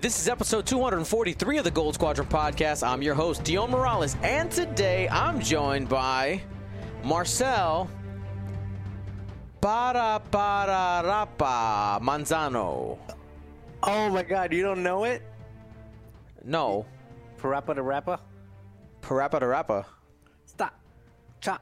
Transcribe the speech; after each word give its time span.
This 0.00 0.20
is 0.20 0.28
episode 0.28 0.64
243 0.64 1.58
of 1.58 1.64
the 1.64 1.72
Gold 1.72 1.94
Squadron 1.94 2.28
podcast. 2.28 2.86
I'm 2.86 3.02
your 3.02 3.16
host, 3.16 3.42
Dion 3.42 3.72
Morales, 3.72 4.16
and 4.22 4.48
today 4.48 5.08
I'm 5.08 5.40
joined 5.40 5.88
by 5.88 6.40
Marcel 7.02 7.90
Parapararapa 9.60 11.26
Manzano. 12.00 12.96
Oh 13.82 14.08
my 14.10 14.22
god, 14.22 14.52
you 14.52 14.62
don't 14.62 14.84
know 14.84 15.02
it? 15.02 15.20
No, 16.44 16.86
Parappa 17.40 17.74
the 17.74 17.82
rapper? 17.82 18.20
Parappa 19.02 19.40
Rappa. 19.40 19.84
Stop. 20.46 20.78
Chop. 21.40 21.60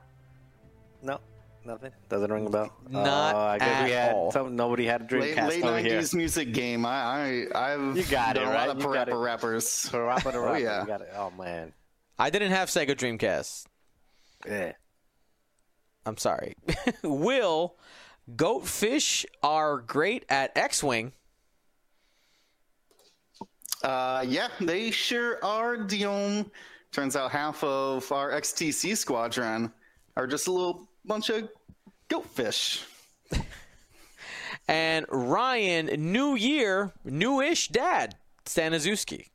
No, 1.00 1.21
nothing. 1.67 1.91
Doesn't 2.09 2.33
ring 2.33 2.46
a 2.46 2.51
bell. 2.51 2.73
Not 2.89 3.35
Oh, 3.35 3.39
I 3.39 3.59
guess 3.59 3.85
we 3.85 3.93
at 3.93 4.07
had 4.09 4.14
all. 4.14 4.32
some. 4.32 4.57
Nobody 4.57 4.87
had 4.87 5.01
a 5.12 5.17
Late, 5.19 5.37
Dreamcast 5.37 5.49
late 5.49 5.64
over 5.64 5.79
here. 5.79 6.00
90s 6.00 6.14
music 6.14 6.53
game. 6.53 6.87
I, 6.87 7.46
I, 7.55 7.75
I've 7.75 7.96
You 7.96 8.05
got 8.05 8.35
done 8.37 8.45
it, 8.45 8.46
a 8.46 8.50
right? 8.50 8.67
lot 8.69 8.77
of 8.77 8.82
You 8.82 8.93
got 8.93 9.09
parappa 9.09 9.25
rappers. 9.25 9.64
Parappa 9.93 10.32
the 10.32 10.39
Oh, 10.39 10.54
yeah. 10.54 10.81
You 10.82 10.87
got 10.87 11.00
it. 11.03 11.09
Oh 11.17 11.31
man. 11.37 11.73
I 12.18 12.31
didn't 12.31 12.53
have 12.53 12.68
Sega 12.68 12.90
Dreamcast. 12.96 13.67
Yeah. 14.46 14.73
I'm 16.07 16.17
sorry. 16.17 16.54
Will 17.03 17.76
Goatfish 18.35 19.25
are 19.43 19.79
great 19.79 20.25
at 20.29 20.57
X 20.57 20.82
Wing. 20.82 21.12
Uh, 23.82 24.25
yeah, 24.26 24.48
they 24.61 24.90
sure 24.90 25.39
are, 25.45 25.76
Dion. 25.76 26.51
Turns 26.93 27.14
out 27.17 27.31
half 27.31 27.62
of 27.62 28.11
our 28.11 28.31
XTC 28.31 28.96
squadron 28.96 29.71
are 30.17 30.26
just 30.26 30.46
a 30.46 30.53
little 30.53 30.89
bunch 31.04 31.29
of 31.29 31.48
goatfish. 32.09 32.84
And 34.69 35.06
Ryan, 35.09 35.87
new 36.12 36.34
year, 36.34 36.92
newish 37.05 37.69
dad, 37.69 38.17
Staniszewski. 38.47 39.27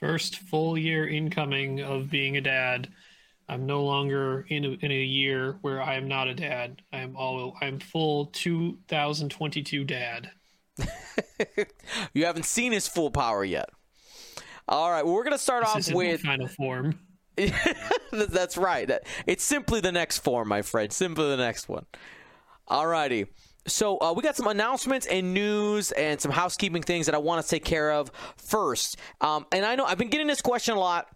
first 0.00 0.36
full 0.36 0.78
year 0.78 1.06
incoming 1.06 1.80
of 1.82 2.08
being 2.08 2.38
a 2.38 2.40
dad. 2.40 2.88
I'm 3.46 3.66
no 3.66 3.84
longer 3.84 4.46
in 4.48 4.64
a, 4.64 4.68
in 4.80 4.90
a 4.90 4.94
year 5.02 5.58
where 5.60 5.82
I 5.82 5.96
am 5.96 6.08
not 6.08 6.28
a 6.28 6.34
dad. 6.34 6.80
I 6.94 7.00
am 7.00 7.14
all 7.14 7.56
I'm 7.60 7.78
full 7.78 8.26
2022 8.26 9.84
dad. 9.84 10.30
You 12.14 12.24
haven't 12.24 12.44
seen 12.46 12.72
his 12.72 12.88
full 12.88 13.10
power 13.10 13.44
yet. 13.44 13.68
All 14.66 14.90
right, 14.90 15.04
well, 15.04 15.14
we're 15.14 15.24
going 15.24 15.32
to 15.36 15.38
start 15.42 15.64
This 15.74 15.88
off 15.90 15.94
with. 15.94 16.20
final 16.22 16.48
form. 16.48 16.98
That's 18.12 18.56
right. 18.56 18.90
It's 19.26 19.44
simply 19.44 19.80
the 19.80 19.92
next 19.92 20.18
form, 20.18 20.48
my 20.48 20.62
friend. 20.62 20.92
Simply 20.92 21.28
the 21.28 21.36
next 21.36 21.68
one. 21.68 21.86
Alrighty. 22.68 23.28
So 23.66 23.98
uh, 24.00 24.12
we 24.14 24.22
got 24.22 24.36
some 24.36 24.46
announcements 24.46 25.06
and 25.06 25.34
news 25.34 25.92
and 25.92 26.20
some 26.20 26.30
housekeeping 26.30 26.82
things 26.82 27.06
that 27.06 27.14
I 27.14 27.18
want 27.18 27.44
to 27.44 27.48
take 27.48 27.64
care 27.64 27.92
of 27.92 28.10
first. 28.36 28.96
Um, 29.20 29.46
and 29.52 29.64
I 29.64 29.74
know 29.74 29.84
I've 29.84 29.98
been 29.98 30.08
getting 30.08 30.26
this 30.26 30.40
question 30.40 30.74
a 30.74 30.80
lot. 30.80 31.08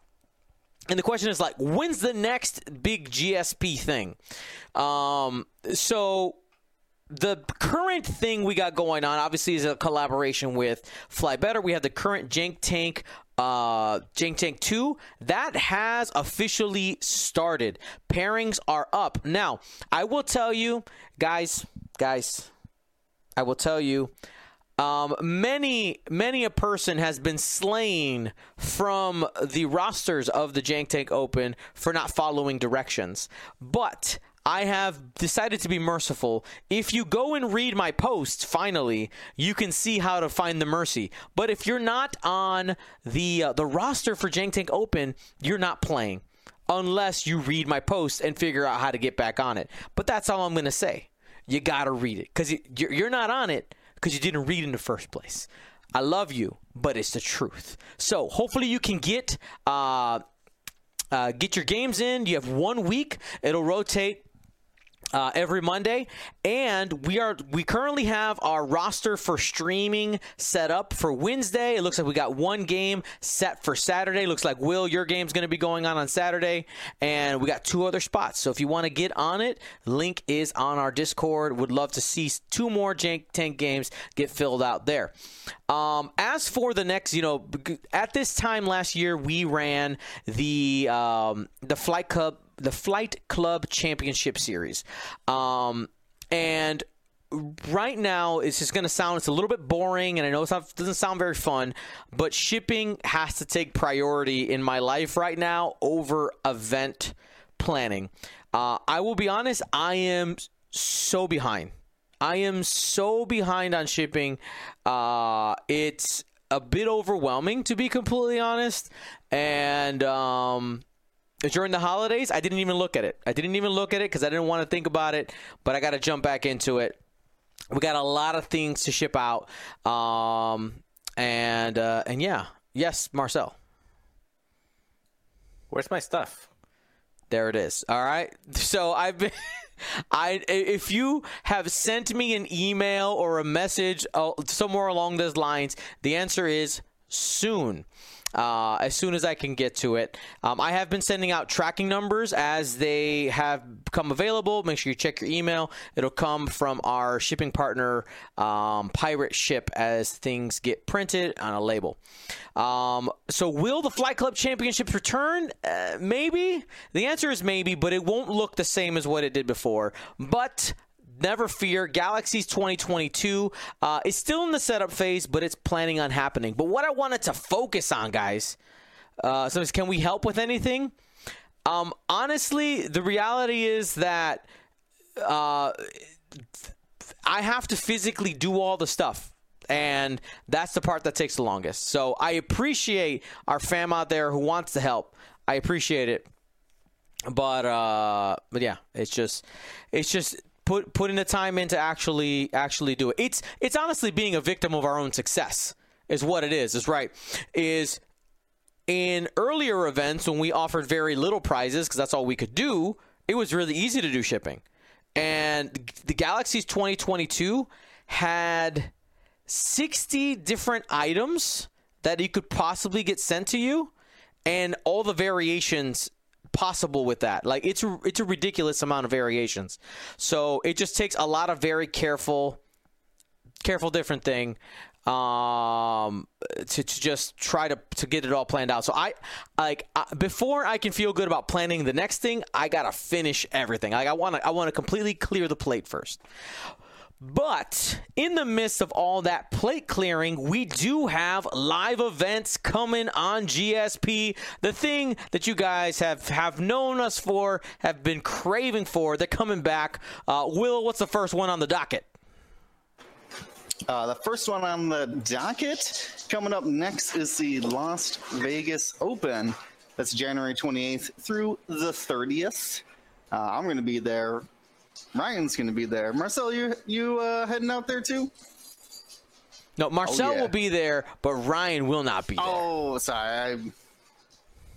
And 0.89 0.99
the 0.99 1.03
question 1.03 1.31
is 1.31 1.39
like, 1.39 1.55
when's 1.59 2.01
the 2.01 2.13
next 2.13 2.83
big 2.83 3.09
GSP 3.09 3.79
thing? 3.79 4.17
Um, 4.75 5.47
so 5.73 6.37
the 7.21 7.37
current 7.59 8.07
thing 8.07 8.45
we 8.45 8.55
got 8.55 8.75
going 8.75 9.05
on 9.05 9.19
obviously 9.19 9.55
is 9.55 9.65
a 9.65 9.77
collaboration 9.77 10.55
with 10.55 10.89
Fly 11.09 11.37
Better. 11.37 11.61
We 11.61 11.73
have 11.73 11.83
the 11.83 11.91
current 11.91 12.31
Jank 12.31 12.59
Tank 12.61 13.05
uh 13.39 14.01
Jank 14.15 14.37
Tank 14.37 14.61
2 14.61 14.97
that 15.23 15.57
has 15.57 16.13
officially 16.15 16.99
started. 17.01 17.79
Pairings 18.09 18.59
are 18.69 18.89
up. 18.93 19.25
Now, 19.25 19.61
I 19.91 20.05
will 20.05 20.23
tell 20.23 20.53
you 20.53 20.85
guys, 21.19 21.67
guys, 21.99 22.51
I 23.37 23.43
will 23.43 23.55
tell 23.55 23.81
you 23.81 24.11
um, 24.79 25.15
many, 25.21 25.99
many 26.11 26.45
a 26.45 26.51
person 26.51 26.99
has 26.99 27.19
been 27.19 27.39
slain 27.39 28.33
from 28.57 29.27
the 29.43 29.67
rosters 29.67 30.29
of 30.29 30.55
the 30.55 30.63
Jank 30.63 30.89
Tank 30.89 31.13
Open 31.13 31.55
for 31.75 31.93
not 31.93 32.11
following 32.11 32.59
directions. 32.59 33.29
But 33.61 34.19
I 34.45 34.65
have 34.65 35.15
decided 35.15 35.61
to 35.61 35.69
be 35.69 35.79
merciful. 35.79 36.45
If 36.69 36.93
you 36.93 37.05
go 37.05 37.35
and 37.35 37.53
read 37.53 37.77
my 37.77 37.93
posts, 37.93 38.45
finally, 38.45 39.11
you 39.37 39.55
can 39.55 39.71
see 39.71 39.99
how 40.01 40.21
to 40.21 40.29
find 40.29 40.61
the 40.61 40.67
mercy. 40.67 41.13
But 41.37 41.49
if 41.49 41.67
you're 41.67 41.79
not 41.79 42.17
on 42.25 42.77
the 43.05 43.45
uh, 43.45 43.53
the 43.53 43.67
roster 43.67 44.17
for 44.17 44.29
Jank 44.29 44.53
Tank 44.53 44.71
Open, 44.73 45.15
you're 45.41 45.59
not 45.59 45.81
playing 45.81 46.23
unless 46.69 47.27
you 47.27 47.39
read 47.39 47.69
my 47.69 47.81
post 47.81 48.21
and 48.21 48.37
figure 48.37 48.65
out 48.67 48.81
how 48.81 48.91
to 48.91 48.99
get 48.99 49.17
back 49.17 49.39
on 49.39 49.59
it. 49.59 49.71
But 49.95 50.07
that's 50.07 50.29
all 50.29 50.47
I'm 50.47 50.55
going 50.55 50.65
to 50.65 50.71
say. 50.71 51.09
You 51.47 51.61
got 51.61 51.85
to 51.85 51.93
read 51.93 52.19
it 52.19 52.29
because 52.35 52.55
you're 52.77 53.11
not 53.11 53.31
on 53.31 53.51
it 53.51 53.75
because 53.95 54.15
you 54.15 54.21
didn't 54.21 54.47
read 54.47 54.65
in 54.65 54.73
the 54.73 54.79
first 54.79 55.11
place. 55.11 55.49
I 55.95 56.01
love 56.01 56.33
you, 56.33 56.57
but 56.75 56.97
it's 56.97 57.11
the 57.11 57.21
truth. 57.21 57.77
So 57.99 58.29
hopefully 58.29 58.67
you 58.67 58.81
can 58.81 58.99
get 58.99 59.37
uh, 59.67 60.21
uh, 61.11 61.33
get 61.33 61.55
your 61.55 61.65
games 61.65 62.01
in. 62.01 62.27
You 62.27 62.37
have 62.37 62.49
one 62.49 62.85
week. 62.85 63.19
It'll 63.43 63.65
rotate 63.65 64.25
uh, 65.13 65.31
every 65.35 65.61
Monday, 65.61 66.07
and 66.45 67.07
we 67.07 67.19
are 67.19 67.37
we 67.51 67.65
currently 67.65 68.05
have 68.05 68.39
our 68.43 68.65
roster 68.65 69.17
for 69.17 69.39
streaming 69.39 70.21
set 70.37 70.71
up 70.71 70.95
for 70.95 71.13
Wednesday. 71.13 71.77
It 71.77 71.83
looks 71.83 71.99
like 71.99 72.07
we 72.07 72.15
got 72.15 72.35
one 72.35 72.65
game 72.65 73.03
set 73.21 73.63
for 73.63 73.77
Saturday. 73.77 74.27
Looks 74.27 74.45
like 74.45 74.59
Will, 74.61 74.89
your 74.89 75.05
game's 75.05 75.33
going 75.33 75.43
to 75.43 75.49
be 75.49 75.57
going 75.57 75.87
on 75.87 75.97
on 75.97 76.09
Saturday, 76.09 76.67
and 77.01 77.41
we 77.41 77.47
got 77.47 77.65
two 77.65 77.85
other 77.87 78.01
spots. 78.01 78.39
So 78.39 78.51
if 78.51 78.61
you 78.61 78.69
want 78.69 78.85
to 78.85 78.91
get 78.91 79.17
on 79.17 79.41
it, 79.41 79.61
link 79.85 80.23
is 80.27 80.53
on 80.53 80.79
our 80.79 80.91
Discord. 80.91 81.57
Would 81.59 81.73
love 81.73 81.93
to 81.93 82.01
see 82.01 82.31
two 82.51 82.71
more 82.71 82.95
Jank 82.95 83.25
Tank 83.33 83.59
games 83.59 83.91
get 84.15 84.31
filled 84.31 84.63
out 84.63 84.87
there. 84.87 85.13
Um, 85.69 86.11
as 86.19 86.49
for 86.49 86.75
the 86.75 86.85
next, 86.85 87.15
you 87.15 87.23
know, 87.23 87.49
at 87.93 88.13
this 88.13 88.35
time 88.35 88.67
last 88.67 88.95
year, 88.95 89.17
we 89.17 89.45
ran 89.45 89.99
the 90.27 90.89
um, 90.91 91.49
the 91.61 91.77
Flight 91.77 92.09
Club 92.09 92.39
the 92.63 92.73
Flight 92.73 93.17
Club 93.29 93.69
Championship 93.69 94.39
Series. 94.39 94.85
Um, 95.29 95.89
and 96.31 96.83
right 97.69 97.99
now, 97.99 98.41
it's 98.41 98.59
just 98.59 98.75
going 98.75 98.85
to 98.85 98.89
sound, 98.91 99.17
it's 99.17 99.27
a 99.27 99.33
little 99.33 99.49
bit 99.49 99.67
boring, 99.67 100.19
and 100.19 100.27
I 100.27 100.31
know 100.31 100.43
it 100.43 100.51
doesn't 100.51 100.95
sound 100.95 101.19
very 101.19 101.35
fun, 101.35 101.75
but 102.15 102.35
shipping 102.35 102.99
has 103.05 103.37
to 103.37 103.45
take 103.45 103.75
priority 103.75 104.51
in 104.51 104.63
my 104.63 104.79
life 104.79 105.17
right 105.17 105.39
now 105.39 105.75
over 105.81 106.33
event 106.45 107.15
planning. 107.59 108.11
Uh, 108.53 108.79
I 108.87 109.01
will 109.01 109.15
be 109.15 109.29
honest, 109.29 109.63
I 109.73 109.95
am 109.95 110.37
so 110.71 111.27
behind. 111.27 111.71
I 112.21 112.37
am 112.37 112.63
so 112.63 113.25
behind 113.25 113.75
on 113.75 113.87
shipping. 113.87 114.39
Uh, 114.85 115.55
it's 115.69 116.25
a 116.51 116.61
bit 116.61 116.87
overwhelming, 116.87 117.65
to 117.65 117.75
be 117.75 117.89
completely 117.89 118.39
honest. 118.39 118.91
And, 119.31 120.03
um, 120.03 120.83
during 121.51 121.73
the 121.73 121.79
holidays, 121.79 122.31
I 122.31 122.41
didn't 122.41 122.59
even 122.59 122.77
look 122.77 122.97
at 122.97 123.05
it. 123.05 123.19
I 123.27 123.33
didn't 123.33 123.57
even 123.57 123.71
look 123.71 123.93
at 123.93 124.01
it 124.01 124.05
because 124.05 124.23
I 124.23 124.31
didn't 124.31 124.47
want 124.47 124.63
to 124.63 124.67
think 124.69 124.87
about 124.87 125.15
it, 125.15 125.33
but 125.65 125.75
I 125.75 125.81
got 125.81 125.91
to 125.91 125.99
jump 125.99 126.23
back 126.23 126.47
into 126.47 126.79
it. 126.79 126.99
We 127.71 127.81
got 127.81 127.97
a 127.97 128.03
lot 128.03 128.35
of 128.35 128.47
things 128.47 128.85
to 128.85 128.93
ship 128.93 129.17
out, 129.17 129.49
um, 129.91 130.75
and 131.17 131.79
uh, 131.79 132.03
and 132.07 132.21
yeah, 132.21 132.47
yes, 132.75 133.09
Marcel, 133.13 133.57
Where's 135.71 135.91
my 135.91 136.01
stuff? 136.01 136.49
there 137.33 137.49
it 137.49 137.57
is. 137.57 137.83
All 137.89 138.05
right, 138.05 138.31
so 138.53 138.93
I've 138.93 139.19
been. 139.19 139.31
I 140.13 140.45
if 140.49 140.93
you 140.93 141.23
have 141.45 141.73
sent 141.73 142.15
me 142.15 142.35
an 142.37 142.47
email 142.53 143.09
or 143.09 143.39
a 143.39 143.45
message 143.45 144.07
uh, 144.15 144.33
somewhere 144.47 144.87
along 144.87 145.17
those 145.17 145.37
lines, 145.37 145.75
the 146.03 146.15
answer 146.15 146.47
is 146.47 146.83
soon. 147.09 147.87
Uh, 148.35 148.77
as 148.77 148.95
soon 148.95 149.15
as 149.15 149.25
I 149.25 149.35
can 149.35 149.55
get 149.55 149.77
to 149.77 149.97
it. 149.97 150.17
Um, 150.43 150.61
I 150.61 150.73
have 150.73 150.89
been 150.89 151.01
sending 151.01 151.31
out 151.31 151.49
tracking 151.49 151.89
numbers 151.89 152.33
as 152.33 152.79
they 152.79 153.27
have 153.27 153.85
become 153.85 154.11
available. 154.11 154.63
Make 154.63 154.79
sure 154.79 154.91
you 154.91 154.95
check 154.95 155.21
your 155.21 155.31
email. 155.31 155.71
It'll 155.97 156.11
come 156.11 156.47
from 156.47 156.81
our 156.85 157.21
shipping 157.21 157.53
partner, 157.53 158.05
um, 158.39 158.91
Pirate 158.91 159.35
Ship, 159.35 159.71
as 159.77 160.13
things 160.13 160.61
get 160.61 160.87
printed 160.87 161.39
on 161.39 161.55
a 161.55 161.61
label. 161.61 161.99
Um, 162.57 163.11
so, 163.29 163.49
will 163.49 163.83
the 163.83 163.91
Flight 163.91 164.17
Club 164.17 164.35
Championships 164.35 164.95
return? 164.95 165.51
Uh, 165.65 165.97
maybe. 166.01 166.65
The 166.93 167.07
answer 167.07 167.31
is 167.31 167.43
maybe, 167.43 167.75
but 167.75 167.93
it 167.93 168.05
won't 168.05 168.29
look 168.29 168.57
the 168.57 168.65
same 168.65 168.97
as 168.97 169.07
what 169.07 169.25
it 169.25 169.33
did 169.33 169.47
before. 169.47 169.93
But 170.19 170.75
never 171.23 171.49
fear. 171.49 171.87
Galaxies 171.87 172.47
2022 172.47 173.53
uh, 173.81 174.01
is 174.05 174.17
still 174.17 174.45
in 174.45 174.51
the 174.51 174.61
setup 174.61 174.91
phase, 174.91 175.27
but 175.27 175.43
it's 175.43 175.55
planning 175.55 176.01
on 176.01 176.11
happening. 176.11 176.55
But 176.55 176.67
what 176.67 176.85
I 176.85 176.91
wanted 176.91 177.23
to 177.23 177.33
focus 177.33 177.93
on, 177.93 178.11
guys, 178.11 178.57
uh, 179.23 179.49
so 179.49 179.65
can 179.67 179.87
we 179.87 180.01
help 180.01 180.25
with 180.25 180.39
anything? 180.39 180.93
Um, 181.65 181.93
honestly, 182.09 182.89
the 182.89 183.03
reality 183.03 183.65
is 183.65 183.95
that 183.95 184.47
uh, 185.25 185.73
I 187.25 187.43
have 187.43 187.69
to 187.69 187.77
physically 187.77 188.35
do 188.35 188.61
all 188.61 188.77
the 188.77 188.87
stuff. 188.87 189.31
And 189.69 190.21
that's 190.49 190.75
the 190.75 190.81
part 190.81 191.05
that 191.05 191.15
takes 191.15 191.37
the 191.37 191.45
longest. 191.45 191.89
So 191.89 192.15
I 192.19 192.33
appreciate 192.33 193.23
our 193.47 193.61
fam 193.61 193.93
out 193.93 194.09
there 194.09 194.31
who 194.31 194.41
wants 194.41 194.73
to 194.73 194.81
help. 194.81 195.17
I 195.47 195.55
appreciate 195.55 196.09
it. 196.09 196.27
But 197.31 197.65
uh 197.65 198.37
but 198.51 198.63
yeah, 198.63 198.79
it's 198.95 199.11
just 199.11 199.47
it's 199.93 200.11
just 200.11 200.41
put 200.73 200.95
putting 200.95 201.17
the 201.17 201.25
time 201.25 201.59
in 201.59 201.69
to 201.69 201.77
actually 201.79 202.49
actually 202.55 202.95
do 202.95 203.11
it. 203.11 203.17
It's 203.19 203.43
it's 203.61 203.77
honestly 203.77 204.11
being 204.11 204.35
a 204.35 204.41
victim 204.41 204.75
of 204.75 204.85
our 204.85 204.99
own 204.99 205.13
success. 205.13 205.75
is 206.09 206.25
what 206.25 206.45
it 206.45 206.53
is. 206.53 206.75
Is 206.75 206.89
right. 206.89 207.11
Is 207.53 208.01
in 208.87 209.29
earlier 209.37 209.87
events 209.87 210.27
when 210.27 210.39
we 210.39 210.51
offered 210.51 210.87
very 210.87 211.15
little 211.15 211.41
prizes 211.41 211.87
because 211.87 211.99
that's 211.99 212.15
all 212.15 212.25
we 212.25 212.37
could 212.37 212.55
do. 212.55 212.97
It 213.29 213.35
was 213.35 213.53
really 213.53 213.75
easy 213.75 214.01
to 214.01 214.11
do 214.11 214.23
shipping, 214.23 214.63
and 215.15 215.71
the 216.07 216.15
Galaxy's 216.15 216.65
2022 216.65 217.69
had 218.07 218.93
60 219.47 220.37
different 220.37 220.85
items 220.91 221.69
that 222.03 222.19
you 222.19 222.29
could 222.29 222.49
possibly 222.51 223.03
get 223.03 223.21
sent 223.21 223.47
to 223.49 223.59
you, 223.59 223.93
and 224.47 224.75
all 224.85 225.03
the 225.05 225.13
variations 225.13 226.11
possible 226.53 227.05
with 227.05 227.21
that. 227.21 227.45
Like 227.45 227.67
it's 227.67 227.85
it's 228.05 228.21
a 228.21 228.25
ridiculous 228.25 228.83
amount 228.83 229.05
of 229.05 229.11
variations. 229.11 229.79
So 230.17 230.61
it 230.65 230.77
just 230.77 230.97
takes 230.97 231.17
a 231.19 231.27
lot 231.27 231.51
of 231.51 231.61
very 231.61 231.87
careful, 231.87 232.61
careful 233.63 233.91
different 233.91 234.25
thing 234.25 234.57
um 235.07 236.29
to, 236.65 236.85
to 236.85 237.01
just 237.01 237.37
try 237.37 237.67
to 237.67 237.77
to 237.97 238.07
get 238.07 238.25
it 238.25 238.33
all 238.33 238.45
planned 238.45 238.71
out 238.71 238.85
so 238.85 238.93
i 238.95 239.13
like 239.59 239.89
uh, 239.97 240.05
before 240.17 240.65
i 240.65 240.79
can 240.79 240.93
feel 240.93 241.13
good 241.13 241.27
about 241.27 241.49
planning 241.49 241.83
the 241.83 241.93
next 241.93 242.19
thing 242.19 242.45
i 242.55 242.69
gotta 242.69 242.93
finish 242.93 243.45
everything 243.51 243.91
like 243.91 244.07
i 244.07 244.13
want 244.13 244.37
to 244.37 244.47
i 244.47 244.51
want 244.51 244.69
to 244.69 244.73
completely 244.73 245.13
clear 245.13 245.49
the 245.49 245.57
plate 245.57 245.89
first 245.89 246.23
but 247.25 248.01
in 248.17 248.35
the 248.35 248.45
midst 248.45 248.81
of 248.81 248.91
all 248.93 249.23
that 249.23 249.53
plate 249.53 249.87
clearing, 249.87 250.43
we 250.43 250.65
do 250.65 251.07
have 251.07 251.47
live 251.53 252.01
events 252.01 252.57
coming 252.57 253.09
on 253.11 253.47
GSP. 253.47 254.37
The 254.61 254.73
thing 254.73 255.17
that 255.31 255.47
you 255.47 255.55
guys 255.55 256.01
have, 256.01 256.27
have 256.29 256.59
known 256.59 256.99
us 256.99 257.21
for, 257.21 257.63
have 257.79 258.03
been 258.03 258.23
craving 258.23 258.87
for, 258.87 259.17
they're 259.17 259.29
coming 259.29 259.63
back. 259.63 260.01
Uh, 260.27 260.47
Will, 260.49 260.85
what's 260.85 260.99
the 260.99 261.07
first 261.07 261.33
one 261.33 261.49
on 261.49 261.61
the 261.61 261.67
docket? 261.69 262.05
Uh, 263.89 264.07
the 264.07 264.17
first 264.17 264.49
one 264.49 264.65
on 264.65 264.89
the 264.89 265.07
docket 265.25 266.27
coming 266.29 266.53
up 266.53 266.65
next 266.65 267.15
is 267.15 267.37
the 267.37 267.61
Las 267.61 268.17
Vegas 268.33 268.95
Open. 269.01 269.55
That's 269.97 270.13
January 270.13 270.55
28th 270.55 271.13
through 271.21 271.59
the 271.69 271.93
30th. 271.93 272.83
Uh, 273.31 273.37
I'm 273.53 273.65
going 273.65 273.77
to 273.77 273.83
be 273.83 274.01
there. 274.01 274.43
Ryan's 275.15 275.57
going 275.57 275.67
to 275.67 275.73
be 275.73 275.85
there. 275.85 276.13
Marcel, 276.13 276.53
you 276.53 276.75
you 276.87 277.21
uh, 277.21 277.47
heading 277.47 277.71
out 277.71 277.87
there 277.87 278.01
too? 278.01 278.31
No, 279.79 279.89
Marcel 279.91 280.31
Oh, 280.31 280.35
yeah. 280.35 280.41
will 280.43 280.49
be 280.49 280.69
there, 280.69 281.05
but 281.23 281.33
Ryan 281.35 281.87
will 281.87 282.03
not 282.03 282.27
be 282.27 282.37
there. 282.37 282.45
Oh, 282.47 282.99
sorry, 282.99 283.29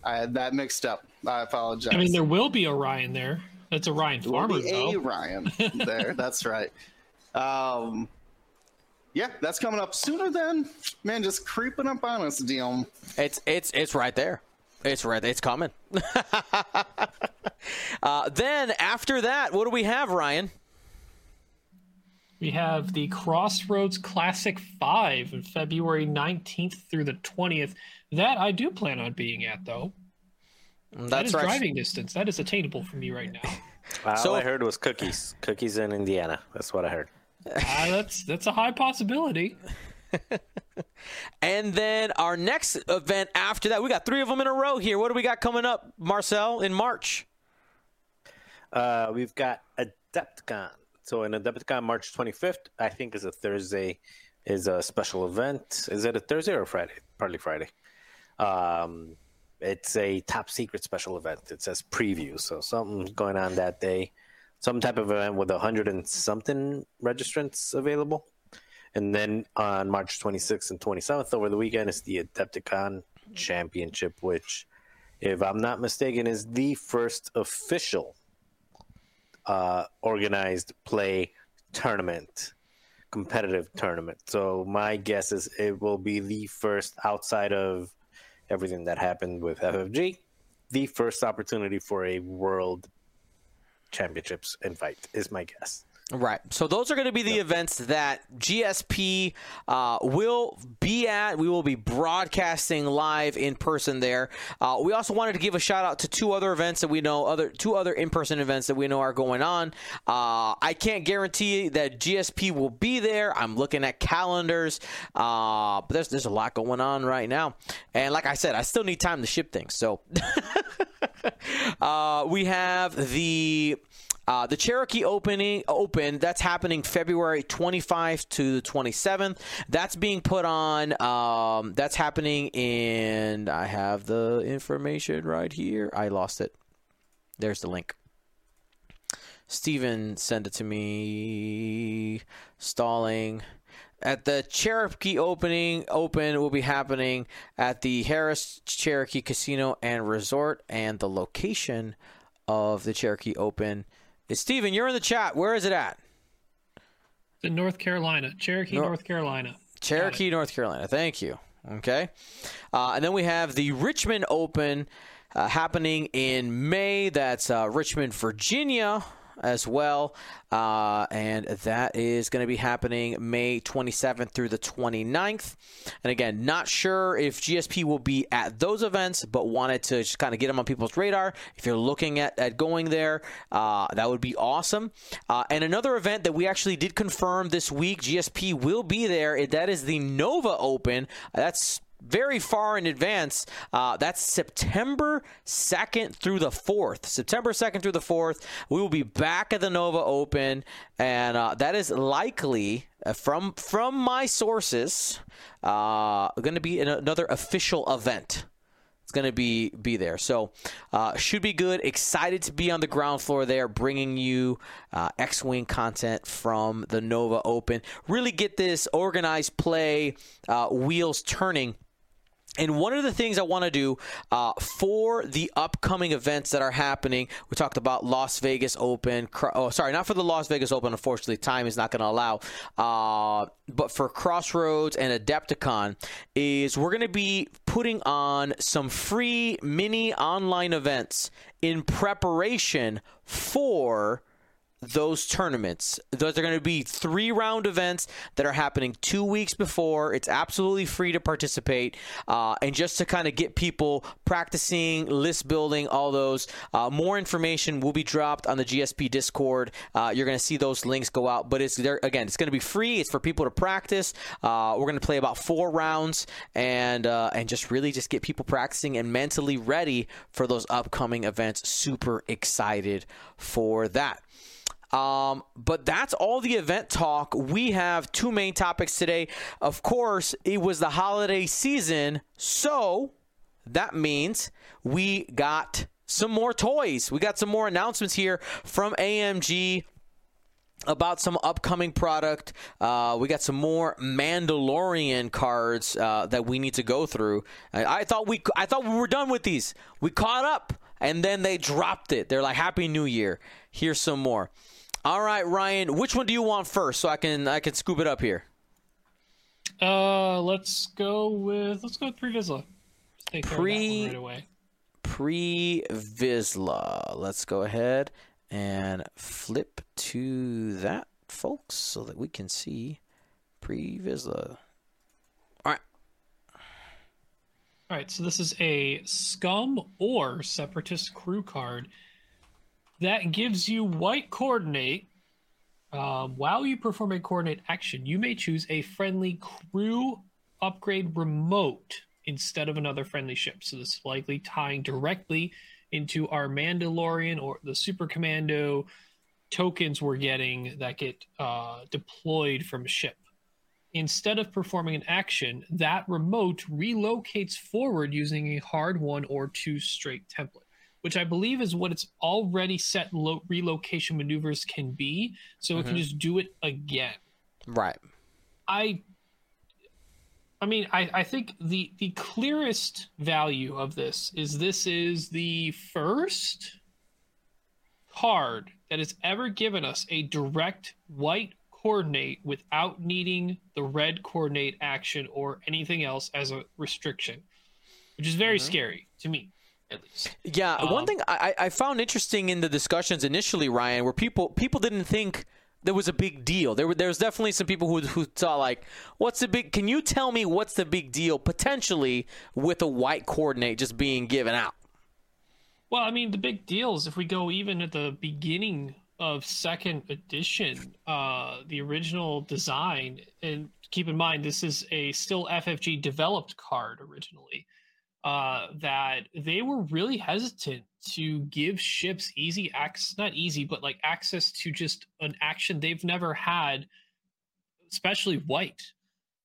I 0.03 0.13
I 0.13 0.17
had 0.17 0.33
that 0.35 0.53
mixed 0.53 0.85
up. 0.85 1.05
I 1.27 1.41
apologize. 1.41 1.93
I 1.93 1.97
mean, 1.97 2.11
there 2.11 2.23
will 2.23 2.49
be 2.49 2.65
a 2.65 2.73
Ryan 2.73 3.11
there. 3.13 3.41
That's 3.71 3.87
a 3.87 3.93
Ryan 3.93 4.21
There 4.21 4.31
will 4.31 4.39
Farmer, 4.47 4.61
be 4.61 4.69
a 4.69 4.73
though. 4.93 4.99
Ryan 4.99 5.51
there. 5.85 6.13
That's 6.15 6.45
right. 6.45 6.71
Um, 7.33 8.07
yeah, 9.13 9.27
that's 9.41 9.59
coming 9.59 9.79
up 9.79 9.95
sooner 9.95 10.29
than 10.29 10.69
man, 11.03 11.23
just 11.23 11.45
creeping 11.45 11.87
up 11.87 12.03
on 12.03 12.21
us, 12.21 12.37
Dion. 12.39 12.85
It's 13.17 13.41
it's 13.45 13.71
it's 13.73 13.95
right 13.95 14.15
there. 14.15 14.41
It's 14.85 15.03
right. 15.03 15.23
It's 15.23 15.41
coming. 15.41 15.71
uh, 18.03 18.29
then 18.29 18.71
after 18.79 19.21
that, 19.21 19.51
what 19.51 19.65
do 19.65 19.71
we 19.71 19.83
have, 19.83 20.11
Ryan? 20.11 20.51
We 22.39 22.51
have 22.51 22.93
the 22.93 23.07
Crossroads 23.07 23.97
Classic 23.97 24.59
5 24.79 25.33
on 25.33 25.41
February 25.41 26.05
19th 26.05 26.75
through 26.89 27.05
the 27.05 27.13
20th. 27.13 27.73
That 28.11 28.37
I 28.37 28.51
do 28.51 28.69
plan 28.69 28.99
on 28.99 29.13
being 29.13 29.45
at, 29.45 29.65
though. 29.65 29.93
That 30.91 31.09
That's 31.09 31.33
right. 31.33 31.43
driving 31.43 31.73
distance. 31.73 32.13
That 32.13 32.29
is 32.29 32.37
attainable 32.39 32.83
for 32.83 32.97
me 32.97 33.09
right 33.11 33.31
now. 33.31 33.49
All 34.05 34.17
So- 34.17 34.35
I 34.35 34.41
heard 34.41 34.61
was 34.61 34.77
cookies. 34.77 35.35
Cookies 35.41 35.77
in 35.77 35.91
Indiana. 35.91 36.39
That's 36.53 36.73
what 36.73 36.85
I 36.85 36.89
heard. 36.89 37.09
Ah, 37.47 37.87
that's 37.89 38.23
that's 38.23 38.47
a 38.47 38.51
high 38.51 38.71
possibility. 38.71 39.55
And 41.41 41.73
then 41.73 42.11
our 42.13 42.37
next 42.37 42.77
event 42.87 43.29
after 43.35 43.69
that, 43.69 43.83
we 43.83 43.89
got 43.89 44.05
three 44.05 44.21
of 44.21 44.27
them 44.27 44.41
in 44.41 44.47
a 44.47 44.53
row 44.53 44.77
here. 44.77 44.97
What 44.97 45.09
do 45.09 45.13
we 45.13 45.21
got 45.21 45.41
coming 45.41 45.65
up, 45.65 45.93
Marcel, 45.97 46.61
in 46.61 46.73
March? 46.73 47.27
Uh, 48.73 49.11
we've 49.13 49.33
got 49.35 49.61
Adepticon. 49.79 50.71
So 51.03 51.23
in 51.23 51.33
Adepticon, 51.33 51.83
March 51.83 52.13
25th, 52.13 52.55
I 52.79 52.89
think 52.89 53.15
is 53.15 53.25
a 53.25 53.31
Thursday, 53.31 53.99
is 54.45 54.67
a 54.67 54.81
special 54.81 55.25
event. 55.27 55.87
Is 55.91 56.05
it 56.05 56.15
a 56.15 56.19
Thursday 56.19 56.53
or 56.53 56.65
Friday? 56.65 56.93
Partly 57.17 57.37
Friday. 57.37 57.69
Um, 58.39 59.15
it's 59.61 59.95
a 59.95 60.21
top 60.21 60.49
secret 60.49 60.83
special 60.83 61.15
event. 61.17 61.51
It 61.51 61.61
says 61.61 61.83
preview, 61.83 62.39
so 62.39 62.59
something's 62.59 63.11
going 63.11 63.37
on 63.37 63.55
that 63.55 63.79
day. 63.79 64.11
Some 64.59 64.79
type 64.79 64.97
of 64.97 65.11
event 65.11 65.35
with 65.35 65.51
a 65.51 65.59
hundred 65.59 65.87
and 65.87 66.07
something 66.07 66.85
registrants 67.03 67.73
available. 67.73 68.25
And 68.95 69.13
then 69.13 69.45
on 69.55 69.89
March 69.89 70.19
26th 70.19 70.71
and 70.71 70.79
27th 70.79 71.33
over 71.33 71.49
the 71.49 71.57
weekend 71.57 71.89
is 71.89 72.01
the 72.01 72.23
Adepticon 72.23 73.03
Championship, 73.35 74.13
which, 74.21 74.67
if 75.19 75.41
I'm 75.41 75.57
not 75.57 75.81
mistaken, 75.81 76.27
is 76.27 76.45
the 76.47 76.75
first 76.75 77.29
official 77.35 78.15
uh, 79.45 79.85
organized 80.01 80.73
play 80.85 81.33
tournament, 81.73 82.53
competitive 83.11 83.67
tournament. 83.75 84.17
So 84.27 84.65
my 84.67 84.95
guess 84.95 85.31
is 85.31 85.49
it 85.59 85.81
will 85.81 85.97
be 85.97 86.19
the 86.21 86.47
first 86.47 86.97
outside 87.03 87.51
of 87.51 87.93
everything 88.49 88.85
that 88.85 88.97
happened 88.97 89.43
with 89.43 89.59
FFG, 89.59 90.17
the 90.71 90.85
first 90.85 91.23
opportunity 91.23 91.79
for 91.79 92.05
a 92.05 92.19
world 92.19 92.87
championships 93.91 94.57
invite 94.63 95.07
is 95.13 95.31
my 95.31 95.43
guess. 95.43 95.85
Right. 96.11 96.39
So 96.51 96.67
those 96.67 96.91
are 96.91 96.95
going 96.95 97.07
to 97.07 97.11
be 97.11 97.23
the 97.23 97.39
events 97.39 97.77
that 97.77 98.21
GSP 98.37 99.33
uh, 99.67 99.97
will 100.03 100.59
be 100.79 101.07
at. 101.07 101.39
We 101.39 101.49
will 101.49 101.63
be 101.63 101.73
broadcasting 101.73 102.85
live 102.85 103.37
in 103.37 103.55
person 103.55 104.01
there. 104.01 104.29
Uh, 104.61 104.81
we 104.83 104.93
also 104.93 105.15
wanted 105.15 105.33
to 105.33 105.39
give 105.39 105.55
a 105.55 105.59
shout 105.59 105.83
out 105.83 105.97
to 105.99 106.07
two 106.07 106.31
other 106.31 106.53
events 106.53 106.81
that 106.81 106.89
we 106.89 107.01
know, 107.01 107.25
other 107.25 107.49
two 107.49 107.73
other 107.73 107.91
in 107.91 108.11
person 108.11 108.39
events 108.39 108.67
that 108.67 108.75
we 108.75 108.87
know 108.87 108.99
are 108.99 109.13
going 109.13 109.41
on. 109.41 109.69
Uh, 110.05 110.53
I 110.61 110.75
can't 110.79 111.05
guarantee 111.05 111.69
that 111.69 111.99
GSP 111.99 112.51
will 112.51 112.69
be 112.69 112.99
there. 112.99 113.35
I'm 113.35 113.55
looking 113.55 113.83
at 113.83 113.99
calendars, 113.99 114.79
uh, 115.15 115.81
but 115.81 115.89
there's 115.89 116.09
there's 116.09 116.25
a 116.25 116.29
lot 116.29 116.53
going 116.53 116.81
on 116.81 117.03
right 117.03 117.27
now. 117.27 117.55
And 117.95 118.13
like 118.13 118.27
I 118.27 118.35
said, 118.35 118.53
I 118.53 118.61
still 118.61 118.83
need 118.83 118.99
time 118.99 119.21
to 119.21 119.27
ship 119.27 119.51
things. 119.51 119.73
So 119.73 120.01
uh, 121.81 122.25
we 122.27 122.45
have 122.45 122.95
the. 123.11 123.77
Uh, 124.27 124.47
the 124.47 124.57
Cherokee 124.57 125.03
opening 125.03 125.63
open 125.67 126.17
that's 126.17 126.41
happening 126.41 126.81
February 126.81 127.43
25 127.43 128.27
to 128.29 128.55
the 128.55 128.61
27th. 128.61 129.37
That's 129.69 129.95
being 129.95 130.21
put 130.21 130.45
on. 130.45 130.99
Um, 131.01 131.73
that's 131.73 131.95
happening 131.95 132.47
in. 132.47 133.49
I 133.49 133.65
have 133.65 134.05
the 134.05 134.41
information 134.45 135.25
right 135.25 135.51
here. 135.51 135.91
I 135.93 136.07
lost 136.07 136.41
it. 136.41 136.55
There's 137.37 137.61
the 137.61 137.69
link. 137.69 137.95
Steven 139.47 140.17
sent 140.17 140.47
it 140.47 140.53
to 140.53 140.63
me. 140.63 142.21
Stalling. 142.57 143.43
At 144.01 144.25
the 144.25 144.43
Cherokee 144.47 145.17
opening, 145.17 145.85
open 145.87 146.39
will 146.39 146.49
be 146.49 146.61
happening 146.61 147.27
at 147.57 147.81
the 147.81 148.03
Harrah's 148.03 148.61
Cherokee 148.65 149.21
Casino 149.21 149.77
and 149.81 150.07
Resort, 150.07 150.63
and 150.67 150.99
the 150.99 151.09
location 151.09 151.95
of 152.47 152.83
the 152.83 152.93
Cherokee 152.93 153.35
Open 153.35 153.85
is 154.29 154.39
Steven. 154.39 154.73
You're 154.73 154.87
in 154.87 154.93
the 154.93 154.99
chat. 154.99 155.35
Where 155.35 155.55
is 155.55 155.65
it 155.65 155.71
at? 155.71 155.97
In 157.43 157.55
North 157.55 157.77
Carolina, 157.77 158.31
Cherokee, 158.39 158.75
Nor- 158.75 158.85
North 158.85 159.03
Carolina. 159.03 159.55
Cherokee, 159.79 160.29
North 160.29 160.51
Carolina. 160.53 160.87
Thank 160.87 161.21
you. 161.21 161.37
Okay. 161.71 162.09
Uh, 162.73 162.93
and 162.95 163.03
then 163.03 163.13
we 163.13 163.23
have 163.23 163.55
the 163.55 163.71
Richmond 163.71 164.25
Open 164.29 164.87
uh, 165.35 165.47
happening 165.47 166.07
in 166.07 166.69
May. 166.69 167.09
That's 167.09 167.49
uh, 167.49 167.69
Richmond, 167.71 168.13
Virginia 168.13 169.03
as 169.41 169.67
well. 169.67 170.15
Uh, 170.51 171.05
and 171.11 171.45
that 171.45 171.95
is 171.95 172.29
going 172.29 172.43
to 172.43 172.47
be 172.47 172.55
happening 172.55 173.17
May 173.19 173.59
27th 173.59 174.31
through 174.31 174.49
the 174.49 174.57
29th. 174.57 175.55
And 176.03 176.11
again, 176.11 176.45
not 176.45 176.67
sure 176.67 177.17
if 177.17 177.41
GSP 177.41 177.83
will 177.83 177.99
be 177.99 178.25
at 178.31 178.59
those 178.59 178.83
events, 178.83 179.25
but 179.25 179.47
wanted 179.47 179.83
to 179.83 179.97
just 179.97 180.19
kind 180.19 180.33
of 180.33 180.39
get 180.39 180.47
them 180.47 180.59
on 180.59 180.65
people's 180.65 180.95
radar. 180.95 181.33
If 181.57 181.65
you're 181.65 181.75
looking 181.75 182.19
at, 182.19 182.37
at 182.39 182.57
going 182.57 182.89
there, 182.89 183.21
uh, 183.51 183.87
that 183.93 184.09
would 184.09 184.21
be 184.21 184.35
awesome. 184.35 184.91
Uh, 185.29 185.43
and 185.49 185.63
another 185.63 185.95
event 185.95 186.23
that 186.23 186.33
we 186.33 186.47
actually 186.47 186.75
did 186.75 186.95
confirm 186.95 187.49
this 187.49 187.71
week, 187.71 188.01
GSP 188.01 188.53
will 188.53 188.83
be 188.83 189.07
there. 189.07 189.45
That 189.47 189.69
is 189.69 189.85
the 189.85 189.99
Nova 189.99 190.55
Open. 190.57 191.07
That's 191.33 191.81
very 192.07 192.39
far 192.39 192.77
in 192.77 192.85
advance. 192.85 193.45
Uh, 193.73 193.97
that's 193.97 194.21
September 194.21 195.23
2nd 195.45 196.15
through 196.15 196.39
the 196.39 196.49
4th. 196.49 197.05
September 197.05 197.51
2nd 197.51 197.81
through 197.81 197.91
the 197.91 197.99
4th. 197.99 198.43
We 198.69 198.79
will 198.79 198.89
be 198.89 199.03
back 199.03 199.53
at 199.53 199.61
the 199.61 199.69
Nova 199.69 200.03
Open, 200.03 200.63
and 200.99 201.37
uh, 201.37 201.55
that 201.55 201.75
is 201.75 201.89
likely, 201.91 202.87
uh, 203.05 203.13
from 203.13 203.53
from 203.53 203.95
my 203.95 204.25
sources, 204.25 205.19
uh, 205.63 206.29
going 206.41 206.55
to 206.55 206.61
be 206.61 206.79
an, 206.79 206.87
another 206.87 207.25
official 207.25 207.85
event. 207.93 208.45
It's 209.03 209.11
going 209.11 209.25
to 209.25 209.31
be 209.31 209.69
be 209.69 209.97
there. 209.97 210.17
So 210.17 210.51
uh, 210.91 211.15
should 211.15 211.43
be 211.43 211.53
good. 211.53 211.81
Excited 211.83 212.41
to 212.43 212.51
be 212.51 212.71
on 212.71 212.79
the 212.79 212.87
ground 212.87 213.21
floor 213.21 213.45
there, 213.45 213.67
bringing 213.67 214.17
you 214.17 214.57
uh, 214.91 215.09
X-wing 215.19 215.65
content 215.65 216.25
from 216.25 216.85
the 216.89 217.01
Nova 217.01 217.39
Open. 217.45 217.83
Really 218.07 218.31
get 218.31 218.57
this 218.57 218.87
organized 218.93 219.57
play 219.57 220.15
uh, 220.47 220.69
wheels 220.69 221.21
turning 221.21 221.75
and 222.57 222.77
one 222.79 222.93
of 222.93 223.03
the 223.03 223.11
things 223.11 223.37
I 223.37 223.41
want 223.41 223.65
to 223.65 223.71
do 223.71 223.97
uh, 224.31 224.53
for 224.61 225.25
the 225.25 225.51
upcoming 225.55 226.13
events 226.13 226.51
that 226.51 226.61
are 226.61 226.71
happening, 226.71 227.27
we 227.49 227.55
talked 227.55 227.77
about 227.77 228.05
Las 228.05 228.39
Vegas 228.39 228.77
Open. 228.79 229.27
Oh, 229.53 229.69
sorry, 229.69 229.91
not 229.91 230.07
for 230.07 230.13
the 230.13 230.23
Las 230.23 230.47
Vegas 230.47 230.71
Open. 230.71 230.93
Unfortunately, 230.93 231.37
time 231.37 231.67
is 231.67 231.75
not 231.75 231.91
going 231.91 231.99
to 231.99 232.05
allow. 232.05 232.39
Uh, 232.77 233.47
but 233.67 233.91
for 233.91 234.07
Crossroads 234.07 234.95
and 234.95 235.25
Adepticon, 235.25 235.95
is 236.35 236.77
we're 236.77 236.91
going 236.91 237.01
to 237.01 237.07
be 237.09 237.47
putting 237.65 238.01
on 238.03 238.53
some 238.59 238.89
free 238.89 239.57
mini 239.61 240.13
online 240.13 240.73
events 240.73 241.31
in 241.61 241.81
preparation 241.81 243.01
for 243.25 244.21
those 244.93 245.25
tournaments. 245.27 245.99
Those 246.11 246.37
are 246.37 246.41
going 246.41 246.55
to 246.55 246.61
be 246.61 246.83
three 246.83 247.31
round 247.31 247.67
events 247.67 248.07
that 248.35 248.45
are 248.45 248.51
happening 248.51 248.95
two 249.01 249.23
weeks 249.23 249.53
before. 249.53 250.13
It's 250.13 250.27
absolutely 250.27 250.85
free 250.85 251.11
to 251.11 251.19
participate. 251.19 251.97
Uh, 252.27 252.55
and 252.61 252.73
just 252.73 252.97
to 252.97 253.05
kind 253.05 253.27
of 253.27 253.35
get 253.35 253.55
people 253.55 254.03
practicing, 254.25 255.05
list 255.05 255.47
building, 255.47 255.87
all 255.87 256.11
those, 256.11 256.47
uh, 256.73 256.89
more 256.89 257.17
information 257.17 257.79
will 257.79 257.93
be 257.93 258.03
dropped 258.03 258.47
on 258.47 258.57
the 258.57 258.65
GSP 258.65 259.09
Discord. 259.09 259.71
Uh, 259.93 260.11
you're 260.13 260.25
going 260.25 260.37
to 260.37 260.43
see 260.43 260.57
those 260.57 260.85
links 260.85 261.09
go 261.09 261.27
out. 261.27 261.49
But 261.49 261.61
it's 261.61 261.75
there 261.75 261.99
again, 262.03 262.27
it's 262.27 262.37
going 262.37 262.47
to 262.47 262.51
be 262.51 262.59
free. 262.59 262.99
It's 262.99 263.09
for 263.09 263.19
people 263.19 263.45
to 263.45 263.51
practice. 263.51 264.13
Uh, 264.43 264.75
we're 264.77 264.85
going 264.85 264.99
to 264.99 265.05
play 265.05 265.17
about 265.17 265.37
four 265.37 265.71
rounds 265.71 266.27
and, 266.53 267.07
uh, 267.07 267.29
and 267.33 267.47
just 267.49 267.71
really 267.71 267.91
just 267.91 268.09
get 268.09 268.21
people 268.21 268.45
practicing 268.45 268.97
and 268.97 269.11
mentally 269.11 269.57
ready 269.57 270.07
for 270.31 270.47
those 270.47 270.65
upcoming 270.69 271.23
events. 271.23 271.67
Super 271.67 272.23
excited 272.27 273.05
for 273.37 273.87
that. 273.89 274.21
Um, 274.91 275.43
but 275.55 275.85
that's 275.85 276.13
all 276.13 276.41
the 276.41 276.53
event 276.53 276.89
talk. 276.89 277.33
We 277.33 277.71
have 277.71 278.11
two 278.11 278.31
main 278.31 278.53
topics 278.53 278.95
today. 278.97 279.27
Of 279.61 279.83
course, 279.83 280.35
it 280.43 280.61
was 280.61 280.79
the 280.79 280.89
holiday 280.89 281.45
season, 281.45 282.21
so 282.37 283.13
that 283.65 283.95
means 283.95 284.51
we 284.83 285.25
got 285.25 285.87
some 286.05 286.31
more 286.31 286.53
toys. 286.53 287.11
We 287.11 287.19
got 287.19 287.37
some 287.37 287.49
more 287.49 287.67
announcements 287.67 288.13
here 288.13 288.39
from 288.63 288.93
AMG 288.99 289.83
about 290.87 291.19
some 291.19 291.37
upcoming 291.43 291.91
product. 291.91 292.53
Uh, 292.79 293.17
we 293.19 293.27
got 293.27 293.41
some 293.41 293.55
more 293.55 293.95
Mandalorian 293.99 295.31
cards 295.31 295.95
uh, 295.95 296.27
that 296.27 296.45
we 296.45 296.59
need 296.59 296.75
to 296.75 296.83
go 296.83 297.05
through. 297.05 297.43
I, 297.73 297.85
I, 297.85 298.03
thought 298.03 298.27
we 298.27 298.41
I 298.55 298.65
thought 298.65 298.83
we 298.83 298.93
were 298.95 299.07
done 299.07 299.29
with 299.29 299.43
these. 299.43 299.73
We 299.99 300.11
caught 300.11 300.45
up, 300.45 300.73
and 300.99 301.23
then 301.23 301.41
they 301.41 301.57
dropped 301.57 302.11
it. 302.11 302.29
They're 302.29 302.41
like 302.41 302.55
Happy 302.55 302.87
New 302.87 303.05
Year. 303.05 303.39
Here's 303.71 303.99
some 303.99 304.19
more. 304.19 304.51
All 305.05 305.21
right, 305.21 305.45
Ryan, 305.45 305.97
which 305.97 306.15
one 306.15 306.25
do 306.25 306.33
you 306.33 306.41
want 306.41 306.65
first 306.65 306.99
so 306.99 307.07
I 307.07 307.17
can 307.17 307.47
I 307.47 307.59
can 307.59 307.75
scoop 307.75 307.99
it 307.99 308.07
up 308.07 308.19
here? 308.19 308.43
Uh, 309.79 310.41
let's 310.41 310.87
go 310.87 311.29
with 311.29 311.83
let's 311.83 311.95
go 311.97 312.07
with 312.07 312.17
Pre 312.17 312.33
Vizsla. 312.33 312.63
Pre 313.43 314.07
right 314.07 314.15
away. 314.15 314.47
Pre 315.03 315.83
Vizsla. 315.91 317.15
Let's 317.15 317.45
go 317.45 317.61
ahead 317.61 318.09
and 318.49 319.03
flip 319.15 319.81
to 319.95 320.73
that, 320.77 321.07
folks, 321.27 321.75
so 321.75 322.03
that 322.03 322.17
we 322.17 322.27
can 322.27 322.49
see 322.49 322.99
Pre 323.61 323.99
Vizsla. 323.99 324.57
All 325.63 325.71
right. 325.71 325.79
All 327.91 327.97
right, 327.97 328.09
so 328.09 328.23
this 328.23 328.39
is 328.39 328.55
a 328.59 329.03
Scum 329.03 329.79
or 329.99 330.41
Separatist 330.41 331.13
crew 331.13 331.43
card 331.43 331.89
that 333.01 333.31
gives 333.31 333.67
you 333.67 333.83
white 333.83 334.29
coordinate. 334.29 335.09
Um, 335.91 336.35
while 336.35 336.65
you 336.65 336.77
perform 336.77 337.11
a 337.13 337.19
coordinate 337.19 337.61
action, 337.69 338.05
you 338.05 338.19
may 338.19 338.35
choose 338.35 338.65
a 338.69 338.81
friendly 338.81 339.39
crew 339.41 340.19
upgrade 340.61 341.15
remote 341.15 342.01
instead 342.25 342.69
of 342.69 342.77
another 342.77 343.05
friendly 343.05 343.35
ship. 343.35 343.57
So 343.61 343.77
this 343.77 343.95
is 343.95 344.01
likely 344.03 344.39
tying 344.39 344.81
directly 344.81 345.53
into 345.91 346.27
our 346.29 346.47
Mandalorian 346.47 347.41
or 347.41 347.59
the 347.63 347.75
Super 347.75 348.07
Commando 348.07 348.87
tokens 349.51 350.01
we're 350.01 350.17
getting 350.17 350.75
that 350.79 350.97
get 350.97 351.23
uh, 351.39 351.81
deployed 351.91 352.65
from 352.65 352.85
a 352.85 352.89
ship. 352.89 353.15
Instead 353.93 354.39
of 354.39 354.51
performing 354.51 354.95
an 354.95 355.03
action, 355.07 355.63
that 355.69 356.03
remote 356.09 356.65
relocates 356.69 357.55
forward 357.55 358.13
using 358.13 358.57
a 358.57 358.57
hard 358.57 358.99
one 358.99 359.23
or 359.25 359.47
two 359.47 359.79
straight 359.79 360.23
template 360.27 360.64
which 361.05 361.17
I 361.17 361.23
believe 361.23 361.61
is 361.61 361.75
what 361.75 361.91
its 361.91 362.07
already 362.19 362.79
set 362.79 363.13
lo- 363.13 363.43
relocation 363.47 364.17
maneuvers 364.17 364.65
can 364.65 364.89
be. 364.89 365.35
So 365.59 365.75
mm-hmm. 365.75 365.79
it 365.79 365.83
can 365.83 365.91
mm-hmm. 365.91 366.01
just 366.01 366.17
do 366.17 366.39
it 366.39 366.47
again. 366.63 367.13
Right. 367.67 367.99
I 368.67 369.03
I 370.59 370.65
mean, 370.65 370.87
I, 370.91 371.07
I 371.13 371.21
think 371.21 371.51
the 371.61 371.91
the 371.99 372.09
clearest 372.15 373.09
value 373.19 373.77
of 373.77 373.93
this 373.93 374.31
is 374.35 374.57
this 374.57 374.87
is 374.87 375.29
the 375.29 375.73
first 375.93 376.71
card 378.11 378.71
that 378.89 378.97
has 378.97 379.13
ever 379.23 379.49
given 379.49 379.85
us 379.85 380.07
a 380.09 380.23
direct 380.23 380.95
white 381.05 381.53
coordinate 381.69 382.39
without 382.43 382.99
needing 382.99 383.57
the 383.75 383.83
red 383.83 384.23
coordinate 384.23 384.77
action 384.81 385.27
or 385.31 385.59
anything 385.67 386.03
else 386.03 386.31
as 386.33 386.49
a 386.49 386.63
restriction, 386.77 387.43
which 388.17 388.25
is 388.25 388.33
very 388.33 388.57
mm-hmm. 388.57 388.65
scary 388.65 389.07
to 389.19 389.29
me 389.29 389.51
at 389.91 390.03
least. 390.03 390.35
Yeah, 390.43 390.75
um, 390.75 390.91
one 390.91 391.05
thing 391.05 391.19
I, 391.27 391.53
I 391.57 391.69
found 391.69 392.01
interesting 392.01 392.49
in 392.49 392.61
the 392.61 392.69
discussions 392.69 393.23
initially, 393.23 393.69
Ryan, 393.69 394.03
where 394.03 394.13
people 394.13 394.49
people 394.49 394.79
didn't 394.79 395.05
think 395.05 395.45
there 395.83 395.93
was 395.93 396.07
a 396.07 396.13
big 396.13 396.43
deal. 396.43 396.75
There 396.75 396.87
were 396.87 396.95
there's 396.95 397.17
definitely 397.17 397.51
some 397.51 397.67
people 397.67 397.87
who 397.87 398.07
who 398.07 398.25
thought 398.25 398.57
like, 398.57 398.83
what's 399.17 399.39
the 399.39 399.47
big? 399.47 399.71
Can 399.71 399.87
you 399.87 400.01
tell 400.01 400.31
me 400.31 400.45
what's 400.45 400.73
the 400.73 400.85
big 400.85 401.11
deal 401.11 401.39
potentially 401.39 402.27
with 402.55 402.81
a 402.81 402.87
white 402.87 403.25
coordinate 403.25 403.77
just 403.77 403.97
being 403.97 404.27
given 404.27 404.55
out? 404.55 404.75
Well, 405.89 406.01
I 406.01 406.11
mean, 406.11 406.31
the 406.31 406.37
big 406.37 406.65
deal 406.65 406.95
is 406.95 407.07
if 407.07 407.15
we 407.15 407.25
go 407.25 407.51
even 407.51 407.81
at 407.81 407.91
the 407.91 408.17
beginning 408.19 408.95
of 409.19 409.45
second 409.45 410.03
edition, 410.09 410.95
uh, 411.07 411.59
the 411.67 411.79
original 411.79 412.41
design, 412.41 413.21
and 413.41 413.69
keep 413.91 414.07
in 414.07 414.17
mind 414.17 414.43
this 414.43 414.63
is 414.63 414.85
a 414.91 415.11
still 415.13 415.47
FFG 415.49 416.01
developed 416.01 416.57
card 416.57 416.99
originally 416.99 417.65
uh, 418.25 418.67
that 418.81 419.27
they 419.35 419.61
were 419.61 419.83
really 419.83 420.17
hesitant 420.17 420.83
to 421.11 421.41
give 421.41 421.79
ships 421.79 422.33
easy 422.35 422.71
access, 422.73 423.15
not 423.19 423.35
easy, 423.35 423.63
but 423.63 423.83
like 423.83 423.97
access 424.03 424.51
to 424.51 424.71
just 424.71 425.05
an 425.21 425.35
action 425.41 425.79
they've 425.79 426.03
never 426.03 426.33
had, 426.33 426.87
especially 427.91 428.37
white, 428.37 428.81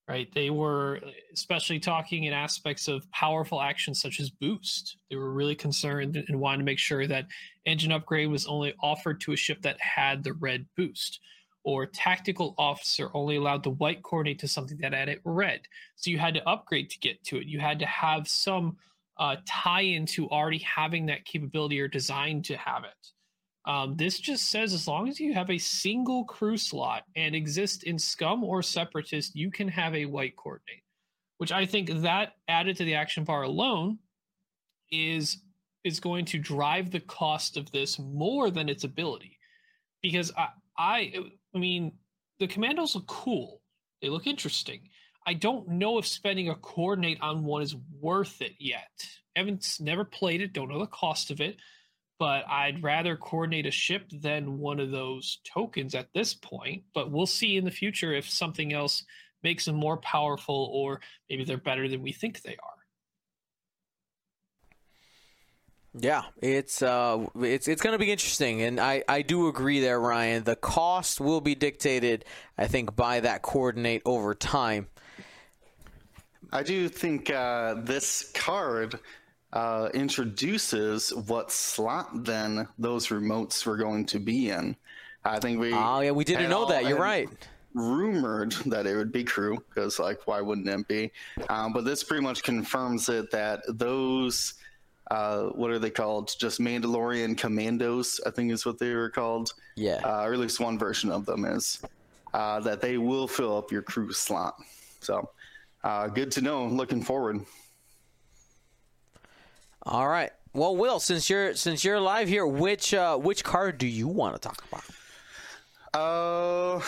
right? 0.08 0.28
They 0.34 0.48
were 0.48 1.00
especially 1.34 1.78
talking 1.78 2.24
in 2.24 2.32
aspects 2.32 2.88
of 2.88 3.08
powerful 3.12 3.60
actions 3.60 4.00
such 4.00 4.18
as 4.18 4.30
boost. 4.30 4.96
They 5.10 5.16
were 5.16 5.30
really 5.30 5.54
concerned 5.54 6.16
and 6.16 6.40
wanted 6.40 6.58
to 6.58 6.64
make 6.64 6.78
sure 6.78 7.06
that 7.06 7.26
engine 7.66 7.92
upgrade 7.92 8.30
was 8.30 8.46
only 8.46 8.72
offered 8.82 9.20
to 9.20 9.32
a 9.32 9.36
ship 9.36 9.60
that 9.60 9.78
had 9.78 10.24
the 10.24 10.32
red 10.32 10.64
boost 10.74 11.20
or 11.62 11.86
tactical 11.86 12.54
officer 12.58 13.10
only 13.14 13.36
allowed 13.36 13.62
the 13.62 13.70
white 13.70 14.02
coordinate 14.02 14.38
to 14.38 14.48
something 14.48 14.78
that 14.78 14.94
had 14.94 15.08
it 15.08 15.20
red. 15.24 15.60
So 15.96 16.10
you 16.10 16.18
had 16.18 16.34
to 16.34 16.48
upgrade 16.48 16.90
to 16.90 16.98
get 16.98 17.22
to 17.24 17.38
it. 17.38 17.46
You 17.46 17.60
had 17.60 17.78
to 17.80 17.86
have 17.86 18.26
some 18.28 18.76
uh, 19.18 19.36
tie 19.46 19.82
into 19.82 20.28
already 20.30 20.58
having 20.58 21.06
that 21.06 21.24
capability 21.24 21.80
or 21.80 21.88
designed 21.88 22.44
to 22.46 22.56
have 22.56 22.84
it. 22.84 23.70
Um, 23.70 23.94
this 23.96 24.18
just 24.18 24.50
says 24.50 24.72
as 24.72 24.88
long 24.88 25.08
as 25.08 25.20
you 25.20 25.34
have 25.34 25.50
a 25.50 25.58
single 25.58 26.24
crew 26.24 26.56
slot 26.56 27.04
and 27.14 27.34
exist 27.34 27.84
in 27.84 27.98
Scum 27.98 28.42
or 28.42 28.62
Separatist, 28.62 29.36
you 29.36 29.50
can 29.50 29.68
have 29.68 29.94
a 29.94 30.06
white 30.06 30.34
coordinate, 30.36 30.82
which 31.36 31.52
I 31.52 31.66
think 31.66 31.90
that 32.00 32.32
added 32.48 32.78
to 32.78 32.84
the 32.84 32.94
action 32.94 33.24
bar 33.24 33.42
alone 33.42 33.98
is 34.90 35.42
is 35.84 36.00
going 36.00 36.24
to 36.26 36.38
drive 36.38 36.90
the 36.90 37.00
cost 37.00 37.56
of 37.56 37.70
this 37.70 37.98
more 37.98 38.50
than 38.50 38.68
its 38.68 38.84
ability 38.84 39.38
because 40.02 40.30
I, 40.36 40.48
I 40.76 41.12
I 41.54 41.58
mean, 41.58 41.92
the 42.38 42.46
commandos 42.46 42.94
look 42.94 43.06
cool. 43.06 43.60
They 44.00 44.08
look 44.08 44.26
interesting. 44.26 44.88
I 45.26 45.34
don't 45.34 45.68
know 45.68 45.98
if 45.98 46.06
spending 46.06 46.48
a 46.48 46.54
coordinate 46.54 47.20
on 47.20 47.44
one 47.44 47.62
is 47.62 47.76
worth 48.00 48.40
it 48.40 48.54
yet. 48.58 48.90
Haven't 49.36 49.76
never 49.80 50.04
played 50.04 50.40
it, 50.40 50.52
don't 50.52 50.68
know 50.68 50.78
the 50.78 50.86
cost 50.86 51.30
of 51.30 51.40
it, 51.40 51.56
but 52.18 52.44
I'd 52.48 52.82
rather 52.82 53.16
coordinate 53.16 53.66
a 53.66 53.70
ship 53.70 54.06
than 54.10 54.58
one 54.58 54.80
of 54.80 54.90
those 54.90 55.38
tokens 55.44 55.94
at 55.94 56.12
this 56.14 56.34
point. 56.34 56.84
But 56.94 57.10
we'll 57.10 57.26
see 57.26 57.56
in 57.56 57.64
the 57.64 57.70
future 57.70 58.12
if 58.12 58.28
something 58.28 58.72
else 58.72 59.04
makes 59.42 59.64
them 59.64 59.76
more 59.76 59.98
powerful 59.98 60.70
or 60.72 61.00
maybe 61.28 61.44
they're 61.44 61.58
better 61.58 61.88
than 61.88 62.02
we 62.02 62.12
think 62.12 62.42
they 62.42 62.56
are. 62.56 62.79
Yeah, 65.98 66.22
it's 66.40 66.82
uh, 66.82 67.26
it's 67.40 67.66
it's 67.66 67.82
going 67.82 67.94
to 67.94 67.98
be 67.98 68.12
interesting, 68.12 68.62
and 68.62 68.78
I, 68.78 69.02
I 69.08 69.22
do 69.22 69.48
agree 69.48 69.80
there, 69.80 70.00
Ryan. 70.00 70.44
The 70.44 70.54
cost 70.54 71.20
will 71.20 71.40
be 71.40 71.56
dictated, 71.56 72.24
I 72.56 72.68
think, 72.68 72.94
by 72.94 73.20
that 73.20 73.42
coordinate 73.42 74.02
over 74.04 74.34
time. 74.34 74.86
I 76.52 76.62
do 76.62 76.88
think 76.88 77.30
uh, 77.30 77.74
this 77.74 78.30
card 78.34 79.00
uh, 79.52 79.88
introduces 79.92 81.12
what 81.14 81.50
slot 81.50 82.24
then 82.24 82.68
those 82.78 83.08
remotes 83.08 83.66
were 83.66 83.76
going 83.76 84.06
to 84.06 84.20
be 84.20 84.50
in. 84.50 84.76
I 85.24 85.38
think 85.38 85.60
we. 85.60 85.72
Oh 85.72 86.00
yeah, 86.00 86.12
we 86.12 86.24
didn't 86.24 86.50
know 86.50 86.66
that. 86.66 86.86
You're 86.86 86.98
right. 86.98 87.28
Rumored 87.74 88.52
that 88.66 88.86
it 88.86 88.96
would 88.96 89.12
be 89.12 89.22
crew 89.22 89.58
because, 89.68 89.98
like, 89.98 90.26
why 90.26 90.40
wouldn't 90.40 90.68
it 90.68 90.88
be? 90.88 91.12
Um, 91.48 91.72
but 91.72 91.84
this 91.84 92.02
pretty 92.02 92.22
much 92.22 92.42
confirms 92.42 93.08
it 93.08 93.30
that 93.30 93.60
those, 93.68 94.54
uh, 95.10 95.46
what 95.48 95.70
are 95.70 95.78
they 95.78 95.90
called? 95.90 96.34
Just 96.38 96.60
Mandalorian 96.60 97.36
commandos, 97.36 98.20
I 98.24 98.30
think 98.30 98.52
is 98.52 98.64
what 98.64 98.78
they 98.78 98.94
were 98.94 99.10
called. 99.10 99.52
Yeah. 99.76 100.00
Uh, 100.04 100.22
or 100.22 100.32
at 100.32 100.38
least 100.38 100.60
one 100.60 100.78
version 100.78 101.10
of 101.10 101.26
them 101.26 101.44
is 101.44 101.82
uh, 102.32 102.60
that 102.60 102.80
they 102.80 102.96
will 102.96 103.26
fill 103.26 103.56
up 103.56 103.72
your 103.72 103.82
crew 103.82 104.12
slot. 104.12 104.56
So, 105.00 105.28
uh, 105.82 106.06
good 106.08 106.30
to 106.32 106.40
know. 106.40 106.66
Looking 106.66 107.02
forward. 107.02 107.44
All 109.84 110.08
right. 110.08 110.30
Well, 110.52 110.76
Will, 110.76 111.00
since 111.00 111.30
you're 111.30 111.54
since 111.54 111.84
you're 111.84 112.00
live 112.00 112.28
here, 112.28 112.46
which 112.46 112.92
uh, 112.92 113.16
which 113.16 113.42
card 113.44 113.78
do 113.78 113.86
you 113.86 114.08
want 114.08 114.34
to 114.34 114.40
talk 114.40 114.62
about? 114.68 114.84
Uh, 115.92 116.80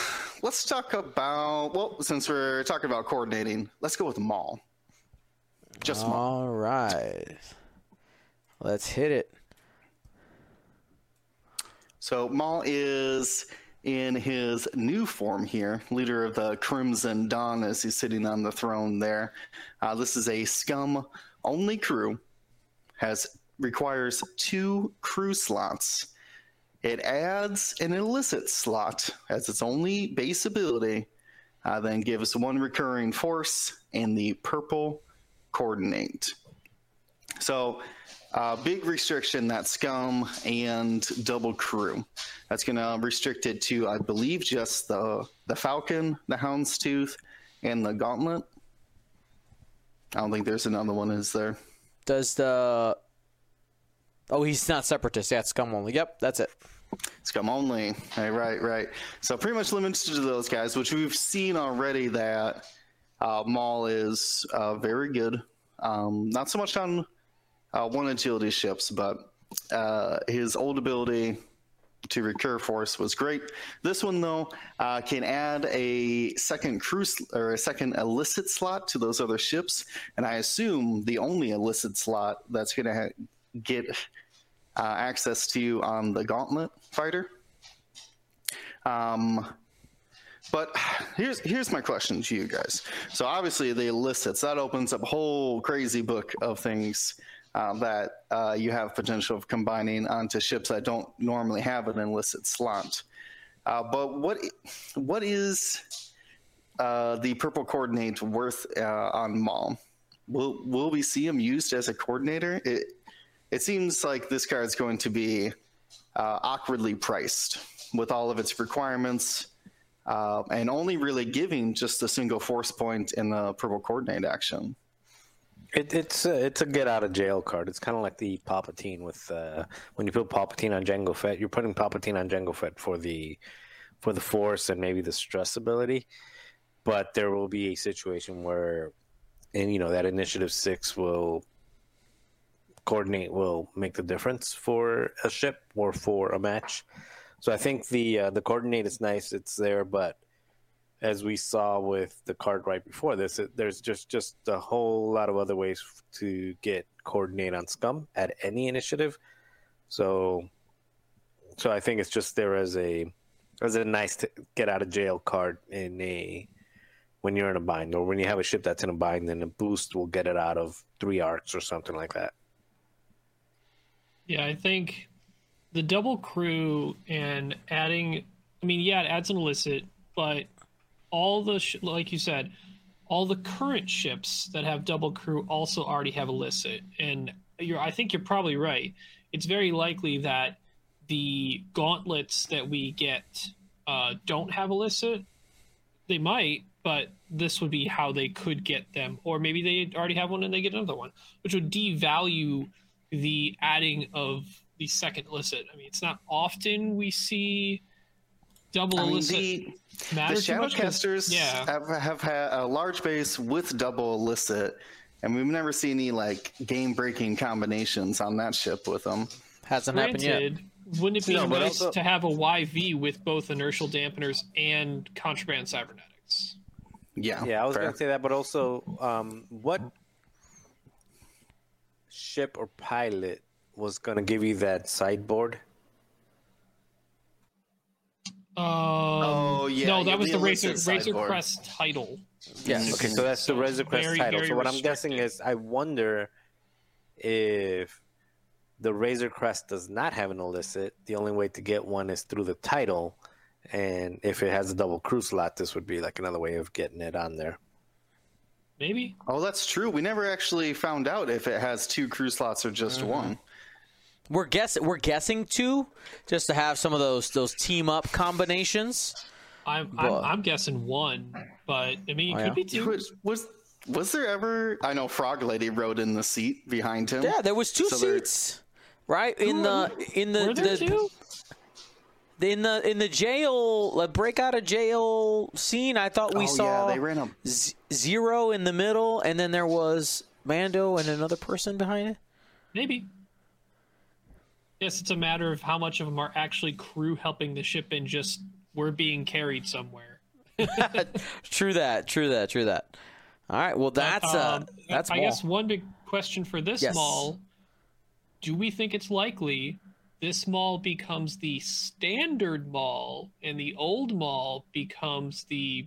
let's 0.42 0.64
talk 0.64 0.92
about 0.92 1.74
well, 1.74 2.00
since 2.02 2.28
we're 2.28 2.64
talking 2.64 2.90
about 2.90 3.06
coordinating, 3.06 3.70
let's 3.80 3.96
go 3.96 4.04
with 4.04 4.18
Maul. 4.18 4.60
Just 5.82 6.06
Maul. 6.06 6.14
All 6.14 6.48
right. 6.50 7.38
Let's 8.64 8.88
hit 8.88 9.10
it. 9.10 9.34
So 11.98 12.28
Maul 12.28 12.62
is 12.64 13.46
in 13.82 14.14
his 14.14 14.68
new 14.74 15.04
form 15.04 15.44
here, 15.44 15.82
leader 15.90 16.24
of 16.24 16.36
the 16.36 16.56
Crimson 16.56 17.26
Dawn, 17.26 17.64
as 17.64 17.82
he's 17.82 17.96
sitting 17.96 18.24
on 18.24 18.44
the 18.44 18.52
throne 18.52 19.00
there. 19.00 19.32
Uh, 19.80 19.96
this 19.96 20.16
is 20.16 20.28
a 20.28 20.44
scum 20.44 21.04
only 21.44 21.76
crew. 21.76 22.20
Has 22.98 23.26
requires 23.58 24.22
two 24.36 24.92
crew 25.00 25.34
slots. 25.34 26.08
It 26.84 27.00
adds 27.00 27.74
an 27.80 27.92
illicit 27.92 28.48
slot 28.48 29.10
as 29.28 29.48
its 29.48 29.60
only 29.60 30.08
base 30.08 30.46
ability, 30.46 31.06
uh, 31.64 31.80
then 31.80 32.00
gives 32.00 32.36
one 32.36 32.58
recurring 32.58 33.10
force 33.10 33.84
and 33.92 34.16
the 34.16 34.34
purple 34.34 35.02
coordinate. 35.50 36.28
So, 37.40 37.82
uh, 38.34 38.56
big 38.56 38.84
restriction 38.84 39.46
that 39.48 39.66
scum 39.66 40.28
and 40.44 41.06
double 41.24 41.52
crew. 41.54 42.04
That's 42.48 42.64
going 42.64 42.76
to 42.76 42.98
restrict 43.04 43.46
it 43.46 43.60
to, 43.62 43.88
I 43.88 43.98
believe, 43.98 44.42
just 44.42 44.88
the 44.88 45.24
the 45.46 45.56
falcon, 45.56 46.18
the 46.28 46.36
houndstooth, 46.36 47.16
and 47.62 47.84
the 47.84 47.92
gauntlet. 47.92 48.42
I 50.14 50.20
don't 50.20 50.32
think 50.32 50.44
there's 50.44 50.66
another 50.66 50.92
one, 50.92 51.10
is 51.10 51.32
there? 51.32 51.56
Does 52.04 52.34
the 52.34 52.96
Oh, 54.30 54.42
he's 54.42 54.66
not 54.68 54.86
separatist. 54.86 55.30
Yeah, 55.30 55.40
it's 55.40 55.50
scum 55.50 55.74
only. 55.74 55.94
Yep, 55.94 56.18
that's 56.20 56.40
it. 56.40 56.50
Scum 57.22 57.50
only. 57.50 57.94
Right, 58.16 58.30
right, 58.30 58.62
right. 58.62 58.88
So 59.20 59.36
pretty 59.36 59.56
much 59.56 59.72
limited 59.72 60.14
to 60.14 60.20
those 60.20 60.48
guys, 60.48 60.74
which 60.76 60.92
we've 60.92 61.14
seen 61.14 61.56
already 61.56 62.08
that 62.08 62.64
uh, 63.20 63.42
Maul 63.46 63.86
is 63.86 64.46
uh, 64.54 64.76
very 64.76 65.12
good. 65.12 65.42
Um, 65.80 66.30
not 66.30 66.48
so 66.48 66.58
much 66.58 66.76
on 66.76 67.04
uh, 67.72 67.88
one 67.88 68.08
agility 68.08 68.50
ships, 68.50 68.90
but 68.90 69.32
uh, 69.70 70.18
his 70.28 70.56
old 70.56 70.78
ability 70.78 71.36
to 72.08 72.22
recur 72.22 72.58
force 72.58 72.98
was 72.98 73.14
great. 73.14 73.42
This 73.82 74.02
one 74.02 74.20
though 74.20 74.48
uh, 74.78 75.00
can 75.00 75.24
add 75.24 75.66
a 75.70 76.34
second 76.34 76.80
cruise 76.80 77.16
or 77.32 77.52
a 77.52 77.58
second 77.58 77.94
illicit 77.96 78.48
slot 78.48 78.88
to 78.88 78.98
those 78.98 79.20
other 79.20 79.38
ships, 79.38 79.84
and 80.16 80.26
I 80.26 80.34
assume 80.34 81.04
the 81.04 81.18
only 81.18 81.50
illicit 81.50 81.96
slot 81.96 82.38
that's 82.50 82.74
going 82.74 82.86
to 82.86 82.94
ha- 82.94 83.26
get 83.62 83.88
uh, 84.76 84.94
access 84.96 85.46
to 85.48 85.60
you 85.60 85.82
on 85.82 86.12
the 86.12 86.24
Gauntlet 86.24 86.70
fighter. 86.90 87.28
Um, 88.84 89.54
but 90.50 90.76
here's 91.16 91.38
here's 91.40 91.70
my 91.70 91.80
question 91.80 92.20
to 92.22 92.34
you 92.34 92.48
guys. 92.48 92.82
So 93.10 93.26
obviously 93.26 93.72
the 93.72 93.86
illicits 93.86 94.40
that 94.40 94.58
opens 94.58 94.92
up 94.92 95.02
a 95.02 95.06
whole 95.06 95.60
crazy 95.60 96.02
book 96.02 96.32
of 96.42 96.58
things 96.58 97.14
uh, 97.54 97.74
that 97.74 98.10
uh, 98.30 98.56
you 98.58 98.70
have 98.70 98.94
potential 98.94 99.36
of 99.36 99.46
combining 99.46 100.06
onto 100.06 100.40
ships 100.40 100.70
that 100.70 100.84
don't 100.84 101.08
normally 101.18 101.60
have 101.60 101.88
an 101.88 101.98
illicit 101.98 102.46
slot. 102.46 103.02
Uh, 103.66 103.82
but 103.82 104.18
what 104.18 104.38
what 104.94 105.22
is 105.22 105.82
uh, 106.78 107.16
the 107.16 107.34
purple 107.34 107.64
coordinate 107.64 108.22
worth 108.22 108.66
uh, 108.76 109.10
on 109.12 109.38
Maul? 109.38 109.78
Will 110.28 110.64
will 110.64 110.90
we 110.90 111.02
see 111.02 111.26
him 111.26 111.38
used 111.38 111.72
as 111.72 111.88
a 111.88 111.94
coordinator? 111.94 112.60
It 112.64 112.84
it 113.50 113.62
seems 113.62 114.02
like 114.02 114.28
this 114.28 114.46
card 114.46 114.64
is 114.64 114.74
going 114.74 114.98
to 114.98 115.10
be 115.10 115.52
uh, 116.16 116.38
awkwardly 116.42 116.94
priced 116.94 117.58
with 117.92 118.10
all 118.10 118.30
of 118.30 118.38
its 118.38 118.58
requirements 118.58 119.48
and 120.06 120.70
only 120.70 120.96
really 120.96 121.26
giving 121.26 121.74
just 121.74 122.02
a 122.02 122.08
single 122.08 122.40
force 122.40 122.72
point 122.72 123.12
in 123.12 123.28
the 123.30 123.52
purple 123.54 123.78
coordinate 123.78 124.24
action. 124.24 124.74
It, 125.72 125.94
it's 125.94 126.26
a, 126.26 126.46
it's 126.46 126.60
a 126.60 126.66
get 126.66 126.86
out 126.86 127.02
of 127.02 127.12
jail 127.12 127.40
card. 127.40 127.68
It's 127.68 127.78
kind 127.78 127.96
of 127.96 128.02
like 128.02 128.18
the 128.18 128.38
Palpatine 128.46 129.00
with 129.00 129.30
uh, 129.30 129.64
when 129.94 130.06
you 130.06 130.12
put 130.12 130.28
Palpatine 130.28 130.76
on 130.76 130.84
Jango 130.84 131.16
Fett, 131.16 131.38
you're 131.38 131.48
putting 131.48 131.74
Palpatine 131.74 132.18
on 132.18 132.28
Jango 132.28 132.54
Fett 132.54 132.78
for 132.78 132.98
the 132.98 133.38
for 134.00 134.12
the 134.12 134.20
Force 134.20 134.68
and 134.68 134.80
maybe 134.80 135.00
the 135.00 135.12
stress 135.12 135.56
ability. 135.56 136.06
But 136.84 137.14
there 137.14 137.30
will 137.30 137.48
be 137.48 137.72
a 137.72 137.74
situation 137.74 138.42
where, 138.42 138.92
and 139.54 139.72
you 139.72 139.78
know 139.78 139.90
that 139.90 140.04
Initiative 140.04 140.52
Six 140.52 140.96
will 140.96 141.42
coordinate 142.84 143.32
will 143.32 143.70
make 143.76 143.94
the 143.94 144.02
difference 144.02 144.52
for 144.52 145.10
a 145.24 145.30
ship 145.30 145.56
or 145.74 145.92
for 145.92 146.30
a 146.30 146.38
match. 146.38 146.84
So 147.40 147.52
I 147.52 147.56
think 147.56 147.88
the 147.88 148.18
uh, 148.18 148.30
the 148.30 148.42
coordinate 148.42 148.86
is 148.86 149.00
nice. 149.00 149.32
It's 149.32 149.56
there, 149.56 149.84
but 149.84 150.16
as 151.02 151.24
we 151.24 151.36
saw 151.36 151.80
with 151.80 152.22
the 152.26 152.34
card 152.34 152.62
right 152.64 152.84
before 152.84 153.16
this, 153.16 153.40
it, 153.40 153.56
there's 153.56 153.80
just 153.80 154.08
just 154.08 154.36
a 154.46 154.58
whole 154.58 155.12
lot 155.12 155.28
of 155.28 155.36
other 155.36 155.56
ways 155.56 155.82
to 156.14 156.54
get 156.62 156.86
coordinate 157.04 157.54
on 157.54 157.66
Scum 157.66 158.06
at 158.14 158.34
any 158.42 158.68
initiative. 158.68 159.18
So, 159.88 160.48
so 161.58 161.70
I 161.70 161.80
think 161.80 162.00
it's 162.00 162.08
just 162.08 162.36
there 162.36 162.54
as 162.54 162.76
a 162.76 163.12
as 163.60 163.74
a 163.74 163.84
nice 163.84 164.16
to 164.16 164.30
get 164.54 164.68
out 164.68 164.80
of 164.80 164.90
jail 164.90 165.18
card 165.18 165.58
in 165.70 166.00
a 166.00 166.48
when 167.20 167.36
you're 167.36 167.50
in 167.50 167.56
a 167.56 167.60
bind 167.60 167.94
or 167.94 168.04
when 168.06 168.18
you 168.18 168.26
have 168.26 168.38
a 168.38 168.42
ship 168.42 168.62
that's 168.62 168.84
in 168.84 168.90
a 168.90 168.94
bind, 168.94 169.28
then 169.28 169.42
a 169.42 169.46
boost 169.46 169.94
will 169.94 170.06
get 170.06 170.26
it 170.26 170.36
out 170.36 170.56
of 170.56 170.82
three 171.00 171.20
arcs 171.20 171.54
or 171.54 171.60
something 171.60 171.94
like 171.94 172.14
that. 172.14 172.32
Yeah, 174.26 174.44
I 174.44 174.54
think 174.54 175.08
the 175.72 175.82
double 175.82 176.18
crew 176.18 176.96
and 177.08 177.56
adding, 177.68 178.24
I 178.62 178.66
mean, 178.66 178.80
yeah, 178.80 179.02
it 179.02 179.06
adds 179.06 179.30
an 179.30 179.36
illicit, 179.36 179.84
but 180.16 180.44
all 181.12 181.44
the, 181.44 181.60
sh- 181.60 181.76
like 181.82 182.10
you 182.10 182.18
said, 182.18 182.50
all 183.06 183.26
the 183.26 183.36
current 183.36 183.88
ships 183.88 184.48
that 184.52 184.64
have 184.64 184.84
double 184.84 185.12
crew 185.12 185.46
also 185.48 185.84
already 185.84 186.10
have 186.10 186.28
illicit. 186.28 186.80
And 186.98 187.32
you're, 187.60 187.78
I 187.78 187.92
think 187.92 188.12
you're 188.12 188.22
probably 188.22 188.56
right. 188.56 188.94
It's 189.32 189.46
very 189.46 189.70
likely 189.70 190.18
that 190.18 190.56
the 191.08 191.62
gauntlets 191.74 192.46
that 192.46 192.68
we 192.68 192.92
get 192.92 193.46
uh, 193.86 194.14
don't 194.24 194.50
have 194.50 194.70
illicit. 194.70 195.22
They 196.08 196.18
might, 196.18 196.64
but 196.82 197.12
this 197.30 197.60
would 197.60 197.70
be 197.70 197.86
how 197.86 198.12
they 198.12 198.28
could 198.28 198.64
get 198.64 198.92
them. 198.94 199.18
Or 199.24 199.38
maybe 199.38 199.62
they 199.62 199.96
already 199.96 200.14
have 200.14 200.30
one 200.30 200.42
and 200.42 200.52
they 200.52 200.62
get 200.62 200.72
another 200.72 200.96
one, 200.96 201.12
which 201.42 201.54
would 201.54 201.70
devalue 201.70 202.68
the 203.10 203.56
adding 203.60 204.08
of 204.14 204.44
the 204.78 204.86
second 204.86 205.26
illicit. 205.26 205.66
I 205.72 205.76
mean, 205.76 205.86
it's 205.86 206.02
not 206.02 206.20
often 206.28 206.96
we 206.96 207.10
see 207.10 207.82
double 208.72 208.98
I 208.98 209.02
mean, 209.02 209.12
illicit 209.12 209.36
the, 209.36 209.74
matter 210.14 210.34
the 210.34 210.40
too 210.42 210.56
much 210.56 210.74
'cause- 210.76 210.98
Shadowcasters 211.00 211.32
Yeah, 211.32 211.64
have, 211.66 211.86
have 211.88 212.20
had 212.20 212.52
a 212.52 212.66
large 212.66 213.02
base 213.02 213.38
with 213.38 213.76
double 213.78 214.14
illicit, 214.14 214.76
and 215.22 215.34
we've 215.34 215.46
never 215.46 215.72
seen 215.72 215.92
any 215.98 216.10
like 216.10 216.52
game 216.66 216.94
breaking 216.94 217.36
combinations 217.36 218.20
on 218.20 218.36
that 218.38 218.54
ship 218.54 218.88
with 218.88 219.04
them. 219.04 219.28
Hasn't 219.64 219.96
happened 219.96 220.22
yet. 220.22 220.38
granted, 220.40 220.64
wouldn't 220.98 221.22
it 221.22 221.26
be 221.26 221.34
No, 221.34 221.46
nice 221.46 221.80
also- 221.80 221.92
to 221.92 222.02
have 222.02 222.24
a 222.24 222.28
YV 222.28 222.94
with 222.98 223.22
both 223.24 223.50
inertial 223.50 223.88
dampeners 223.88 224.42
and 224.56 225.08
contraband 225.14 225.68
cybernetics? 225.68 226.56
Yeah, 227.14 227.44
Yeah, 227.44 227.62
I 227.62 227.66
was 227.66 227.74
fair. 227.76 227.82
going 227.84 227.92
to 227.92 227.98
say 227.98 228.06
that, 228.06 228.22
but 228.22 228.32
also, 228.32 228.82
um, 229.00 229.44
what 229.50 229.80
ship 232.08 232.56
or 232.58 232.66
pilot 232.66 233.42
was 233.76 233.98
going 233.98 234.16
to 234.16 234.22
give 234.22 234.42
you 234.42 234.56
that 234.56 234.88
sideboard? 234.88 235.58
Um, 238.56 238.64
Oh, 238.64 239.66
yeah, 239.66 239.86
no, 239.86 240.04
that 240.04 240.18
was 240.18 240.30
the 240.30 240.36
the 240.38 240.42
Razor, 240.44 240.74
Razor. 240.90 241.12
Crest 241.12 241.64
title. 241.64 242.18
Yes. 242.64 242.92
Okay, 242.94 243.08
so 243.08 243.22
that's 243.22 243.46
the 243.46 243.52
So 243.54 243.60
it's 243.60 243.70
Razor 243.70 243.84
Crest 243.84 244.04
very, 244.04 244.18
title. 244.18 244.38
very 244.40 244.48
so 244.48 244.56
what 244.56 244.66
I'm 244.66 244.80
guessing 244.82 245.12
is, 245.12 245.40
I 245.40 245.54
wonder 245.54 246.28
if 247.16 248.00
the 248.80 248.92
Razor 248.92 249.30
Crest 249.30 249.68
does 249.68 249.88
not 249.88 250.12
have 250.12 250.30
an 250.30 250.40
illicit. 250.40 250.94
The 251.06 251.16
only 251.16 251.32
way 251.32 251.48
to 251.48 251.60
get 251.60 251.84
one 251.84 252.10
is 252.10 252.22
through 252.22 252.44
the 252.44 252.54
title, 252.54 253.16
and 253.72 254.18
if 254.22 254.42
it 254.42 254.50
has 254.50 254.70
a 254.72 254.74
double 254.74 254.98
crew 255.00 255.22
slot, 255.22 255.56
this 255.56 255.74
would 255.74 255.86
be 255.86 256.00
like 256.00 256.18
another 256.18 256.38
way 256.40 256.56
of 256.56 256.72
getting 256.72 257.00
it 257.00 257.14
on 257.16 257.36
there. 257.36 257.58
Maybe. 258.80 259.14
Oh, 259.28 259.40
that's 259.40 259.64
true. 259.66 259.88
We 259.88 260.00
never 260.00 260.28
actually 260.28 260.74
found 260.74 261.06
out 261.06 261.30
if 261.30 261.46
it 261.46 261.60
has 261.60 261.86
two 261.86 262.08
crew 262.08 262.30
slots 262.30 262.66
or 262.66 262.70
just 262.72 263.00
Mm-hmm. 263.00 263.08
one. 263.08 263.38
We're 264.30 264.46
guess 264.46 264.78
we're 264.80 264.96
guessing 264.98 265.44
two, 265.44 265.86
just 266.26 266.46
to 266.46 266.54
have 266.54 266.78
some 266.78 266.92
of 266.92 267.00
those 267.00 267.30
those 267.30 267.54
team 267.54 267.88
up 267.88 268.10
combinations. 268.12 269.14
I'm 269.66 269.88
But- 269.88 270.04
I'm, 270.18 270.24
I'm 270.24 270.42
guessing 270.42 270.86
one, 270.86 271.34
but 271.66 271.96
I 272.08 272.14
mean, 272.14 272.36
it 272.38 272.40
Oh, 272.40 272.44
could 272.44 272.46
yeah? 272.48 272.54
be 272.54 272.64
two. 272.64 272.86
Was, 272.88 273.12
was 273.22 273.46
was 273.88 274.12
there 274.12 274.26
ever? 274.28 274.78
I 274.82 274.92
know 274.94 275.08
Frog 275.08 275.42
Lady 275.42 275.70
rode 275.70 275.98
in 275.98 276.14
the 276.14 276.22
seat 276.22 276.68
behind 276.68 277.10
him. 277.10 277.22
Yeah, 277.22 277.42
there 277.42 277.54
was 277.54 277.72
two 277.72 277.88
So 277.88 277.96
there- 277.98 278.18
seats, 278.18 278.62
right 279.06 279.38
in 279.38 279.62
the 279.62 279.90
in 280.14 280.32
the, 280.32 280.46
Were 280.46 280.54
there 280.54 280.76
the 280.76 280.86
two? 280.86 281.10
in 282.40 282.62
the 282.62 282.88
in 282.88 282.98
the 282.98 283.08
jail 283.08 283.92
like 283.92 284.12
break 284.12 284.38
out 284.40 284.54
of 284.54 284.64
jail 284.64 285.50
scene. 285.54 285.96
I 285.96 286.08
thought 286.08 286.34
we 286.34 286.44
oh 286.44 286.46
saw 286.46 286.88
yeah, 286.88 286.94
they 286.94 287.00
ran 287.00 287.18
a 287.18 287.30
Z- 287.46 287.74
zero 287.92 288.50
in 288.52 288.64
the 288.64 288.72
middle, 288.72 289.20
and 289.20 289.38
then 289.38 289.50
there 289.50 289.66
was 289.66 290.24
Mando 290.44 290.96
and 290.96 291.08
another 291.08 291.36
person 291.36 291.76
behind 291.76 292.08
it. 292.08 292.16
Maybe. 292.74 293.06
Yes, 294.82 295.00
it's 295.00 295.10
a 295.12 295.16
matter 295.16 295.52
of 295.52 295.62
how 295.62 295.78
much 295.78 296.00
of 296.00 296.06
them 296.06 296.18
are 296.18 296.32
actually 296.34 296.72
crew 296.72 297.14
helping 297.14 297.54
the 297.54 297.62
ship 297.62 297.86
and 297.92 298.04
just 298.04 298.40
we're 298.74 298.90
being 298.90 299.24
carried 299.24 299.64
somewhere. 299.64 300.20
True 301.44 301.72
that. 301.74 302.08
True 302.08 302.30
that. 302.30 302.50
True 302.50 302.64
that. 302.64 302.96
All 303.48 303.60
right. 303.60 303.78
Well, 303.78 303.92
that's 303.92 304.24
uh, 304.34 304.56
Um, 304.62 304.66
that's 304.88 305.08
I 305.08 305.16
Maul. 305.16 305.24
guess 305.24 305.44
one 305.44 305.66
big 305.68 305.84
question 306.06 306.44
for 306.44 306.60
this 306.60 306.82
Yes. 306.82 306.96
Maul: 306.96 307.38
Do 308.40 308.56
we 308.56 308.72
think 308.72 308.92
it's 308.92 309.08
likely 309.08 309.78
this 310.20 310.48
Maul 310.48 310.78
becomes 310.78 311.36
the 311.36 311.60
standard 311.60 312.66
Maul 312.66 313.30
and 313.40 313.60
the 313.60 313.76
old 313.76 314.12
Maul 314.12 314.66
becomes 314.72 315.44
the 315.44 315.86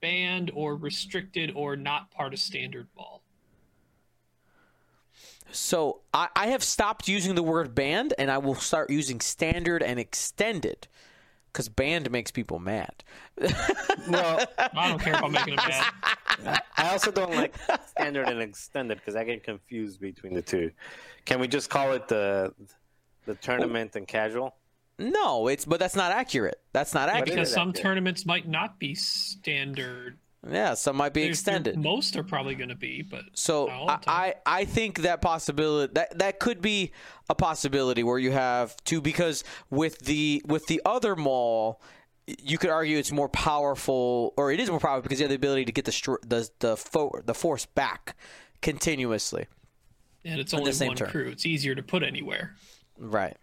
banned 0.00 0.52
or 0.54 0.76
restricted 0.76 1.50
or 1.56 1.74
not 1.74 2.12
part 2.12 2.32
of 2.32 2.38
standard 2.38 2.86
Maul? 2.96 3.17
So 5.50 6.00
I, 6.12 6.28
I 6.36 6.46
have 6.48 6.62
stopped 6.62 7.08
using 7.08 7.34
the 7.34 7.42
word 7.42 7.74
banned, 7.74 8.14
and 8.18 8.30
I 8.30 8.38
will 8.38 8.54
start 8.54 8.90
using 8.90 9.20
standard 9.20 9.82
and 9.82 9.98
extended, 9.98 10.88
because 11.52 11.68
banned 11.68 12.10
makes 12.10 12.30
people 12.30 12.58
mad. 12.58 13.04
Well, 14.08 14.46
I 14.58 14.88
don't 14.88 14.98
care 15.00 15.14
about 15.16 15.32
making 15.32 15.56
them 15.56 15.66
bad. 15.66 16.62
I 16.78 16.90
also 16.92 17.10
don't 17.10 17.34
like 17.34 17.54
standard 17.88 18.26
and 18.26 18.40
extended 18.40 18.96
because 18.98 19.16
I 19.16 19.24
get 19.24 19.44
confused 19.44 20.00
between 20.00 20.32
the 20.32 20.40
two. 20.40 20.70
Can 21.26 21.38
we 21.40 21.46
just 21.48 21.68
call 21.68 21.92
it 21.92 22.08
the 22.08 22.54
the 23.26 23.34
tournament 23.34 23.96
and 23.96 24.08
casual? 24.08 24.54
No, 24.98 25.48
it's 25.48 25.66
but 25.66 25.78
that's 25.78 25.94
not 25.96 26.10
accurate. 26.10 26.58
That's 26.72 26.94
not 26.94 27.08
But 27.08 27.16
it 27.16 27.20
accurate. 27.22 27.36
Because 27.36 27.52
some 27.52 27.68
accurate. 27.70 27.82
tournaments 27.82 28.24
might 28.24 28.48
not 28.48 28.78
be 28.78 28.94
standard. 28.94 30.16
Yeah, 30.48 30.74
some 30.74 30.96
might 30.96 31.14
be 31.14 31.24
extended. 31.24 31.76
Most 31.76 32.16
are 32.16 32.22
probably 32.22 32.54
going 32.54 32.68
to 32.68 32.76
be, 32.76 33.02
but 33.02 33.24
So 33.32 33.66
not 33.66 33.74
all 33.74 33.86
the 33.86 33.92
I. 34.10 34.34
I 34.46 34.60
I 34.60 34.64
think 34.64 35.00
that 35.02 35.20
possibility 35.20 35.92
that 35.94 36.18
that 36.18 36.38
could 36.38 36.62
be 36.62 36.92
a 37.28 37.34
possibility 37.34 38.04
where 38.04 38.18
you 38.18 38.30
have 38.30 38.76
two 38.84 39.00
because 39.00 39.42
with 39.68 39.98
the 40.00 40.42
with 40.46 40.66
the 40.66 40.80
other 40.84 41.16
Maul 41.16 41.80
you 42.42 42.58
could 42.58 42.70
argue 42.70 42.98
it's 42.98 43.10
more 43.10 43.28
powerful 43.28 44.34
or 44.36 44.52
it 44.52 44.60
is 44.60 44.70
more 44.70 44.78
powerful 44.80 45.02
because 45.02 45.18
you 45.18 45.24
have 45.24 45.30
the 45.30 45.36
ability 45.36 45.64
to 45.64 45.72
get 45.72 45.84
the 45.86 46.18
the 46.26 46.48
the, 46.60 46.76
fo- 46.76 47.20
the 47.24 47.34
force 47.34 47.66
back 47.66 48.16
continuously. 48.60 49.46
and 50.24 50.38
it's 50.38 50.52
only 50.52 50.72
one 50.86 50.96
turn. 50.96 51.08
crew. 51.10 51.28
It's 51.28 51.46
easier 51.46 51.74
to 51.74 51.82
put 51.82 52.02
anywhere. 52.02 52.54
Right. 52.98 53.36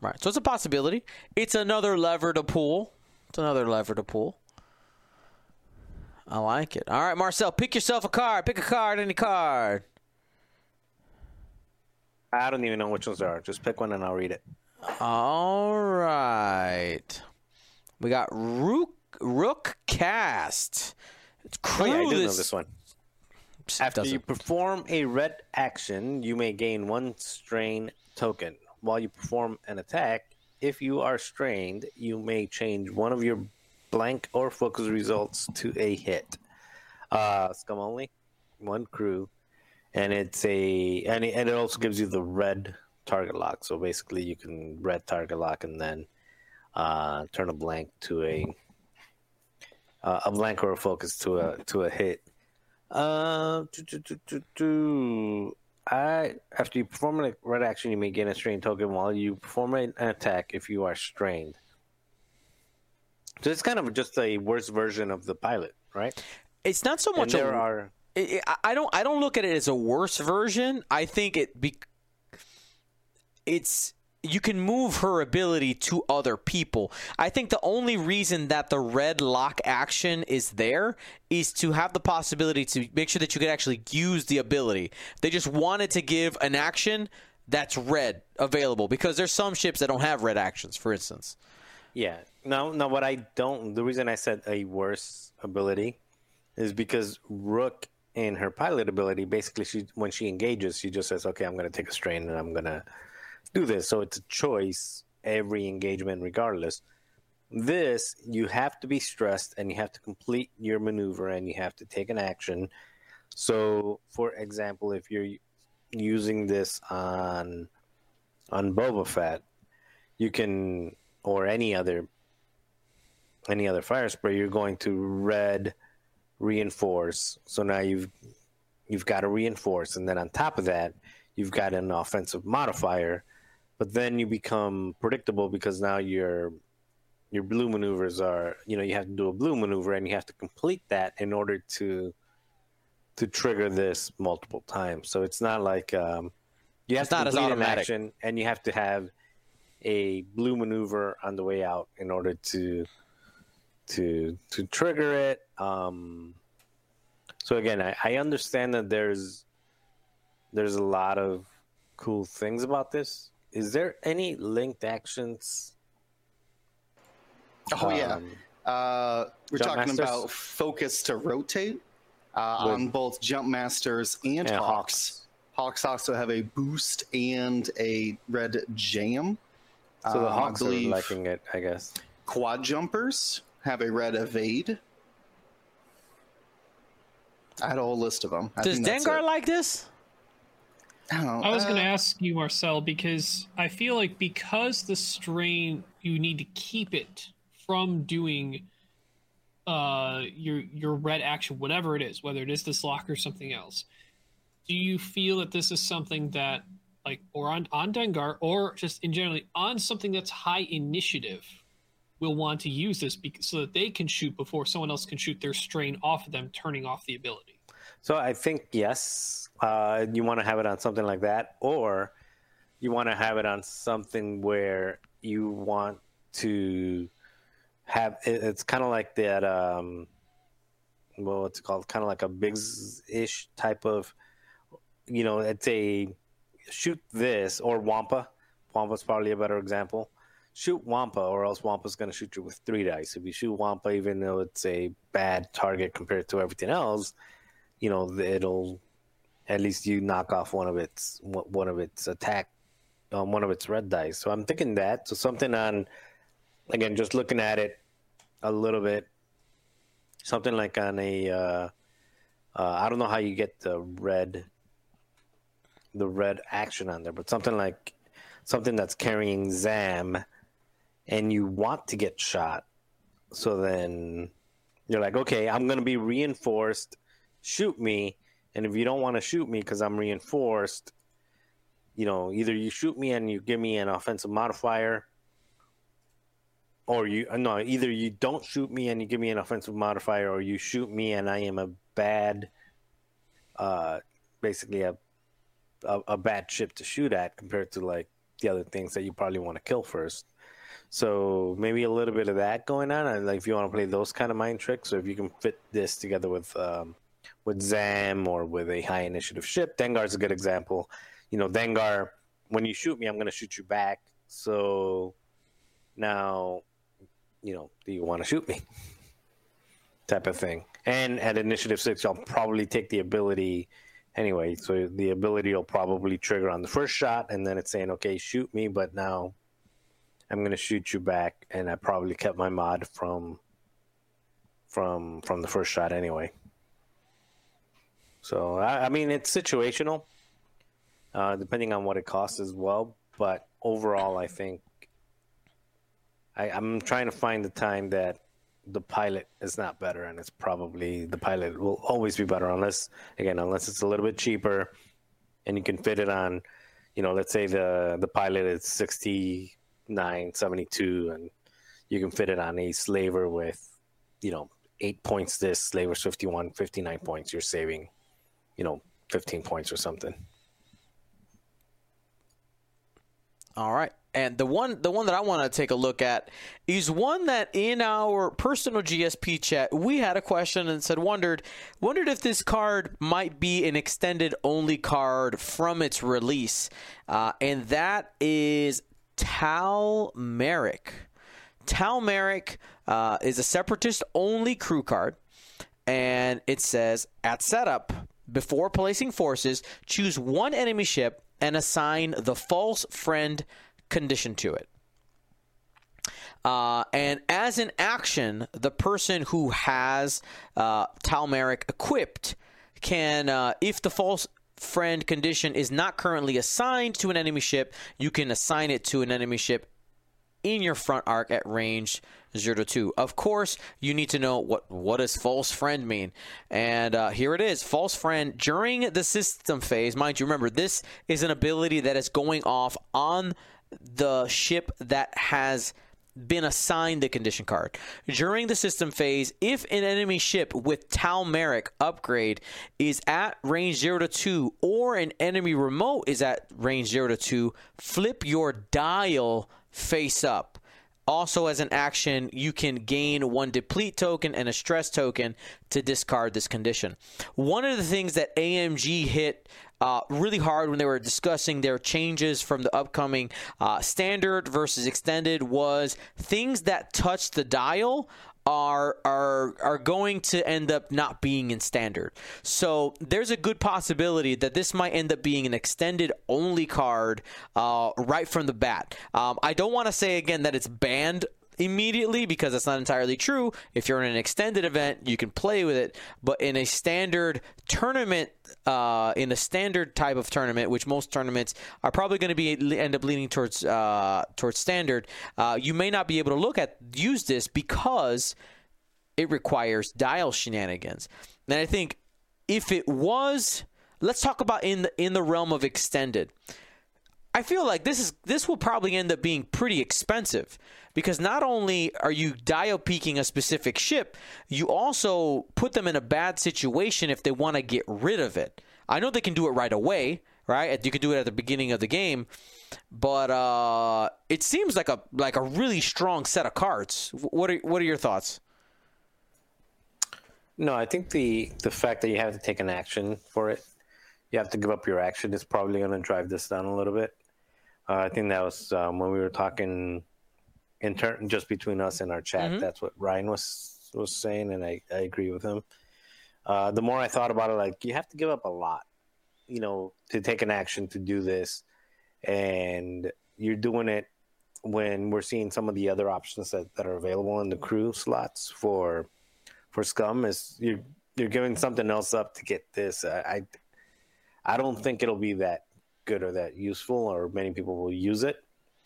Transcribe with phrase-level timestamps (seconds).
[0.00, 0.20] Right.
[0.22, 1.02] So it's a possibility.
[1.34, 2.92] It's another lever to pull.
[3.28, 4.38] It's another lever to pull.
[6.30, 6.84] I like it.
[6.88, 8.44] All right, Marcel, pick yourself a card.
[8.44, 9.84] Pick a card, any card.
[12.32, 13.40] I don't even know which ones are.
[13.40, 14.42] Just pick one and I'll read it.
[15.00, 17.22] All right.
[18.00, 20.94] We got Rook Rook Kast.
[21.44, 22.66] It's Oh yeah, I do know this, one.
[23.80, 28.56] After you doesn't- perform a red action, you may gain one strain token.
[28.80, 33.40] While you perform an attack, if you are strained, you may change one of your
[33.90, 36.38] blank or focus results to a hit.
[37.10, 38.10] Uh, scum only,
[38.58, 39.28] one crew,
[39.94, 42.74] and it's a and it, and it also gives you the red
[43.06, 43.64] target lock.
[43.64, 46.06] So basically, you can red target lock and then
[46.74, 48.56] uh, turn a blank to a
[50.02, 52.22] uh, a blank or a focus to a to a hit.
[52.90, 55.56] Uh, do, do, do.
[55.90, 59.36] I after you perform a red action, you may gain a strain token while you
[59.36, 61.56] perform an attack if you are strained.
[63.42, 66.14] So it's kind of just a worse version of the pilot, right?
[66.64, 69.44] it's not so And much there a, are it, I- don't I don't look at
[69.44, 70.82] it as a worse version.
[70.90, 71.74] I think it be
[73.46, 76.90] it's you can move her ability to other people.
[77.18, 80.96] I think the only reason that the red lock action is there
[81.30, 84.90] is to have the possibility to make sure that you can actually use the ability.
[85.20, 87.08] They just wanted to give an action
[87.46, 91.36] that's red available because there's some ships that don't have red actions, for instance.
[91.94, 92.18] Yeah.
[92.48, 92.88] No, no.
[92.88, 93.74] What I don't.
[93.74, 96.00] The reason I said a worse ability
[96.56, 101.26] is because Rook in her pilot ability, basically, she when she engages, she just says,
[101.26, 102.82] "Okay, I'm going to take a strain and I'm going to
[103.52, 106.80] do this." So it's a choice every engagement, regardless.
[107.50, 111.54] This you have to be stressed and you have to complete your maneuver and you
[111.58, 112.70] have to take an action.
[113.34, 115.36] So, for example, if you're
[115.92, 117.68] using this on
[118.50, 119.42] on Boba Fett,
[120.16, 122.08] you can or any other
[123.50, 125.74] any other Firespray, you're going to red
[126.38, 127.38] reinforce.
[127.46, 128.08] So now you've
[128.86, 130.94] you've got to reinforce, and then on top of that,
[131.36, 133.24] you've got an offensive modifier.
[133.78, 136.52] But then you become predictable because now your
[137.30, 140.14] your blue maneuvers are you know you have to do a blue maneuver and you
[140.14, 142.12] have to complete that in order to
[143.16, 145.10] to trigger this multiple times.
[145.10, 146.30] So it's not like um,
[146.86, 147.80] you have It's to not as automatic.
[147.80, 149.10] action and you have to have
[149.82, 152.84] a blue maneuver on the way out in order to
[153.88, 155.42] to to trigger it.
[155.58, 156.34] Um,
[157.42, 159.44] so again, I, I understand that there's
[160.52, 161.46] there's a lot of
[161.96, 163.30] cool things about this.
[163.52, 165.72] Is there any linked actions?
[167.82, 168.14] Oh yeah.
[168.16, 168.30] um,
[168.66, 169.98] Uh, we're talking Masters?
[169.98, 171.80] about focus to rotate
[172.34, 175.26] uh, on both jump masters and, and hawks.
[175.52, 179.38] Hawks also have a boost and a red jam.
[180.04, 181.92] So the Um, Hawks are liking it, I guess.
[182.26, 184.78] quad jumpers have a red evade.
[187.62, 188.50] I had a whole list of them.
[188.56, 189.86] I Does think that's Dengar like this?
[191.12, 191.24] I.
[191.26, 195.84] I was going to uh, ask you, Marcel, because I feel like because the strain,
[196.02, 197.28] you need to keep it
[197.66, 198.66] from doing
[199.66, 203.52] uh, your your red action, whatever it is, whether it is this lock or something
[203.52, 203.84] else.
[204.66, 206.62] Do you feel that this is something that,
[207.04, 211.44] like, or on on Dengar, or just in generally on something that's high initiative,
[212.20, 215.18] will want to use this because, so that they can shoot before someone else can
[215.18, 217.58] shoot their strain off of them, turning off the ability?
[218.00, 222.12] So I think yes, uh, you want to have it on something like that, or
[222.80, 225.98] you want to have it on something where you want
[226.34, 227.08] to
[227.84, 228.18] have.
[228.24, 229.42] it- It's kind of like that.
[229.44, 230.06] Um,
[231.16, 231.88] well, what's it called?
[231.88, 234.14] Kind of like a Biggs-ish type of.
[235.06, 236.14] You know, it's a
[236.70, 238.28] shoot this or Wampa.
[238.74, 240.10] Wampa's probably a better example.
[240.58, 243.16] Shoot Wampa, or else Wampa's going to shoot you with three dice.
[243.16, 247.14] If you shoot Wampa, even though it's a bad target compared to everything else,
[247.80, 248.80] you know it'll
[249.48, 252.50] at least you knock off one of its one of its attack
[253.12, 255.86] um, one of its red dice so i'm thinking that so something on
[256.70, 257.78] again just looking at it
[258.42, 259.06] a little bit
[260.22, 261.68] something like on a uh,
[262.56, 264.44] uh, i don't know how you get the red
[265.94, 267.94] the red action on there but something like
[268.44, 270.18] something that's carrying zam
[271.08, 272.64] and you want to get shot
[273.32, 274.30] so then
[274.86, 276.96] you're like okay i'm going to be reinforced.
[277.40, 278.16] Shoot me.
[278.54, 280.92] And if you don't want to shoot me because i'm reinforced
[281.98, 285.04] you know either you shoot me and you give me an offensive modifier
[286.86, 290.30] or you no either you don't shoot me and you give me an offensive modifier
[290.30, 292.48] or you shoot me and i am a bad
[293.56, 293.98] uh
[294.40, 294.96] basically a
[295.84, 298.08] a, a bad ship to shoot at compared to like
[298.40, 300.26] the other things that you probably want to kill first
[300.90, 303.76] so maybe a little bit of that going on and like if you want to
[303.76, 306.94] play those kind of mind tricks or if you can fit this together with um
[307.44, 309.76] with Zam or with a high initiative ship.
[309.78, 310.90] Dengar's a good example.
[311.30, 312.10] You know, Dengar,
[312.48, 314.00] when you shoot me, I'm going to shoot you back.
[314.26, 315.14] So
[315.96, 316.62] now,
[317.42, 318.60] you know, do you want to shoot me?
[320.06, 320.64] Type of thing.
[320.86, 323.68] And at initiative six, I'll probably take the ability
[324.16, 324.54] anyway.
[324.54, 328.18] So the ability will probably trigger on the first shot, and then it's saying, okay,
[328.18, 329.34] shoot me, but now
[330.30, 331.46] I'm to shoot you back.
[331.50, 333.38] And I probably kept my mod from
[334.68, 336.30] from from the first shot anyway.
[338.20, 340.04] So I, I mean, it's situational,
[341.14, 342.96] uh, depending on what it costs as well.
[343.18, 344.60] But overall, I think
[346.36, 348.18] I, I'm trying to find the time that
[348.66, 352.90] the pilot is not better, and it's probably the pilot will always be better unless,
[353.18, 354.72] again, unless it's a little bit cheaper,
[355.46, 356.42] and you can fit it on,
[356.94, 359.48] you know, let's say the the pilot is 69,
[359.88, 361.30] 72, and
[361.88, 363.66] you can fit it on a slaver with,
[364.20, 365.38] you know, eight points.
[365.38, 367.32] This slaver's 51, 59 points.
[367.32, 367.88] You're saving
[368.58, 370.12] you know, 15 points or something.
[373.56, 373.92] All right.
[374.14, 376.30] And the one the one that I want to take a look at
[376.66, 381.42] is one that in our personal GSP chat we had a question and said wondered
[381.80, 386.70] wondered if this card might be an extended only card from its release,
[387.06, 388.82] uh, and that is
[389.18, 390.92] Tal Merrik.
[391.66, 395.16] Tal Merrik uh, is a separatist only crew card,
[395.86, 397.92] and it says at setup
[398.30, 403.44] before placing forces, choose one enemy ship and assign the false friend
[403.88, 404.68] condition to it.
[406.44, 410.22] Uh, and as an action, the person who has
[410.56, 412.36] uh, Tal Merrik equipped
[412.80, 414.26] can, uh, if the false
[414.58, 419.02] friend condition is not currently assigned to an enemy ship, you can assign it to
[419.02, 419.66] an enemy ship
[420.44, 422.02] in your front arc at range
[422.36, 422.94] 0 to 2.
[422.96, 426.12] Of course, you need to know what what does false friend mean.
[426.50, 427.62] And uh, here it is.
[427.62, 432.08] False friend during the system phase, mind you remember this is an ability that is
[432.08, 433.34] going off on
[433.80, 435.74] the ship that has
[436.26, 437.78] been assigned the condition card.
[438.08, 442.40] During the system phase, if an enemy ship with Tal Merrik upgrade
[442.78, 447.16] is at range 0 to 2 or an enemy remote is at range 0 to
[447.16, 450.58] 2, flip your dial face up.
[451.06, 455.34] Also, as an action, you can gain one deplete token and a stress token
[455.70, 456.96] to discard this condition.
[457.34, 459.48] One of the things that AMG hit
[459.80, 464.86] uh, really hard when they were discussing their changes from the upcoming uh, standard versus
[464.86, 468.08] extended was things that touch the dial
[468.48, 472.12] are are are going to end up not being in standard.
[472.42, 477.20] So there's a good possibility that this might end up being an extended only card
[477.54, 478.96] uh, right from the bat.
[479.12, 481.26] Um, I don't want to say again that it's banned
[481.58, 483.52] immediately because that's not entirely true.
[483.74, 487.40] If you're in an extended event, you can play with it, but in a standard
[487.68, 488.30] tournament,
[488.66, 492.78] uh, in a standard type of tournament, which most tournaments are probably going to be
[492.78, 496.58] end up leaning towards uh, towards standard, uh, you may not be able to look
[496.58, 498.34] at use this because
[499.16, 501.08] it requires dial shenanigans.
[501.48, 501.98] And I think
[502.46, 503.64] if it was,
[504.00, 506.30] let's talk about in the in the realm of extended.
[507.34, 510.58] I feel like this is this will probably end up being pretty expensive
[510.94, 514.16] because not only are you dial peeking a specific ship,
[514.48, 518.36] you also put them in a bad situation if they want to get rid of
[518.36, 518.60] it.
[518.88, 520.84] I know they can do it right away, right?
[520.84, 522.26] You can do it at the beginning of the game,
[522.90, 527.10] but uh, it seems like a like a really strong set of cards.
[527.12, 528.40] What are what are your thoughts?
[530.56, 533.64] No, I think the the fact that you have to take an action for it,
[534.30, 536.74] you have to give up your action is probably going to drive this down a
[536.74, 537.16] little bit.
[537.88, 540.02] Uh, I think that was um, when we were talking
[540.80, 542.52] in turn just between us and our chat.
[542.52, 542.60] Mhm.
[542.60, 545.62] That's what Ryan was was saying, and I, I agree with him.
[546.44, 548.86] Uh, the more I thought about it, like you have to give up a lot,
[549.46, 551.62] you know, to take an action to do this,
[552.24, 554.06] and you're doing it
[554.62, 557.92] when we're seeing some of the other options that, that are available in the crew
[557.92, 559.08] slots for
[559.70, 560.80] for scum is you're
[561.16, 563.04] you're giving something else up to get this.
[563.04, 563.46] I I,
[564.48, 565.66] I don't think it'll be that
[566.06, 568.36] good or that useful, or many people will use it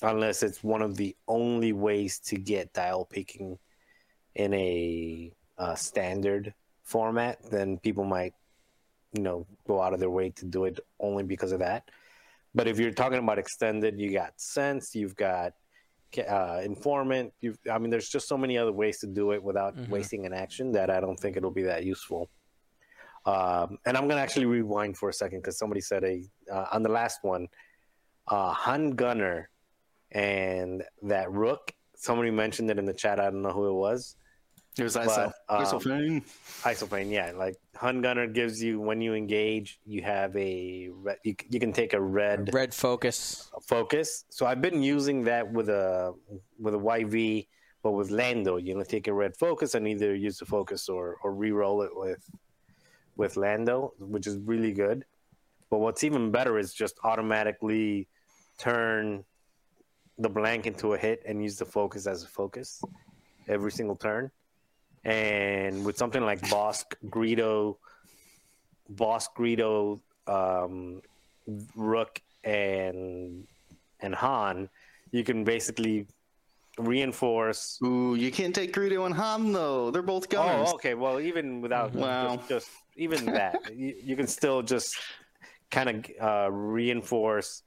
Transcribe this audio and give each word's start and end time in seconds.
unless 0.02 0.42
it's 0.42 0.64
one 0.64 0.82
of 0.82 0.96
the 0.96 1.14
only 1.28 1.72
ways 1.72 2.18
to 2.18 2.36
get 2.36 2.72
dial 2.72 3.04
picking 3.04 3.56
in 4.34 4.52
a 4.54 5.32
uh, 5.58 5.76
standard 5.76 6.52
format. 6.82 7.38
Then 7.48 7.78
people 7.78 8.04
might 8.04 8.34
you 9.12 9.22
know 9.22 9.46
go 9.68 9.80
out 9.80 9.94
of 9.94 10.00
their 10.00 10.10
way 10.10 10.30
to 10.30 10.44
do 10.44 10.64
it 10.64 10.80
only 10.98 11.22
because 11.22 11.52
of 11.52 11.60
that. 11.60 11.88
But 12.56 12.66
if 12.66 12.80
you're 12.80 12.90
talking 12.90 13.20
about 13.20 13.38
extended, 13.38 14.00
you 14.00 14.12
got 14.12 14.38
sense, 14.40 14.96
you've 14.96 15.14
got 15.14 15.52
uh, 16.28 16.60
informant. 16.62 17.32
You've, 17.40 17.58
I 17.72 17.78
mean, 17.78 17.88
there's 17.90 18.08
just 18.08 18.28
so 18.28 18.36
many 18.36 18.58
other 18.58 18.72
ways 18.72 18.98
to 18.98 19.06
do 19.06 19.30
it 19.30 19.42
without 19.42 19.74
Mhm. 19.76 19.88
wasting 19.88 20.26
an 20.26 20.34
action 20.34 20.72
that 20.72 20.90
I 20.90 21.00
don't 21.00 21.18
think 21.18 21.36
it'll 21.36 21.52
be 21.52 21.62
that 21.62 21.84
useful. 21.84 22.28
Um, 23.24 23.78
and 23.86 23.96
I'm 23.96 24.08
gonna 24.08 24.20
actually 24.20 24.46
rewind 24.46 24.96
for 24.96 25.08
a 25.08 25.12
second 25.12 25.40
because 25.40 25.58
somebody 25.58 25.80
said 25.80 26.02
a 26.04 26.22
uh, 26.52 26.66
on 26.72 26.82
the 26.82 26.88
last 26.90 27.18
one, 27.22 27.46
uh, 28.28 28.52
Han 28.52 28.90
Gunner 28.90 29.48
and 30.10 30.82
that 31.02 31.30
Rook. 31.30 31.72
Somebody 31.96 32.30
mentioned 32.30 32.70
it 32.70 32.78
in 32.78 32.84
the 32.84 32.92
chat. 32.92 33.20
I 33.20 33.24
don't 33.30 33.42
know 33.42 33.52
who 33.52 33.68
it 33.68 33.74
was. 33.74 34.16
It 34.78 34.82
was 34.84 34.94
But, 34.94 35.06
ISO. 35.08 35.32
um, 35.50 35.62
Isofane. 35.64 36.22
Isoplane, 36.62 37.10
yeah. 37.12 37.32
Like 37.36 37.56
Han 37.76 38.00
Gunner 38.00 38.26
gives 38.26 38.60
you 38.62 38.80
when 38.80 39.00
you 39.02 39.12
engage, 39.14 39.78
you 39.84 40.02
have 40.02 40.34
a 40.34 40.88
red, 40.92 41.18
you, 41.24 41.36
you 41.50 41.60
can 41.60 41.72
take 41.74 41.92
a 41.92 42.00
red 42.00 42.52
Red 42.54 42.74
focus. 42.74 43.50
focus. 43.68 44.24
So 44.30 44.46
I've 44.46 44.62
been 44.62 44.82
using 44.82 45.24
that 45.24 45.50
with 45.52 45.68
a 45.68 46.14
with 46.58 46.74
a 46.74 46.78
YV, 46.78 47.46
but 47.82 47.92
with 47.92 48.10
Lando, 48.10 48.56
you 48.56 48.74
know, 48.74 48.82
take 48.82 49.08
a 49.08 49.12
red 49.12 49.36
focus 49.36 49.74
and 49.74 49.86
either 49.86 50.14
use 50.14 50.38
the 50.38 50.46
focus 50.46 50.88
or 50.88 51.18
or 51.22 51.34
re-roll 51.34 51.82
it 51.82 51.90
with 51.94 52.24
with 53.16 53.36
Lando, 53.36 53.92
which 53.98 54.26
is 54.26 54.38
really 54.38 54.72
good. 54.72 55.04
But 55.70 55.78
what's 55.78 56.04
even 56.04 56.30
better 56.30 56.58
is 56.58 56.74
just 56.74 56.98
automatically 57.04 58.08
turn 58.58 59.24
the 60.18 60.28
blank 60.28 60.66
into 60.66 60.92
a 60.94 60.98
hit 60.98 61.22
and 61.26 61.42
use 61.42 61.56
the 61.56 61.64
focus 61.64 62.06
as 62.06 62.22
a 62.22 62.28
focus 62.28 62.82
every 63.48 63.72
single 63.72 63.96
turn. 63.96 64.30
And 65.04 65.84
with 65.84 65.96
something 65.96 66.22
like 66.22 66.40
Bossk, 66.42 66.94
Greedo, 67.06 67.76
Bossk 68.94 69.28
Greedo, 69.36 70.00
um, 70.26 71.02
Rook, 71.74 72.20
and 72.44 73.44
and 74.00 74.14
Han, 74.14 74.68
you 75.10 75.24
can 75.24 75.42
basically 75.44 76.06
reinforce. 76.78 77.78
Ooh, 77.84 78.14
you 78.14 78.30
can't 78.30 78.54
take 78.54 78.72
Greedo 78.72 79.06
and 79.06 79.14
Han 79.14 79.52
though. 79.52 79.90
They're 79.90 80.02
both 80.02 80.28
gunners. 80.28 80.68
Oh, 80.70 80.74
okay. 80.74 80.94
Well, 80.94 81.20
even 81.20 81.60
without 81.60 81.94
Wow. 81.94 82.36
just, 82.36 82.48
just 82.48 82.70
even 83.02 83.26
that, 83.26 83.56
you, 83.74 83.94
you 84.02 84.16
can 84.16 84.26
still 84.26 84.62
just 84.62 84.96
kind 85.70 85.88
of 85.90 86.04
uh, 86.20 86.50
reinforce, 86.50 87.62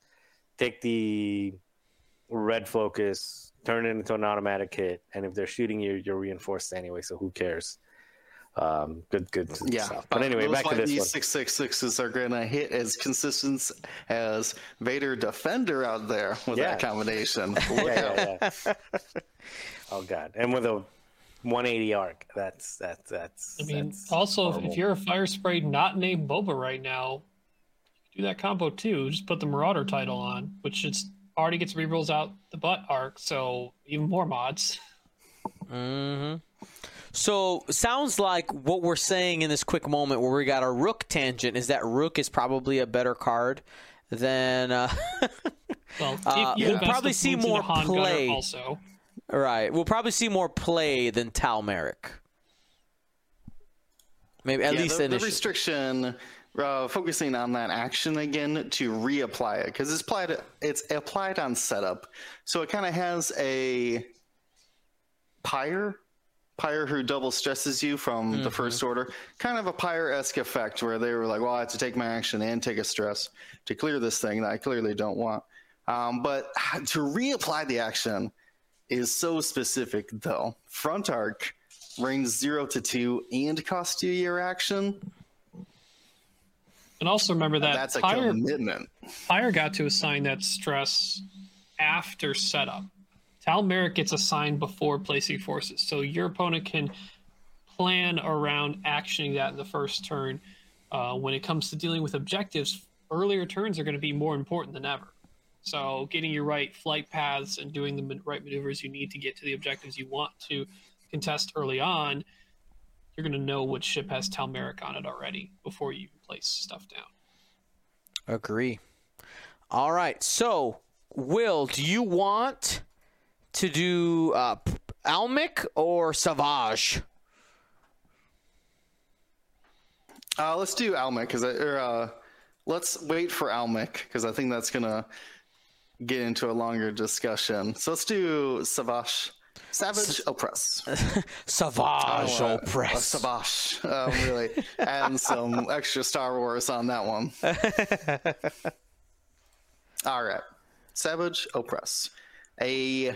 take 0.57 0.81
the 0.81 1.53
red 2.29 2.67
focus, 2.67 3.51
turn 3.63 3.85
it 3.85 3.89
into 3.89 4.13
an 4.13 4.23
automatic 4.23 4.73
hit, 4.73 5.03
and 5.13 5.25
if 5.25 5.33
they're 5.33 5.47
shooting 5.47 5.79
you, 5.79 6.01
you're 6.05 6.17
reinforced 6.17 6.73
anyway. 6.73 7.01
So 7.01 7.17
who 7.17 7.31
cares? 7.31 7.77
Um, 8.57 9.03
good, 9.11 9.29
good 9.31 9.49
Yeah, 9.65 9.83
stuff. 9.83 10.07
But 10.09 10.23
anyway, 10.23 10.45
those 10.45 10.53
back 10.53 10.69
to 10.69 10.75
this 10.75 10.89
these 10.89 10.99
one. 10.99 11.07
six 11.07 11.27
six 11.27 11.53
sixes 11.53 11.99
are 11.99 12.07
gonna 12.07 12.45
hit 12.45 12.71
as 12.71 12.95
consistent 12.95 13.69
as 14.07 14.55
Vader 14.79 15.13
Defender 15.17 15.83
out 15.83 16.07
there 16.07 16.37
with 16.47 16.57
Yeah. 16.59 16.69
that 16.71 16.79
combination. 16.79 17.57
Yeah, 17.69 17.83
yeah, 18.39 18.49
yeah. 18.65 18.73
oh 19.91 20.03
god, 20.03 20.31
and 20.35 20.53
with 20.53 20.65
a 20.65 20.83
180 21.45 21.93
arc, 21.93 22.25
that's 22.35 22.77
that's 22.77 23.09
that's. 23.09 23.57
I 23.61 23.65
mean, 23.65 23.85
that's 23.89 24.11
also, 24.11 24.47
if, 24.49 24.53
horrible. 24.55 24.71
if 24.71 24.77
you're 24.77 24.91
a 24.91 24.95
Firespray 24.95 25.63
not 25.63 25.97
named 25.97 26.27
Boba 26.29 26.59
right 26.59 26.81
now, 26.81 27.23
you 28.11 28.11
can 28.13 28.21
do 28.23 28.27
that 28.27 28.37
combo 28.37 28.69
too. 28.69 29.09
Just 29.09 29.25
put 29.27 29.39
the 29.39 29.45
Marauder 29.45 29.85
title 29.85 30.17
on, 30.17 30.55
which 30.61 30.85
it's 30.85 31.09
already 31.37 31.57
gets 31.57 31.73
rerolls 31.73 32.09
out 32.09 32.31
the 32.51 32.57
butt 32.57 32.81
arc, 32.89 33.19
so 33.19 33.73
even 33.85 34.09
more 34.09 34.25
mods. 34.25 34.79
hmm 35.69 36.35
So 37.11 37.63
sounds 37.69 38.19
like 38.19 38.51
what 38.53 38.81
we're 38.81 38.95
saying 38.95 39.41
in 39.41 39.49
this 39.49 39.63
quick 39.63 39.87
moment 39.87 40.21
where 40.21 40.31
we 40.31 40.45
got 40.45 40.63
a 40.63 40.71
Rook 40.71 41.05
tangent 41.09 41.55
is 41.57 41.67
that 41.67 41.83
Rook 41.85 42.17
is 42.19 42.29
probably 42.29 42.79
a 42.79 42.87
better 42.87 43.15
card 43.15 43.61
than 44.09 44.71
uh, 44.71 44.89
Well, 45.99 46.19
Uh, 46.25 46.53
if 46.55 46.59
you 46.59 46.65
we'll 46.65 46.73
invest 46.75 46.91
probably 46.91 47.13
see 47.13 47.35
more 47.35 47.61
Han 47.61 47.87
Gunner 47.87 47.99
play. 48.01 48.27
Also, 48.29 48.79
right. 49.31 49.71
We'll 49.71 49.85
probably 49.85 50.11
see 50.11 50.29
more 50.29 50.49
play 50.49 51.09
than 51.09 51.31
Tal 51.31 51.61
Merrik. 51.63 52.11
Maybe 54.43 54.63
at 54.63 54.73
Yeah, 54.75 54.81
least 54.81 54.97
the, 54.97 55.07
the 55.07 55.19
restriction 55.19 56.15
uh, 56.57 56.87
focusing 56.87 57.35
on 57.35 57.51
that 57.53 57.69
action 57.71 58.17
again 58.17 58.69
to 58.69 58.91
reapply 58.91 59.61
it 59.61 59.65
because 59.67 59.91
it's 59.91 60.01
applied 60.01 60.37
it's 60.61 60.83
applied 60.91 61.39
on 61.39 61.55
setup, 61.55 62.07
so 62.45 62.61
it 62.61 62.69
kind 62.69 62.85
of 62.85 62.93
has 62.93 63.31
a 63.37 64.05
pyre 65.43 65.99
pyre 66.57 66.85
who 66.85 67.03
double 67.03 67.31
stresses 67.31 67.83
you 67.83 67.97
from 67.97 68.31
Mm-hmm. 68.33 68.43
the 68.43 68.51
first 68.51 68.81
order 68.81 69.11
kind 69.37 69.57
of 69.57 69.67
a 69.67 69.73
pyre-esque 69.73 70.37
effect 70.37 70.81
where 70.81 70.97
they 70.97 71.13
were 71.13 71.27
like 71.27 71.41
well 71.41 71.53
i 71.53 71.59
have 71.59 71.67
to 71.67 71.77
take 71.77 71.95
my 71.97 72.05
action 72.05 72.41
and 72.41 72.63
take 72.63 72.77
a 72.77 72.83
stress 72.83 73.29
to 73.65 73.75
clear 73.75 73.99
this 73.99 74.19
thing 74.19 74.41
that 74.41 74.49
i 74.51 74.57
clearly 74.57 74.95
don't 74.95 75.17
want 75.17 75.43
um, 75.87 76.23
but 76.23 76.47
to 76.85 76.99
reapply 76.99 77.67
the 77.67 77.77
action 77.77 78.31
is 78.89 79.13
so 79.13 79.41
specific 79.41 80.09
though 80.21 80.55
front 80.65 81.09
arc 81.09 81.53
range 81.99 82.27
0 82.27 82.67
to 82.67 82.81
2 82.81 83.25
and 83.31 83.65
cost 83.65 84.03
you 84.03 84.11
your 84.11 84.39
action 84.39 84.99
and 86.99 87.09
also 87.09 87.33
remember 87.33 87.59
that 87.59 87.75
that's 87.75 87.95
a 87.95 87.99
Pyre, 87.99 88.27
commitment 88.27 88.89
Pyre 89.27 89.51
got 89.51 89.73
to 89.75 89.85
assign 89.85 90.23
that 90.23 90.43
stress 90.43 91.21
after 91.79 92.33
setup. 92.33 92.83
Tal 93.41 93.63
Merrik 93.63 93.95
gets 93.95 94.11
assigned 94.11 94.59
before 94.59 94.97
placing 94.97 95.39
forces, 95.39 95.81
so 95.81 96.01
your 96.01 96.27
opponent 96.27 96.65
can 96.65 96.89
plan 97.75 98.19
around 98.19 98.83
actioning 98.85 99.35
that 99.35 99.51
in 99.51 99.57
the 99.57 99.65
first 99.65 100.05
turn. 100.05 100.39
Uh, 100.91 101.13
when 101.15 101.33
it 101.33 101.41
comes 101.41 101.69
to 101.69 101.75
dealing 101.75 102.01
with 102.01 102.13
objectives, 102.13 102.85
earlier 103.11 103.45
turns 103.45 103.77
are 103.77 103.83
going 103.83 103.95
to 103.95 103.99
be 103.99 104.13
more 104.13 104.35
important 104.35 104.73
than 104.73 104.85
ever. 104.85 105.07
So, 105.65 106.07
getting 106.11 106.31
your 106.31 106.43
right 106.43 106.75
flight 106.75 107.09
paths 107.09 107.57
and 107.57 107.73
doing 107.73 107.95
the 107.95 108.21
right 108.23 108.43
maneuvers 108.43 108.83
you 108.83 108.89
need 108.89 109.11
to 109.11 109.17
get 109.17 109.35
to 109.37 109.45
the 109.45 109.53
objectives 109.53 109.97
you 109.97 110.07
want 110.07 110.31
to 110.47 110.65
contest 111.09 111.53
early 111.55 111.79
on, 111.79 112.23
you're 113.15 113.23
going 113.23 113.39
to 113.39 113.45
know 113.45 113.63
which 113.63 113.83
ship 113.83 114.09
has 114.09 114.29
Tal 114.29 114.47
Merrik 114.47 114.83
on 114.83 114.95
it 114.95 115.05
already 115.05 115.51
before 115.63 115.91
you 115.91 116.07
place 116.27 116.45
stuff 116.45 116.87
down. 116.87 118.35
Agree. 118.35 118.79
All 119.71 119.91
right. 119.91 120.21
So, 120.21 120.79
Will, 121.15 121.65
do 121.65 121.83
you 121.83 122.03
want 122.03 122.81
to 123.53 123.69
do? 123.69 124.33
Uh, 124.33 124.55
p- 124.55 124.73
Almec 125.05 125.65
or 125.75 126.13
Savage? 126.13 127.01
Uh, 130.37 130.57
let's 130.57 130.75
do 130.75 130.95
Almec 130.95 131.29
because 131.29 131.43
or 131.43 131.79
uh, 131.79 132.09
let's 132.65 133.01
wait 133.03 133.31
for 133.31 133.51
Almec 133.51 134.05
because 134.07 134.25
I 134.25 134.31
think 134.31 134.49
that's 134.51 134.69
gonna 134.69 135.05
get 136.05 136.21
into 136.21 136.49
a 136.49 136.53
longer 136.53 136.91
discussion. 136.91 137.75
So 137.75 137.91
let's 137.91 138.05
do 138.05 138.63
Savage, 138.65 139.31
Savage 139.71 140.21
Oppress. 140.27 140.83
Savage 141.45 142.41
Uh, 142.41 142.57
Oppress. 142.61 143.05
Savage, 143.05 143.79
um, 143.85 144.11
really, 144.27 144.49
adding 144.79 145.17
some 145.17 145.67
extra 145.69 146.03
Star 146.03 146.37
Wars 146.39 146.69
on 146.69 146.87
that 146.87 147.05
one. 147.05 147.31
All 150.05 150.23
right, 150.23 150.41
Savage 150.93 151.47
Oppress, 151.55 152.09
a 152.61 153.15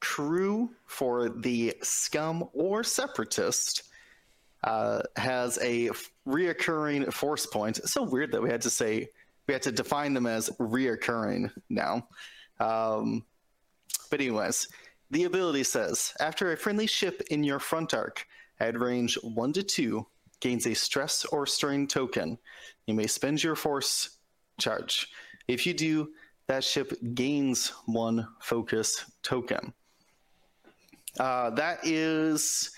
crew 0.00 0.70
for 0.86 1.28
the 1.28 1.74
Scum 1.82 2.48
or 2.52 2.82
Separatist. 2.82 3.84
Uh, 4.62 5.00
has 5.16 5.58
a 5.62 5.88
f- 5.88 6.10
reoccurring 6.28 7.10
force 7.14 7.46
point. 7.46 7.78
It's 7.78 7.92
so 7.92 8.02
weird 8.02 8.30
that 8.32 8.42
we 8.42 8.50
had 8.50 8.60
to 8.60 8.68
say 8.68 9.08
we 9.50 9.54
had 9.54 9.62
to 9.62 9.72
define 9.72 10.14
them 10.14 10.28
as 10.28 10.48
reoccurring 10.60 11.50
now. 11.68 12.06
Um, 12.60 13.24
but 14.08 14.20
anyways, 14.20 14.68
the 15.10 15.24
ability 15.24 15.64
says 15.64 16.14
after 16.20 16.52
a 16.52 16.56
friendly 16.56 16.86
ship 16.86 17.20
in 17.32 17.42
your 17.42 17.58
front 17.58 17.92
arc 17.92 18.24
at 18.60 18.78
range 18.78 19.18
one 19.24 19.52
to 19.54 19.64
two 19.64 20.06
gains 20.38 20.68
a 20.68 20.74
stress 20.74 21.24
or 21.24 21.48
strain 21.48 21.88
token, 21.88 22.38
you 22.86 22.94
may 22.94 23.08
spend 23.08 23.42
your 23.42 23.56
force 23.56 24.18
charge. 24.60 25.08
If 25.48 25.66
you 25.66 25.74
do, 25.74 26.10
that 26.46 26.62
ship 26.62 26.96
gains 27.14 27.72
one 27.86 28.28
focus 28.38 29.04
token. 29.24 29.72
Uh, 31.18 31.50
that 31.50 31.80
is 31.82 32.70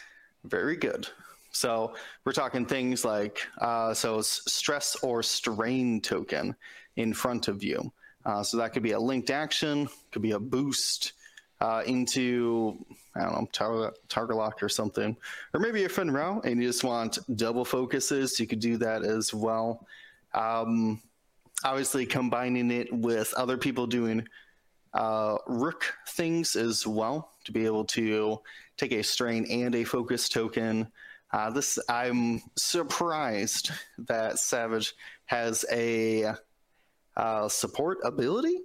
very 0.44 0.76
good. 0.76 1.06
So 1.52 1.94
we're 2.24 2.32
talking 2.32 2.66
things 2.66 3.04
like 3.04 3.46
uh, 3.60 3.94
so 3.94 4.20
stress 4.22 4.96
or 5.02 5.22
strain 5.22 6.00
token 6.00 6.56
in 6.96 7.12
front 7.14 7.48
of 7.48 7.62
you. 7.62 7.92
Uh, 8.24 8.42
so 8.42 8.56
that 8.56 8.72
could 8.72 8.82
be 8.82 8.92
a 8.92 8.98
linked 8.98 9.30
action, 9.30 9.88
could 10.10 10.22
be 10.22 10.32
a 10.32 10.38
boost 10.38 11.12
uh, 11.60 11.82
into 11.86 12.84
I 13.14 13.20
don't 13.22 13.32
know 13.32 13.48
tar- 13.52 13.94
target 14.08 14.36
lock 14.36 14.62
or 14.62 14.68
something, 14.68 15.16
or 15.52 15.60
maybe 15.60 15.84
a 15.84 15.88
fun 15.88 16.10
route 16.10 16.44
and 16.44 16.60
you 16.60 16.68
just 16.68 16.84
want 16.84 17.18
double 17.36 17.64
focuses. 17.64 18.40
You 18.40 18.46
could 18.46 18.60
do 18.60 18.76
that 18.78 19.04
as 19.04 19.34
well. 19.34 19.86
Um, 20.34 21.00
obviously, 21.64 22.06
combining 22.06 22.70
it 22.70 22.92
with 22.92 23.32
other 23.34 23.56
people 23.58 23.86
doing 23.86 24.26
uh, 24.94 25.36
rook 25.46 25.94
things 26.08 26.56
as 26.56 26.86
well 26.86 27.32
to 27.44 27.52
be 27.52 27.66
able 27.66 27.84
to 27.84 28.40
take 28.76 28.92
a 28.92 29.02
strain 29.02 29.46
and 29.50 29.74
a 29.74 29.84
focus 29.84 30.28
token. 30.28 30.90
Uh, 31.32 31.50
this 31.50 31.78
I'm 31.88 32.42
surprised 32.56 33.70
that 33.98 34.38
Savage 34.38 34.94
has 35.26 35.64
a 35.72 36.32
uh, 37.16 37.48
support 37.48 37.98
ability. 38.04 38.58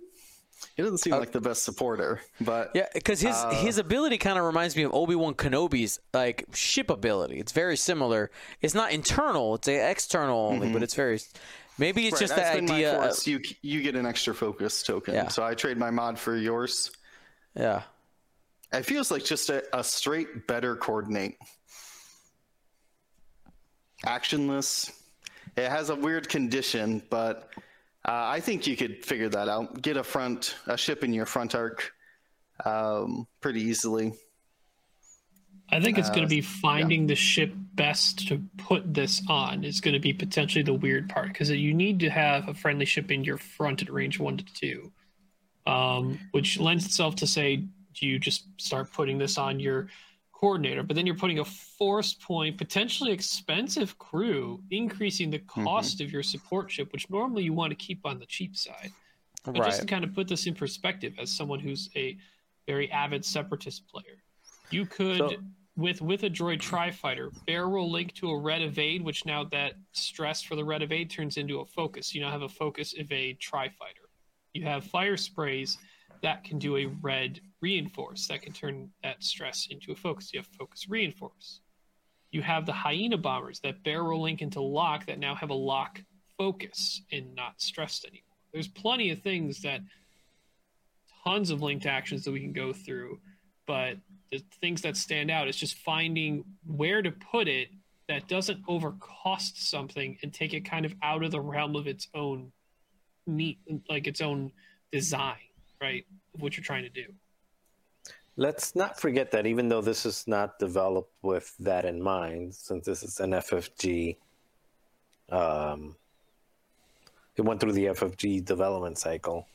He 0.75 0.81
doesn't 0.83 0.97
seem 0.97 1.13
like 1.13 1.31
the 1.31 1.39
best 1.41 1.63
supporter, 1.63 2.19
but 2.41 2.71
Yeah, 2.73 2.87
because 2.93 3.21
his 3.21 3.35
his 3.53 3.77
ability 3.77 4.17
kind 4.17 4.37
of 4.39 4.45
reminds 4.45 4.75
me 4.75 4.83
of 4.83 4.93
Obi 4.93 5.15
Wan 5.15 5.33
Kenobi's 5.35 5.99
like 6.13 6.45
ship 6.53 6.89
ability. 6.89 7.39
It's 7.39 7.51
very 7.51 7.77
similar. 7.77 8.31
It's 8.61 8.73
not 8.73 8.91
internal; 8.91 9.55
it's 9.55 9.67
a 9.67 9.89
external 9.91 10.37
only, 10.47 10.71
but 10.73 10.83
it's 10.83 10.93
very. 10.95 11.19
Maybe 11.79 12.07
it's 12.07 12.13
Right, 12.13 12.19
just 12.21 12.35
that's 12.35 12.55
the 12.57 12.73
idea. 12.73 12.95
Force. 12.95 13.27
you 13.27 13.39
you 13.61 13.81
get 13.83 13.95
an 13.95 14.05
extra 14.07 14.33
focus 14.33 14.81
token, 14.81 15.13
Yeah. 15.13 15.27
so 15.27 15.43
I 15.43 15.53
trade 15.53 15.77
my 15.77 15.91
mod 15.91 16.17
for 16.17 16.35
yours. 16.35 16.91
yeah, 17.55 17.83
It 18.73 18.83
feels 18.83 19.11
like 19.11 19.23
just 19.23 19.49
a, 19.51 19.63
a 19.77 19.83
straight 19.83 20.47
better 20.47 20.75
coordinate. 20.75 21.37
Actionless. 24.05 24.91
It 25.55 25.69
has 25.69 25.89
a 25.89 25.95
weird 25.95 26.29
condition, 26.29 27.01
but 27.09 27.49
uh, 28.05 28.11
I 28.11 28.39
think 28.39 28.67
you 28.67 28.77
could 28.77 29.03
figure 29.03 29.29
that 29.29 29.49
out. 29.49 29.81
Get 29.81 29.97
a 29.97 30.03
front 30.03 30.55
a 30.67 30.77
ship 30.77 31.03
in 31.03 31.13
your 31.13 31.25
front 31.25 31.55
arc 31.55 31.91
um, 32.63 33.27
pretty 33.41 33.61
easily. 33.61 34.13
I 35.69 35.81
think 35.81 35.97
it's 35.97 36.09
going 36.09 36.21
Uh, 36.23 36.29
to 36.29 36.35
be 36.35 36.41
finding 36.41 37.07
the 37.07 37.15
ship 37.15 37.51
best 37.53 38.27
to 38.29 38.41
put 38.57 38.93
this 38.93 39.21
on 39.27 39.65
is 39.65 39.81
going 39.81 39.95
to 39.95 39.99
be 39.99 40.13
potentially 40.13 40.63
the 40.63 40.73
weird 40.73 41.09
part 41.09 41.27
because 41.27 41.49
you 41.49 41.73
need 41.73 41.99
to 41.99 42.09
have 42.09 42.47
a 42.47 42.53
friendly 42.53 42.85
ship 42.85 43.11
in 43.11 43.25
your 43.25 43.37
front 43.37 43.81
at 43.81 43.89
range 43.89 44.17
one 44.17 44.37
to 44.37 44.45
two, 44.53 44.91
um, 45.65 46.19
which 46.31 46.57
lends 46.57 46.85
itself 46.85 47.15
to 47.15 47.27
say, 47.27 47.57
do 47.93 48.07
you 48.07 48.17
just 48.17 48.45
start 48.57 48.93
putting 48.93 49.17
this 49.17 49.37
on 49.37 49.59
your 49.59 49.87
coordinator? 50.37 50.83
But 50.83 50.95
then 50.95 51.05
you're 51.05 51.15
putting 51.15 51.39
a 51.39 51.45
force 51.45 52.13
point, 52.13 52.57
potentially 52.57 53.11
expensive 53.11 53.97
crew, 53.97 54.61
increasing 54.69 55.29
the 55.29 55.39
mm-hmm. 55.39 55.63
cost 55.63 56.01
of 56.01 56.11
your 56.11 56.23
support 56.23 56.71
ship, 56.71 56.91
which 56.93 57.09
normally 57.09 57.43
you 57.43 57.53
want 57.53 57.71
to 57.71 57.75
keep 57.75 58.05
on 58.05 58.19
the 58.19 58.25
cheap 58.25 58.55
side. 58.55 58.91
But 59.43 59.55
just 59.55 59.81
to 59.81 59.87
kind 59.87 60.03
of 60.03 60.13
put 60.13 60.27
this 60.27 60.45
in 60.45 60.53
perspective, 60.53 61.13
as 61.19 61.31
someone 61.31 61.59
who's 61.59 61.89
a 61.95 62.17
very 62.67 62.91
avid 62.91 63.23
separatist 63.23 63.87
player, 63.87 64.23
you 64.71 64.85
could 64.85 65.17
So- 65.17 65.35
with 65.77 66.01
with 66.01 66.23
a 66.23 66.29
droid 66.29 66.59
tri 66.59 66.89
fighter 66.91 67.31
barrel 67.45 67.89
link 67.89 68.13
to 68.15 68.31
a 68.31 68.37
red 68.37 68.61
evade, 68.61 69.01
which 69.03 69.25
now 69.25 69.43
that 69.45 69.73
stress 69.93 70.41
for 70.41 70.55
the 70.55 70.65
red 70.65 70.81
evade 70.81 71.09
turns 71.09 71.37
into 71.37 71.59
a 71.59 71.65
focus. 71.65 72.13
You 72.13 72.21
now 72.21 72.31
have 72.31 72.41
a 72.41 72.49
focus 72.49 72.95
evade 72.97 73.39
tri 73.39 73.69
fighter. 73.69 74.09
You 74.53 74.63
have 74.63 74.83
Firesprays 74.83 75.77
that 76.23 76.43
can 76.43 76.57
do 76.57 76.77
a 76.77 76.87
red 76.87 77.39
reinforce 77.61 78.27
that 78.27 78.41
can 78.41 78.53
turn 78.53 78.89
that 79.03 79.23
stress 79.23 79.67
into 79.69 79.91
a 79.91 79.95
focus. 79.95 80.31
You 80.33 80.39
have 80.39 80.47
focus 80.47 80.87
reinforce. 80.89 81.61
You 82.31 82.41
have 82.41 82.65
the 82.65 82.73
hyena 82.73 83.17
bombers 83.17 83.59
that 83.61 83.83
barrel 83.83 84.21
link 84.21 84.41
into 84.41 84.61
lock 84.61 85.05
that 85.07 85.19
now 85.19 85.33
have 85.35 85.49
a 85.49 85.55
lock 85.55 86.01
focus 86.37 87.01
and 87.11 87.33
not 87.35 87.61
stressed 87.61 88.05
anymore. 88.05 88.23
There's 88.53 88.67
plenty 88.67 89.11
of 89.11 89.21
things 89.21 89.61
that 89.61 89.81
tons 91.23 91.49
of 91.49 91.61
linked 91.61 91.85
actions 91.85 92.23
that 92.23 92.31
we 92.31 92.39
can 92.39 92.53
go 92.53 92.73
through, 92.73 93.19
but 93.65 93.97
the 94.31 94.41
things 94.61 94.81
that 94.81 94.97
stand 94.97 95.31
out 95.31 95.47
is 95.47 95.55
just 95.55 95.77
finding 95.79 96.43
where 96.65 97.01
to 97.01 97.11
put 97.11 97.47
it 97.47 97.69
that 98.07 98.27
doesn't 98.27 98.65
overcost 98.67 99.57
something 99.57 100.17
and 100.21 100.33
take 100.33 100.53
it 100.53 100.61
kind 100.61 100.85
of 100.85 100.93
out 101.01 101.23
of 101.23 101.31
the 101.31 101.41
realm 101.41 101.75
of 101.75 101.87
its 101.87 102.07
own 102.13 102.51
neat 103.25 103.59
like 103.89 104.07
its 104.07 104.21
own 104.21 104.51
design, 104.91 105.35
right? 105.81 106.05
Of 106.33 106.41
what 106.41 106.55
you're 106.55 106.63
trying 106.63 106.83
to 106.83 106.89
do. 106.89 107.05
Let's 108.39 108.75
not 108.75 108.99
forget 108.99 109.31
that 109.31 109.47
even 109.47 109.67
though 109.67 109.81
this 109.81 110.05
is 110.05 110.27
not 110.27 110.59
developed 110.59 111.13
with 111.23 111.55
that 111.57 111.85
in 111.85 111.99
mind, 111.99 112.53
since 112.53 112.85
this 112.85 113.01
is 113.01 113.19
an 113.19 113.31
FFG, 113.31 114.15
um, 115.31 115.95
it 117.35 117.41
went 117.41 117.59
through 117.59 117.73
the 117.73 117.85
FFG 117.85 118.45
development 118.45 118.99
cycle. 118.99 119.47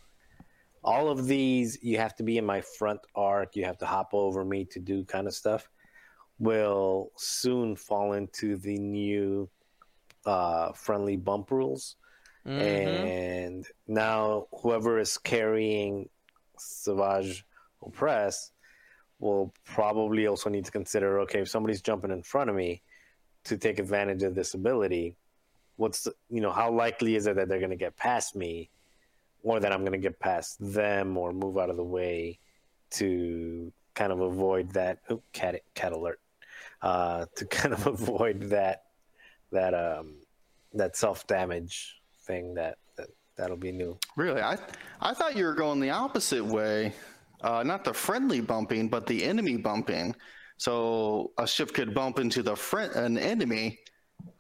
All 0.82 1.08
of 1.08 1.26
these, 1.26 1.78
you 1.80 1.96
have 1.98 2.16
to 2.16 2.24
be 2.24 2.38
in 2.38 2.44
my 2.44 2.60
front 2.60 3.00
arc, 3.14 3.54
you 3.54 3.64
have 3.64 3.78
to 3.78 3.86
hop 3.86 4.10
over 4.12 4.44
me 4.44 4.64
to 4.66 4.80
do 4.80 5.04
kind 5.04 5.28
of 5.28 5.34
stuff, 5.34 5.68
will 6.40 7.12
soon 7.16 7.76
fall 7.76 8.14
into 8.14 8.56
the 8.56 8.78
new 8.78 9.48
uh, 10.26 10.72
friendly 10.72 11.16
bump 11.16 11.52
rules. 11.52 11.96
Mhm. 12.46 12.60
And 12.60 13.66
now, 13.86 14.48
whoever 14.60 14.98
is 14.98 15.18
carrying 15.18 16.08
Savage 16.58 17.44
Oppress 17.84 18.51
will 19.22 19.54
probably 19.64 20.26
also 20.26 20.50
need 20.50 20.64
to 20.64 20.70
consider 20.70 21.20
okay, 21.20 21.40
if 21.40 21.48
somebody's 21.48 21.80
jumping 21.80 22.10
in 22.10 22.22
front 22.22 22.50
of 22.50 22.56
me 22.56 22.82
to 23.44 23.56
take 23.56 23.78
advantage 23.78 24.22
of 24.22 24.34
this 24.34 24.54
ability, 24.54 25.16
what's 25.76 26.04
the, 26.04 26.14
you 26.28 26.40
know 26.40 26.52
how 26.52 26.70
likely 26.70 27.14
is 27.16 27.26
it 27.26 27.36
that 27.36 27.48
they're 27.48 27.58
going 27.58 27.70
to 27.70 27.76
get 27.76 27.96
past 27.96 28.34
me, 28.34 28.68
or 29.42 29.60
that 29.60 29.72
I'm 29.72 29.80
going 29.80 29.92
to 29.92 29.98
get 29.98 30.18
past 30.18 30.56
them, 30.60 31.16
or 31.16 31.32
move 31.32 31.56
out 31.56 31.70
of 31.70 31.76
the 31.76 31.84
way 31.84 32.38
to 32.90 33.72
kind 33.94 34.12
of 34.12 34.20
avoid 34.20 34.72
that 34.72 34.98
oh, 35.08 35.22
cat 35.32 35.60
cat 35.74 35.92
alert 35.92 36.20
uh, 36.82 37.26
to 37.36 37.44
kind 37.46 37.72
of 37.72 37.86
avoid 37.86 38.42
that 38.50 38.84
that 39.52 39.72
um, 39.72 40.16
that 40.74 40.96
self 40.96 41.26
damage 41.28 42.00
thing 42.26 42.54
that, 42.54 42.78
that 42.96 43.08
that'll 43.36 43.56
be 43.56 43.70
new. 43.70 43.96
Really, 44.16 44.40
I 44.40 44.58
I 45.00 45.14
thought 45.14 45.36
you 45.36 45.44
were 45.44 45.54
going 45.54 45.78
the 45.78 45.90
opposite 45.90 46.44
way. 46.44 46.92
Uh, 47.42 47.62
not 47.62 47.84
the 47.84 47.92
friendly 47.92 48.40
bumping, 48.40 48.88
but 48.88 49.06
the 49.06 49.24
enemy 49.24 49.56
bumping. 49.56 50.14
So 50.58 51.32
a 51.38 51.46
ship 51.46 51.72
could 51.74 51.92
bump 51.94 52.18
into 52.18 52.42
the 52.42 52.54
friend 52.54 52.92
an 52.94 53.18
enemy. 53.18 53.78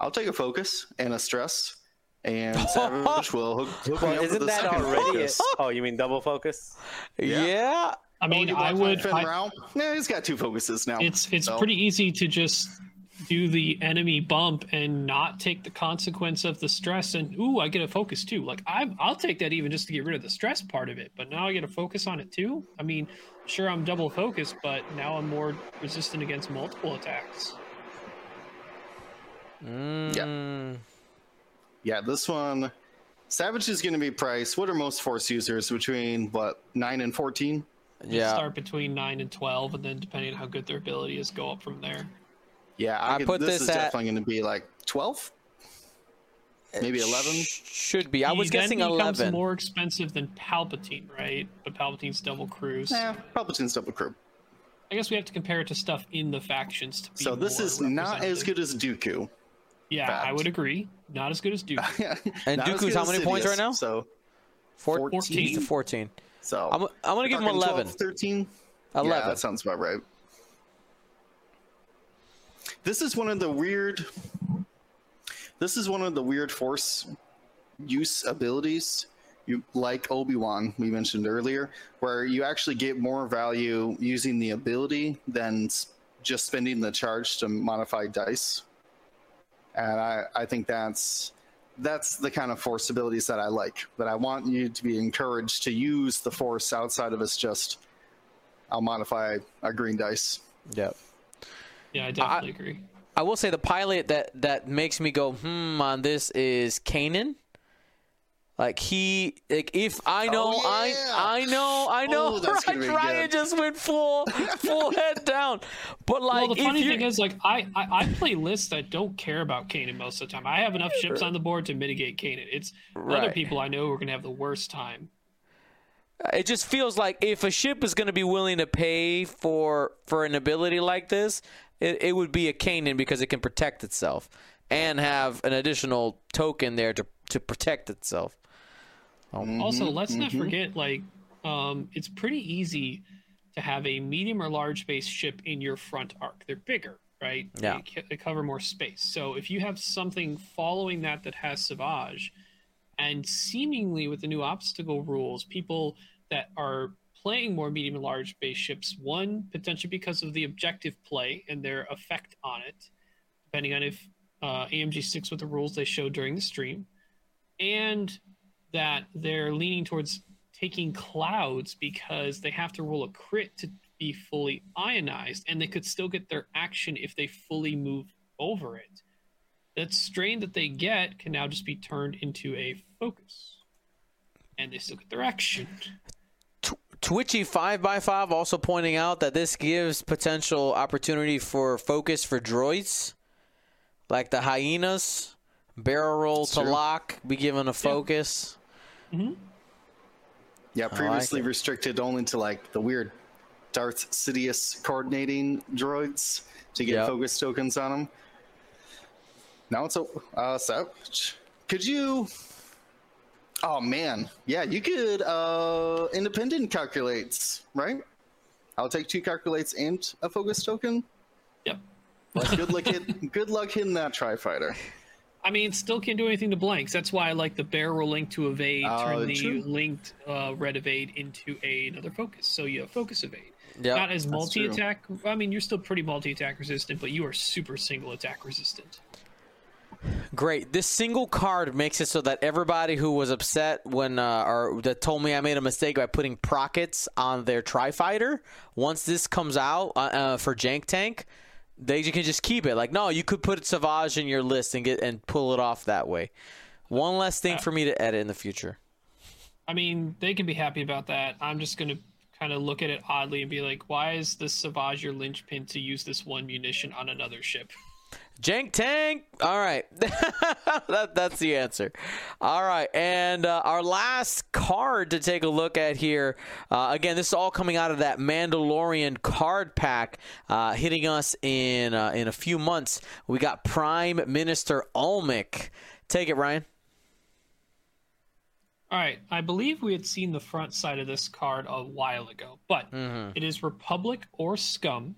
I'll 0.00 0.10
take 0.12 0.28
a 0.28 0.32
focus 0.32 0.86
and 0.98 1.14
a 1.14 1.18
stress, 1.18 1.76
and 2.24 2.56
Savage 2.70 3.32
will 3.36 3.64
hook, 3.64 3.68
hook 3.98 4.02
me 4.02 4.08
up 4.16 4.22
with 4.22 4.24
isn't 4.30 4.38
the 4.38 4.46
that 4.46 4.60
second 4.62 4.82
already? 4.82 5.00
A, 5.02 5.12
focus. 5.12 5.40
oh, 5.58 5.68
you 5.70 5.82
mean 5.82 5.96
double 5.96 6.20
focus? 6.20 6.76
yeah. 7.18 7.94
I 8.20 8.28
mean, 8.28 8.50
Oh, 8.50 8.54
I 8.54 8.72
would. 8.72 9.04
I- 9.04 9.50
Yeah, 9.74 9.94
he's 9.94 10.06
got 10.06 10.22
two 10.22 10.36
focuses 10.36 10.86
now. 10.86 10.98
it's 11.00 11.28
it's 11.32 11.46
So- 11.46 11.58
pretty 11.58 11.74
easy 11.74 12.12
to 12.12 12.28
just 12.28 12.68
do 13.28 13.48
the 13.48 13.78
enemy 13.82 14.20
bump 14.20 14.64
and 14.72 15.06
not 15.06 15.38
take 15.38 15.62
the 15.62 15.70
consequence 15.70 16.44
of 16.44 16.58
the 16.60 16.68
stress. 16.68 17.14
And 17.14 17.34
ooh 17.38 17.58
i 17.60 17.68
get 17.68 17.82
a 17.82 17.88
focus 17.88 18.24
too. 18.24 18.44
Like 18.44 18.62
i 18.66 18.90
i'll 18.98 19.16
take 19.16 19.38
that 19.40 19.52
even 19.52 19.70
just 19.70 19.86
to 19.88 19.92
get 19.92 20.04
rid 20.04 20.14
of 20.16 20.22
the 20.22 20.30
stress 20.30 20.62
part 20.62 20.88
of 20.88 20.98
it 20.98 21.12
but 21.16 21.28
now 21.28 21.46
i 21.48 21.52
get 21.52 21.62
a 21.64 21.68
focus 21.68 22.06
on 22.06 22.20
it 22.20 22.32
too. 22.32 22.64
I 22.78 22.82
mean 22.82 23.06
sure 23.46 23.68
i'm 23.68 23.84
double 23.84 24.08
focused 24.08 24.56
but 24.62 24.82
now 24.96 25.16
i'm 25.16 25.28
more 25.28 25.54
resistant 25.80 26.22
against 26.22 26.50
multiple 26.50 26.94
attacks. 26.94 27.54
Mm, 29.64 30.78
Yeah, 31.84 32.00
this 32.00 32.28
one, 32.28 32.70
Savage 33.28 33.68
is 33.68 33.80
going 33.80 33.92
to 33.92 33.98
be 33.98 34.10
priced. 34.10 34.58
What 34.58 34.68
are 34.68 34.74
most 34.74 35.02
Force 35.02 35.30
users 35.30 35.70
between 35.70 36.30
what 36.32 36.62
nine 36.74 37.00
and 37.00 37.14
fourteen? 37.14 37.64
Yeah. 38.04 38.34
start 38.34 38.56
between 38.56 38.94
9 38.94 39.20
and 39.20 39.30
12 39.30 39.74
and 39.74 39.84
then 39.84 40.00
depending 40.00 40.32
on 40.32 40.36
how 40.36 40.46
good 40.46 40.66
their 40.66 40.78
ability 40.78 41.20
is 41.20 41.30
go 41.30 41.52
up 41.52 41.62
from 41.62 41.80
there 41.80 42.04
Yeah, 42.76 42.98
I 43.00 43.18
could- 43.18 43.26
put 43.26 43.40
this, 43.40 43.50
this 43.54 43.62
is 43.62 43.68
at- 43.68 43.74
definitely 43.74 44.04
going 44.10 44.24
to 44.24 44.28
be 44.30 44.42
like 44.42 44.66
twelve, 44.86 45.30
maybe 46.80 47.00
eleven. 47.00 47.32
Should 47.34 48.10
be. 48.10 48.24
I 48.24 48.32
He 48.32 48.38
was 48.38 48.50
then 48.50 48.62
guessing 48.62 48.78
becomes 48.78 49.20
eleven. 49.20 49.32
more 49.32 49.52
expensive 49.52 50.12
than 50.12 50.28
palpatine 50.28 51.04
right 51.16 51.46
but 51.64 51.74
palpatine's 51.74 52.20
double 52.20 52.46
cruise 52.48 52.90
Yeah, 52.90 53.14
Palpatine's 53.36 53.72
double 53.74 53.92
crew. 53.92 54.14
i 54.90 54.94
guess 54.94 55.10
we 55.10 55.16
have 55.16 55.24
to 55.26 55.32
compare 55.32 55.60
it 55.60 55.66
to 55.68 55.74
stuff 55.74 56.06
in 56.12 56.30
the 56.30 56.40
factions 56.40 57.02
to 57.02 57.10
be 57.12 57.24
So 57.24 57.34
this 57.34 57.58
more 57.58 57.66
is 57.66 57.80
not 57.80 58.24
as 58.24 58.42
good 58.42 58.58
as 58.58 58.74
Dooku. 58.74 59.28
Yeah, 59.90 60.22
I 60.24 60.32
would 60.32 60.46
agree. 60.46 60.88
Not 61.12 61.30
as 61.30 61.40
good 61.42 61.52
as 61.52 61.62
Dooku. 61.62 62.32
And 62.46 62.56
Not 62.58 62.66
Dooku's 62.66 62.94
how 62.94 63.02
as 63.02 63.08
many 63.10 63.22
points 63.24 63.46
right 63.46 63.58
now? 63.58 63.72
So 63.72 64.06
Four- 64.78 65.10
14. 65.10 65.38
He's 65.38 65.58
to 65.58 65.64
fourteen. 65.64 66.08
so 66.40 66.68
I'm, 66.72 66.82
I'm 67.04 67.14
gonna 67.16 67.28
give 67.28 67.38
him 67.40 67.44
talking 67.44 67.60
12, 67.60 67.70
11. 67.80 67.92
13? 67.92 68.46
Yeah, 68.94 69.00
11. 69.02 69.28
that 69.28 69.38
sounds 69.38 69.62
about 69.62 69.78
right. 69.78 69.98
This 72.84 73.00
is 73.00 73.16
one 73.16 73.28
of 73.28 73.38
the 73.38 73.50
weird. 73.50 74.04
This 75.58 75.76
is 75.76 75.88
one 75.88 76.02
of 76.02 76.14
the 76.14 76.22
weird 76.22 76.50
force 76.50 77.06
use 77.86 78.24
abilities, 78.24 79.06
you 79.46 79.62
like 79.74 80.10
Obi 80.10 80.34
Wan 80.34 80.74
we 80.78 80.90
mentioned 80.90 81.26
earlier, 81.26 81.70
where 82.00 82.24
you 82.24 82.42
actually 82.42 82.74
get 82.74 82.98
more 82.98 83.26
value 83.28 83.96
using 84.00 84.38
the 84.40 84.50
ability 84.50 85.16
than 85.28 85.68
just 86.22 86.46
spending 86.46 86.80
the 86.80 86.90
charge 86.90 87.38
to 87.38 87.48
modify 87.48 88.06
dice. 88.08 88.62
And 89.76 90.00
I, 90.00 90.24
I 90.34 90.46
think 90.46 90.66
that's 90.66 91.32
that's 91.78 92.16
the 92.16 92.30
kind 92.30 92.50
of 92.50 92.60
force 92.60 92.90
abilities 92.90 93.28
that 93.28 93.38
I 93.38 93.46
like. 93.46 93.86
That 93.96 94.08
I 94.08 94.16
want 94.16 94.46
you 94.46 94.68
to 94.68 94.82
be 94.82 94.98
encouraged 94.98 95.62
to 95.64 95.72
use 95.72 96.20
the 96.20 96.30
force 96.30 96.72
outside 96.72 97.12
of 97.12 97.20
us 97.20 97.36
just 97.36 97.78
I'll 98.72 98.82
modify 98.82 99.38
a 99.62 99.72
green 99.72 99.96
dice. 99.96 100.40
Yep. 100.74 100.96
Yeah, 101.92 102.06
I 102.06 102.10
definitely 102.10 102.50
agree. 102.50 102.80
I 103.16 103.22
will 103.22 103.36
say 103.36 103.50
the 103.50 103.58
pilot 103.58 104.08
that 104.08 104.30
that 104.40 104.68
makes 104.68 104.98
me 105.00 105.10
go 105.10 105.32
hmm 105.32 105.80
on 105.80 106.02
this 106.02 106.30
is 106.30 106.78
Kanan. 106.80 107.34
Like 108.58 108.78
he, 108.78 109.36
like 109.50 109.70
if 109.74 109.98
I 110.06 110.28
know, 110.28 110.52
Oh, 110.54 110.62
I, 110.64 110.88
yeah. 110.88 111.14
I 111.16 111.44
know, 111.46 111.88
I 111.90 112.06
know. 112.06 112.34
Oh, 112.34 112.38
that's 112.38 112.64
gonna 112.66 112.80
right, 112.80 112.88
Ryan 112.90 113.22
good. 113.22 113.32
just 113.32 113.58
went 113.58 113.76
full, 113.76 114.26
full 114.26 114.90
head 114.94 115.24
down. 115.24 115.60
But 116.06 116.22
like, 116.22 116.46
well, 116.46 116.54
the 116.54 116.62
funny 116.62 116.82
you're- 116.82 116.96
thing 116.96 117.04
is, 117.06 117.18
like, 117.18 117.34
I, 117.42 117.66
I 117.74 117.86
I 118.00 118.06
play 118.14 118.34
lists 118.34 118.68
that 118.68 118.90
don't 118.90 119.16
care 119.16 119.40
about 119.40 119.68
Kanan 119.68 119.96
most 119.96 120.20
of 120.20 120.28
the 120.28 120.32
time. 120.32 120.46
I 120.46 120.60
have 120.60 120.74
enough 120.74 120.92
ships 120.94 121.22
on 121.22 121.32
the 121.32 121.40
board 121.40 121.66
to 121.66 121.74
mitigate 121.74 122.18
Kanan. 122.18 122.46
It's 122.52 122.72
other 122.94 123.32
people 123.32 123.58
I 123.58 123.68
know 123.68 123.86
who 123.86 123.92
are 123.92 123.98
gonna 123.98 124.12
have 124.12 124.22
the 124.22 124.30
worst 124.30 124.70
time. 124.70 125.08
it 126.32 126.46
just 126.46 126.66
feels 126.66 126.96
like 126.96 127.18
if 127.20 127.42
a 127.42 127.50
ship 127.50 127.82
is 127.82 127.94
going 127.94 128.06
to 128.06 128.12
be 128.12 128.22
willing 128.22 128.58
to 128.58 128.66
pay 128.66 129.24
for 129.24 129.92
for 130.06 130.24
an 130.24 130.34
ability 130.36 130.78
like 130.78 131.08
this, 131.08 131.42
it, 131.82 132.02
it 132.02 132.12
would 132.16 132.32
be 132.32 132.48
a 132.48 132.52
Kanan 132.52 132.96
because 132.96 133.20
it 133.20 133.26
can 133.26 133.40
protect 133.40 133.84
itself 133.84 134.28
and 134.70 135.00
have 135.00 135.44
an 135.44 135.52
additional 135.52 136.20
token 136.32 136.76
there 136.76 136.92
to 136.92 137.04
to 137.30 137.40
protect 137.40 137.90
itself. 137.90 138.36
Also, 139.32 139.90
let's 139.90 140.12
not 140.12 140.30
forget, 140.30 140.76
like, 140.76 141.00
um, 141.42 141.88
it's 141.94 142.08
pretty 142.08 142.54
easy 142.54 143.02
to 143.54 143.62
have 143.62 143.86
a 143.86 143.98
medium 143.98 144.42
or 144.42 144.50
large 144.50 144.86
base 144.86 145.06
ship 145.06 145.40
in 145.46 145.62
your 145.62 145.78
front 145.78 146.14
arc. 146.20 146.44
They're 146.46 146.56
bigger, 146.56 146.98
right? 147.22 147.48
Yeah. 147.58 147.80
They, 147.94 148.04
they 148.10 148.16
cover 148.18 148.42
more 148.42 148.60
space. 148.60 149.02
So 149.02 149.34
if 149.34 149.50
you 149.50 149.60
have 149.60 149.78
something 149.78 150.36
following 150.36 151.00
that 151.02 151.22
that 151.24 151.34
has 151.36 151.64
Savage, 151.66 152.30
and 152.98 153.26
seemingly 153.26 154.06
with 154.06 154.20
the 154.20 154.28
new 154.28 154.42
obstacle 154.42 155.00
rules, 155.00 155.44
people 155.44 155.96
that 156.30 156.50
are 156.58 156.92
playing 157.22 157.54
more 157.54 157.70
medium 157.70 157.94
and 157.94 158.02
large 158.02 158.38
base 158.40 158.56
ships, 158.56 158.96
one 159.00 159.44
potentially 159.52 159.90
because 159.90 160.22
of 160.22 160.32
the 160.32 160.44
objective 160.44 160.94
play 161.04 161.44
and 161.48 161.62
their 161.62 161.86
effect 161.90 162.36
on 162.42 162.60
it, 162.62 162.90
depending 163.46 163.74
on 163.74 163.82
if 163.82 164.08
uh, 164.42 164.66
AMG 164.66 165.02
sticks 165.02 165.30
with 165.30 165.40
the 165.40 165.46
rules 165.46 165.74
they 165.74 165.84
showed 165.84 166.12
during 166.12 166.34
the 166.34 166.40
stream, 166.40 166.86
and 167.60 168.18
that 168.72 169.04
they're 169.14 169.54
leaning 169.54 169.84
towards 169.84 170.22
taking 170.52 170.92
clouds 170.92 171.74
because 171.74 172.40
they 172.40 172.50
have 172.50 172.72
to 172.72 172.82
roll 172.82 173.04
a 173.04 173.08
crit 173.08 173.56
to 173.58 173.70
be 173.98 174.12
fully 174.12 174.64
ionized, 174.76 175.44
and 175.48 175.60
they 175.60 175.66
could 175.68 175.84
still 175.84 176.08
get 176.08 176.28
their 176.28 176.46
action 176.54 176.96
if 176.96 177.14
they 177.14 177.28
fully 177.28 177.76
move 177.76 178.06
over 178.38 178.76
it. 178.76 179.02
That 179.76 179.94
strain 179.94 180.40
that 180.40 180.54
they 180.54 180.68
get 180.68 181.18
can 181.18 181.32
now 181.32 181.46
just 181.46 181.64
be 181.64 181.76
turned 181.76 182.16
into 182.20 182.54
a 182.56 182.82
focus, 182.98 183.56
and 184.58 184.72
they 184.72 184.78
still 184.78 184.96
get 184.96 185.08
their 185.08 185.22
action. 185.22 185.68
Tw- 187.02 187.06
Twitchy 187.06 187.44
five 187.44 187.84
x 187.84 188.04
five 188.06 188.32
also 188.32 188.56
pointing 188.56 188.96
out 188.96 189.20
that 189.20 189.34
this 189.34 189.56
gives 189.56 190.00
potential 190.02 190.72
opportunity 190.72 191.38
for 191.38 191.76
focus 191.76 192.24
for 192.24 192.40
droids, 192.40 193.12
like 194.08 194.30
the 194.30 194.40
hyenas, 194.40 195.34
barrel 195.76 196.18
roll 196.18 196.46
to 196.46 196.60
true. 196.62 196.70
lock, 196.70 197.18
be 197.26 197.36
given 197.36 197.68
a 197.68 197.72
focus. 197.72 198.56
Yeah, 199.12 200.86
like 200.86 200.94
previously 200.94 201.40
it. 201.40 201.44
restricted 201.44 202.00
only 202.00 202.24
to 202.24 202.38
like 202.38 202.72
the 202.72 202.80
weird 202.80 203.12
Darth 203.72 204.10
Sidious 204.10 204.82
coordinating 204.82 205.62
droids 205.74 206.42
to 206.74 206.84
get 206.84 206.94
Yep. 206.94 207.06
focus 207.08 207.38
tokens 207.38 207.76
on 207.76 207.90
them. 207.90 208.08
Now 209.70 209.84
it's 209.84 209.96
a 209.96 210.06
uh, 210.36 210.56
Savage. 210.58 211.36
Could 211.68 211.84
you? 211.84 212.26
Oh 213.62 213.80
man, 213.80 214.28
yeah, 214.46 214.62
you 214.64 214.80
could 214.80 215.22
uh 215.22 216.08
independent 216.12 216.70
calculates, 216.70 217.62
right? 217.74 218.02
I'll 218.76 218.88
take 218.88 219.06
two 219.06 219.20
calculates 219.20 219.74
and 219.74 220.12
a 220.22 220.28
focus 220.28 220.62
token. 220.64 221.04
Yep. 221.66 221.78
Like, 222.34 222.56
good 222.56 222.72
luck 222.72 222.86
hit, 222.86 223.32
good 223.32 223.50
luck 223.50 223.70
hitting 223.70 223.94
that 223.94 224.14
tri 224.14 224.34
fighter. 224.36 224.74
I 225.44 225.50
mean, 225.50 225.72
still 225.72 226.00
can't 226.00 226.16
do 226.16 226.26
anything 226.26 226.50
to 226.50 226.56
blanks. 226.56 226.92
That's 226.92 227.12
why 227.12 227.28
I 227.28 227.32
like 227.32 227.56
the 227.56 227.64
barrel 227.64 228.08
link 228.08 228.30
to 228.30 228.48
evade, 228.48 228.84
Oh, 228.88 229.04
turn 229.04 229.26
the 229.26 229.34
true. 229.34 229.62
linked 229.66 230.14
uh, 230.26 230.54
red 230.56 230.76
evade 230.76 231.12
into 231.16 231.56
a, 231.64 231.88
another 231.88 232.10
focus. 232.10 232.46
So 232.46 232.64
you 232.64 232.80
have 232.82 232.90
focus 232.90 233.24
evade. 233.24 233.52
Yep. 233.80 233.96
Not 233.96 234.12
as 234.12 234.26
multi 234.26 234.66
attack. 234.66 235.04
I 235.24 235.34
mean, 235.34 235.50
you're 235.50 235.60
still 235.60 235.78
pretty 235.78 236.02
multi 236.02 236.30
attack 236.32 236.58
resistant, 236.58 237.00
but 237.00 237.10
you 237.10 237.26
are 237.26 237.32
super 237.32 237.76
single 237.76 238.12
attack 238.12 238.44
resistant. 238.44 239.00
Great. 240.34 240.72
This 240.72 240.86
single 240.86 241.26
card 241.26 241.74
makes 241.74 242.00
it 242.00 242.08
so 242.08 242.20
that 242.22 242.38
everybody 242.42 242.96
who 242.96 243.12
was 243.12 243.30
upset 243.30 243.84
when 243.86 244.18
uh, 244.18 244.44
or 244.46 244.80
that 244.82 245.00
told 245.00 245.22
me 245.22 245.34
I 245.34 245.40
made 245.40 245.56
a 245.56 245.60
mistake 245.60 245.96
by 245.96 246.06
putting 246.06 246.36
prockets 246.36 247.08
on 247.16 247.44
their 247.44 247.62
tri 247.62 247.90
fighter, 247.90 248.42
once 248.74 249.04
this 249.04 249.26
comes 249.26 249.56
out 249.56 249.92
uh, 249.94 250.00
uh, 250.00 250.36
for 250.38 250.54
Jank 250.54 250.86
Tank, 250.86 251.26
they 251.78 252.00
you 252.00 252.12
can 252.12 252.22
just 252.22 252.42
keep 252.42 252.66
it. 252.66 252.74
Like, 252.74 252.92
no, 252.92 253.10
you 253.10 253.22
could 253.22 253.42
put 253.42 253.64
Savage 253.64 254.18
in 254.18 254.26
your 254.26 254.42
list 254.42 254.74
and 254.74 254.84
get 254.84 255.00
and 255.00 255.24
pull 255.26 255.52
it 255.52 255.60
off 255.60 255.84
that 255.84 256.08
way. 256.08 256.30
One 256.88 257.18
less 257.18 257.40
thing 257.40 257.58
for 257.58 257.72
me 257.72 257.84
to 257.86 258.02
edit 258.02 258.20
in 258.20 258.26
the 258.26 258.34
future. 258.34 258.78
I 259.68 259.74
mean, 259.74 260.16
they 260.20 260.34
can 260.34 260.46
be 260.46 260.54
happy 260.54 260.82
about 260.82 261.06
that. 261.06 261.36
I'm 261.40 261.58
just 261.58 261.78
going 261.78 261.88
to 261.88 261.98
kind 262.38 262.52
of 262.52 262.60
look 262.60 262.82
at 262.82 262.90
it 262.90 263.02
oddly 263.08 263.42
and 263.42 263.50
be 263.50 263.60
like, 263.60 263.88
why 263.88 264.14
is 264.14 264.34
this 264.34 264.52
Savage 264.52 265.02
your 265.02 265.12
linchpin 265.12 265.66
to 265.66 265.78
use 265.78 266.04
this 266.04 266.26
one 266.26 266.46
munition 266.46 266.92
on 266.92 267.08
another 267.08 267.42
ship? 267.42 267.70
Jank 268.40 268.72
Tank. 268.72 269.24
All 269.40 269.58
right, 269.58 269.84
that, 269.98 271.12
that's 271.14 271.38
the 271.38 271.56
answer. 271.56 271.92
All 272.40 272.62
right, 272.62 272.88
and 272.92 273.46
uh, 273.46 273.62
our 273.64 273.82
last 273.82 274.50
card 274.52 275.10
to 275.10 275.20
take 275.20 275.44
a 275.44 275.48
look 275.48 275.76
at 275.76 275.96
here. 275.96 276.36
Uh, 276.70 276.88
again, 276.90 277.14
this 277.14 277.28
is 277.28 277.32
all 277.34 277.50
coming 277.50 277.76
out 277.76 277.90
of 277.90 277.98
that 277.98 278.18
Mandalorian 278.18 279.20
card 279.22 279.76
pack, 279.76 280.18
uh, 280.48 280.72
hitting 280.72 281.06
us 281.06 281.36
in 281.42 281.94
uh, 281.94 282.10
in 282.14 282.26
a 282.26 282.32
few 282.32 282.58
months. 282.58 283.00
We 283.26 283.38
got 283.38 283.62
Prime 283.64 284.20
Minister 284.26 284.84
Almec. 284.94 285.70
Take 286.08 286.28
it, 286.28 286.36
Ryan. 286.36 286.64
All 288.90 288.98
right, 288.98 289.20
I 289.30 289.40
believe 289.40 289.82
we 289.82 289.92
had 289.92 290.04
seen 290.04 290.32
the 290.32 290.40
front 290.40 290.74
side 290.74 290.98
of 290.98 291.06
this 291.06 291.26
card 291.26 291.64
a 291.68 291.82
while 291.82 292.28
ago, 292.28 292.58
but 292.68 292.88
it 293.34 293.42
is 293.42 293.62
Republic 293.62 294.26
or 294.32 294.56
Scum. 294.56 295.14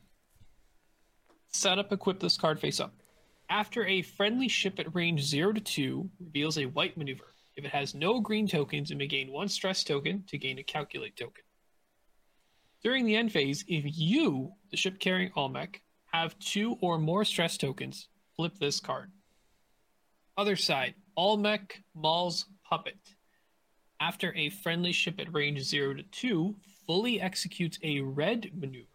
Set 1.49 1.79
up, 1.79 1.91
equip 1.93 2.21
this 2.21 2.37
card 2.37 2.61
face 2.61 2.79
up. 2.79 2.95
After 3.51 3.85
a 3.85 4.03
friendly 4.03 4.49
ship 4.49 4.79
at 4.79 4.95
range 4.95 5.23
0 5.23 5.53
to 5.53 5.61
2 5.61 6.11
reveals 6.19 6.59
a 6.59 6.67
white 6.67 6.97
maneuver. 6.97 7.35
If 7.57 7.65
it 7.65 7.71
has 7.71 7.95
no 7.95 8.21
green 8.21 8.49
tokens, 8.49 8.91
it 8.91 8.97
may 8.97 9.07
gain 9.07 9.31
one 9.31 9.49
stress 9.49 9.85
token 9.85 10.25
to 10.29 10.39
gain 10.39 10.59
a 10.59 10.63
calculate 10.63 11.17
token. 11.17 11.45
During 12.83 13.07
the 13.07 13.17
end 13.17 13.33
phase, 13.33 13.65
if 13.69 13.85
you, 13.87 14.53
the 14.71 14.77
ship 14.77 14.99
carrying 14.99 15.31
Almec, 15.37 15.83
have 16.07 16.39
two 16.39 16.77
or 16.81 16.99
more 16.99 17.25
stress 17.25 17.57
tokens, 17.57 18.09
flip 18.37 18.59
this 18.59 18.81
card. 18.81 19.11
Other 20.37 20.57
side, 20.57 20.95
Almec 21.17 21.83
Maul's 21.95 22.47
Puppet. 22.69 22.99
After 24.01 24.35
a 24.35 24.51
friendly 24.51 24.93
ship 24.93 25.21
at 25.21 25.33
range 25.33 25.61
0 25.61 25.95
to 25.95 26.03
2 26.03 26.57
fully 26.87 27.21
executes 27.21 27.79
a 27.83 28.01
red 28.01 28.51
maneuver, 28.55 28.94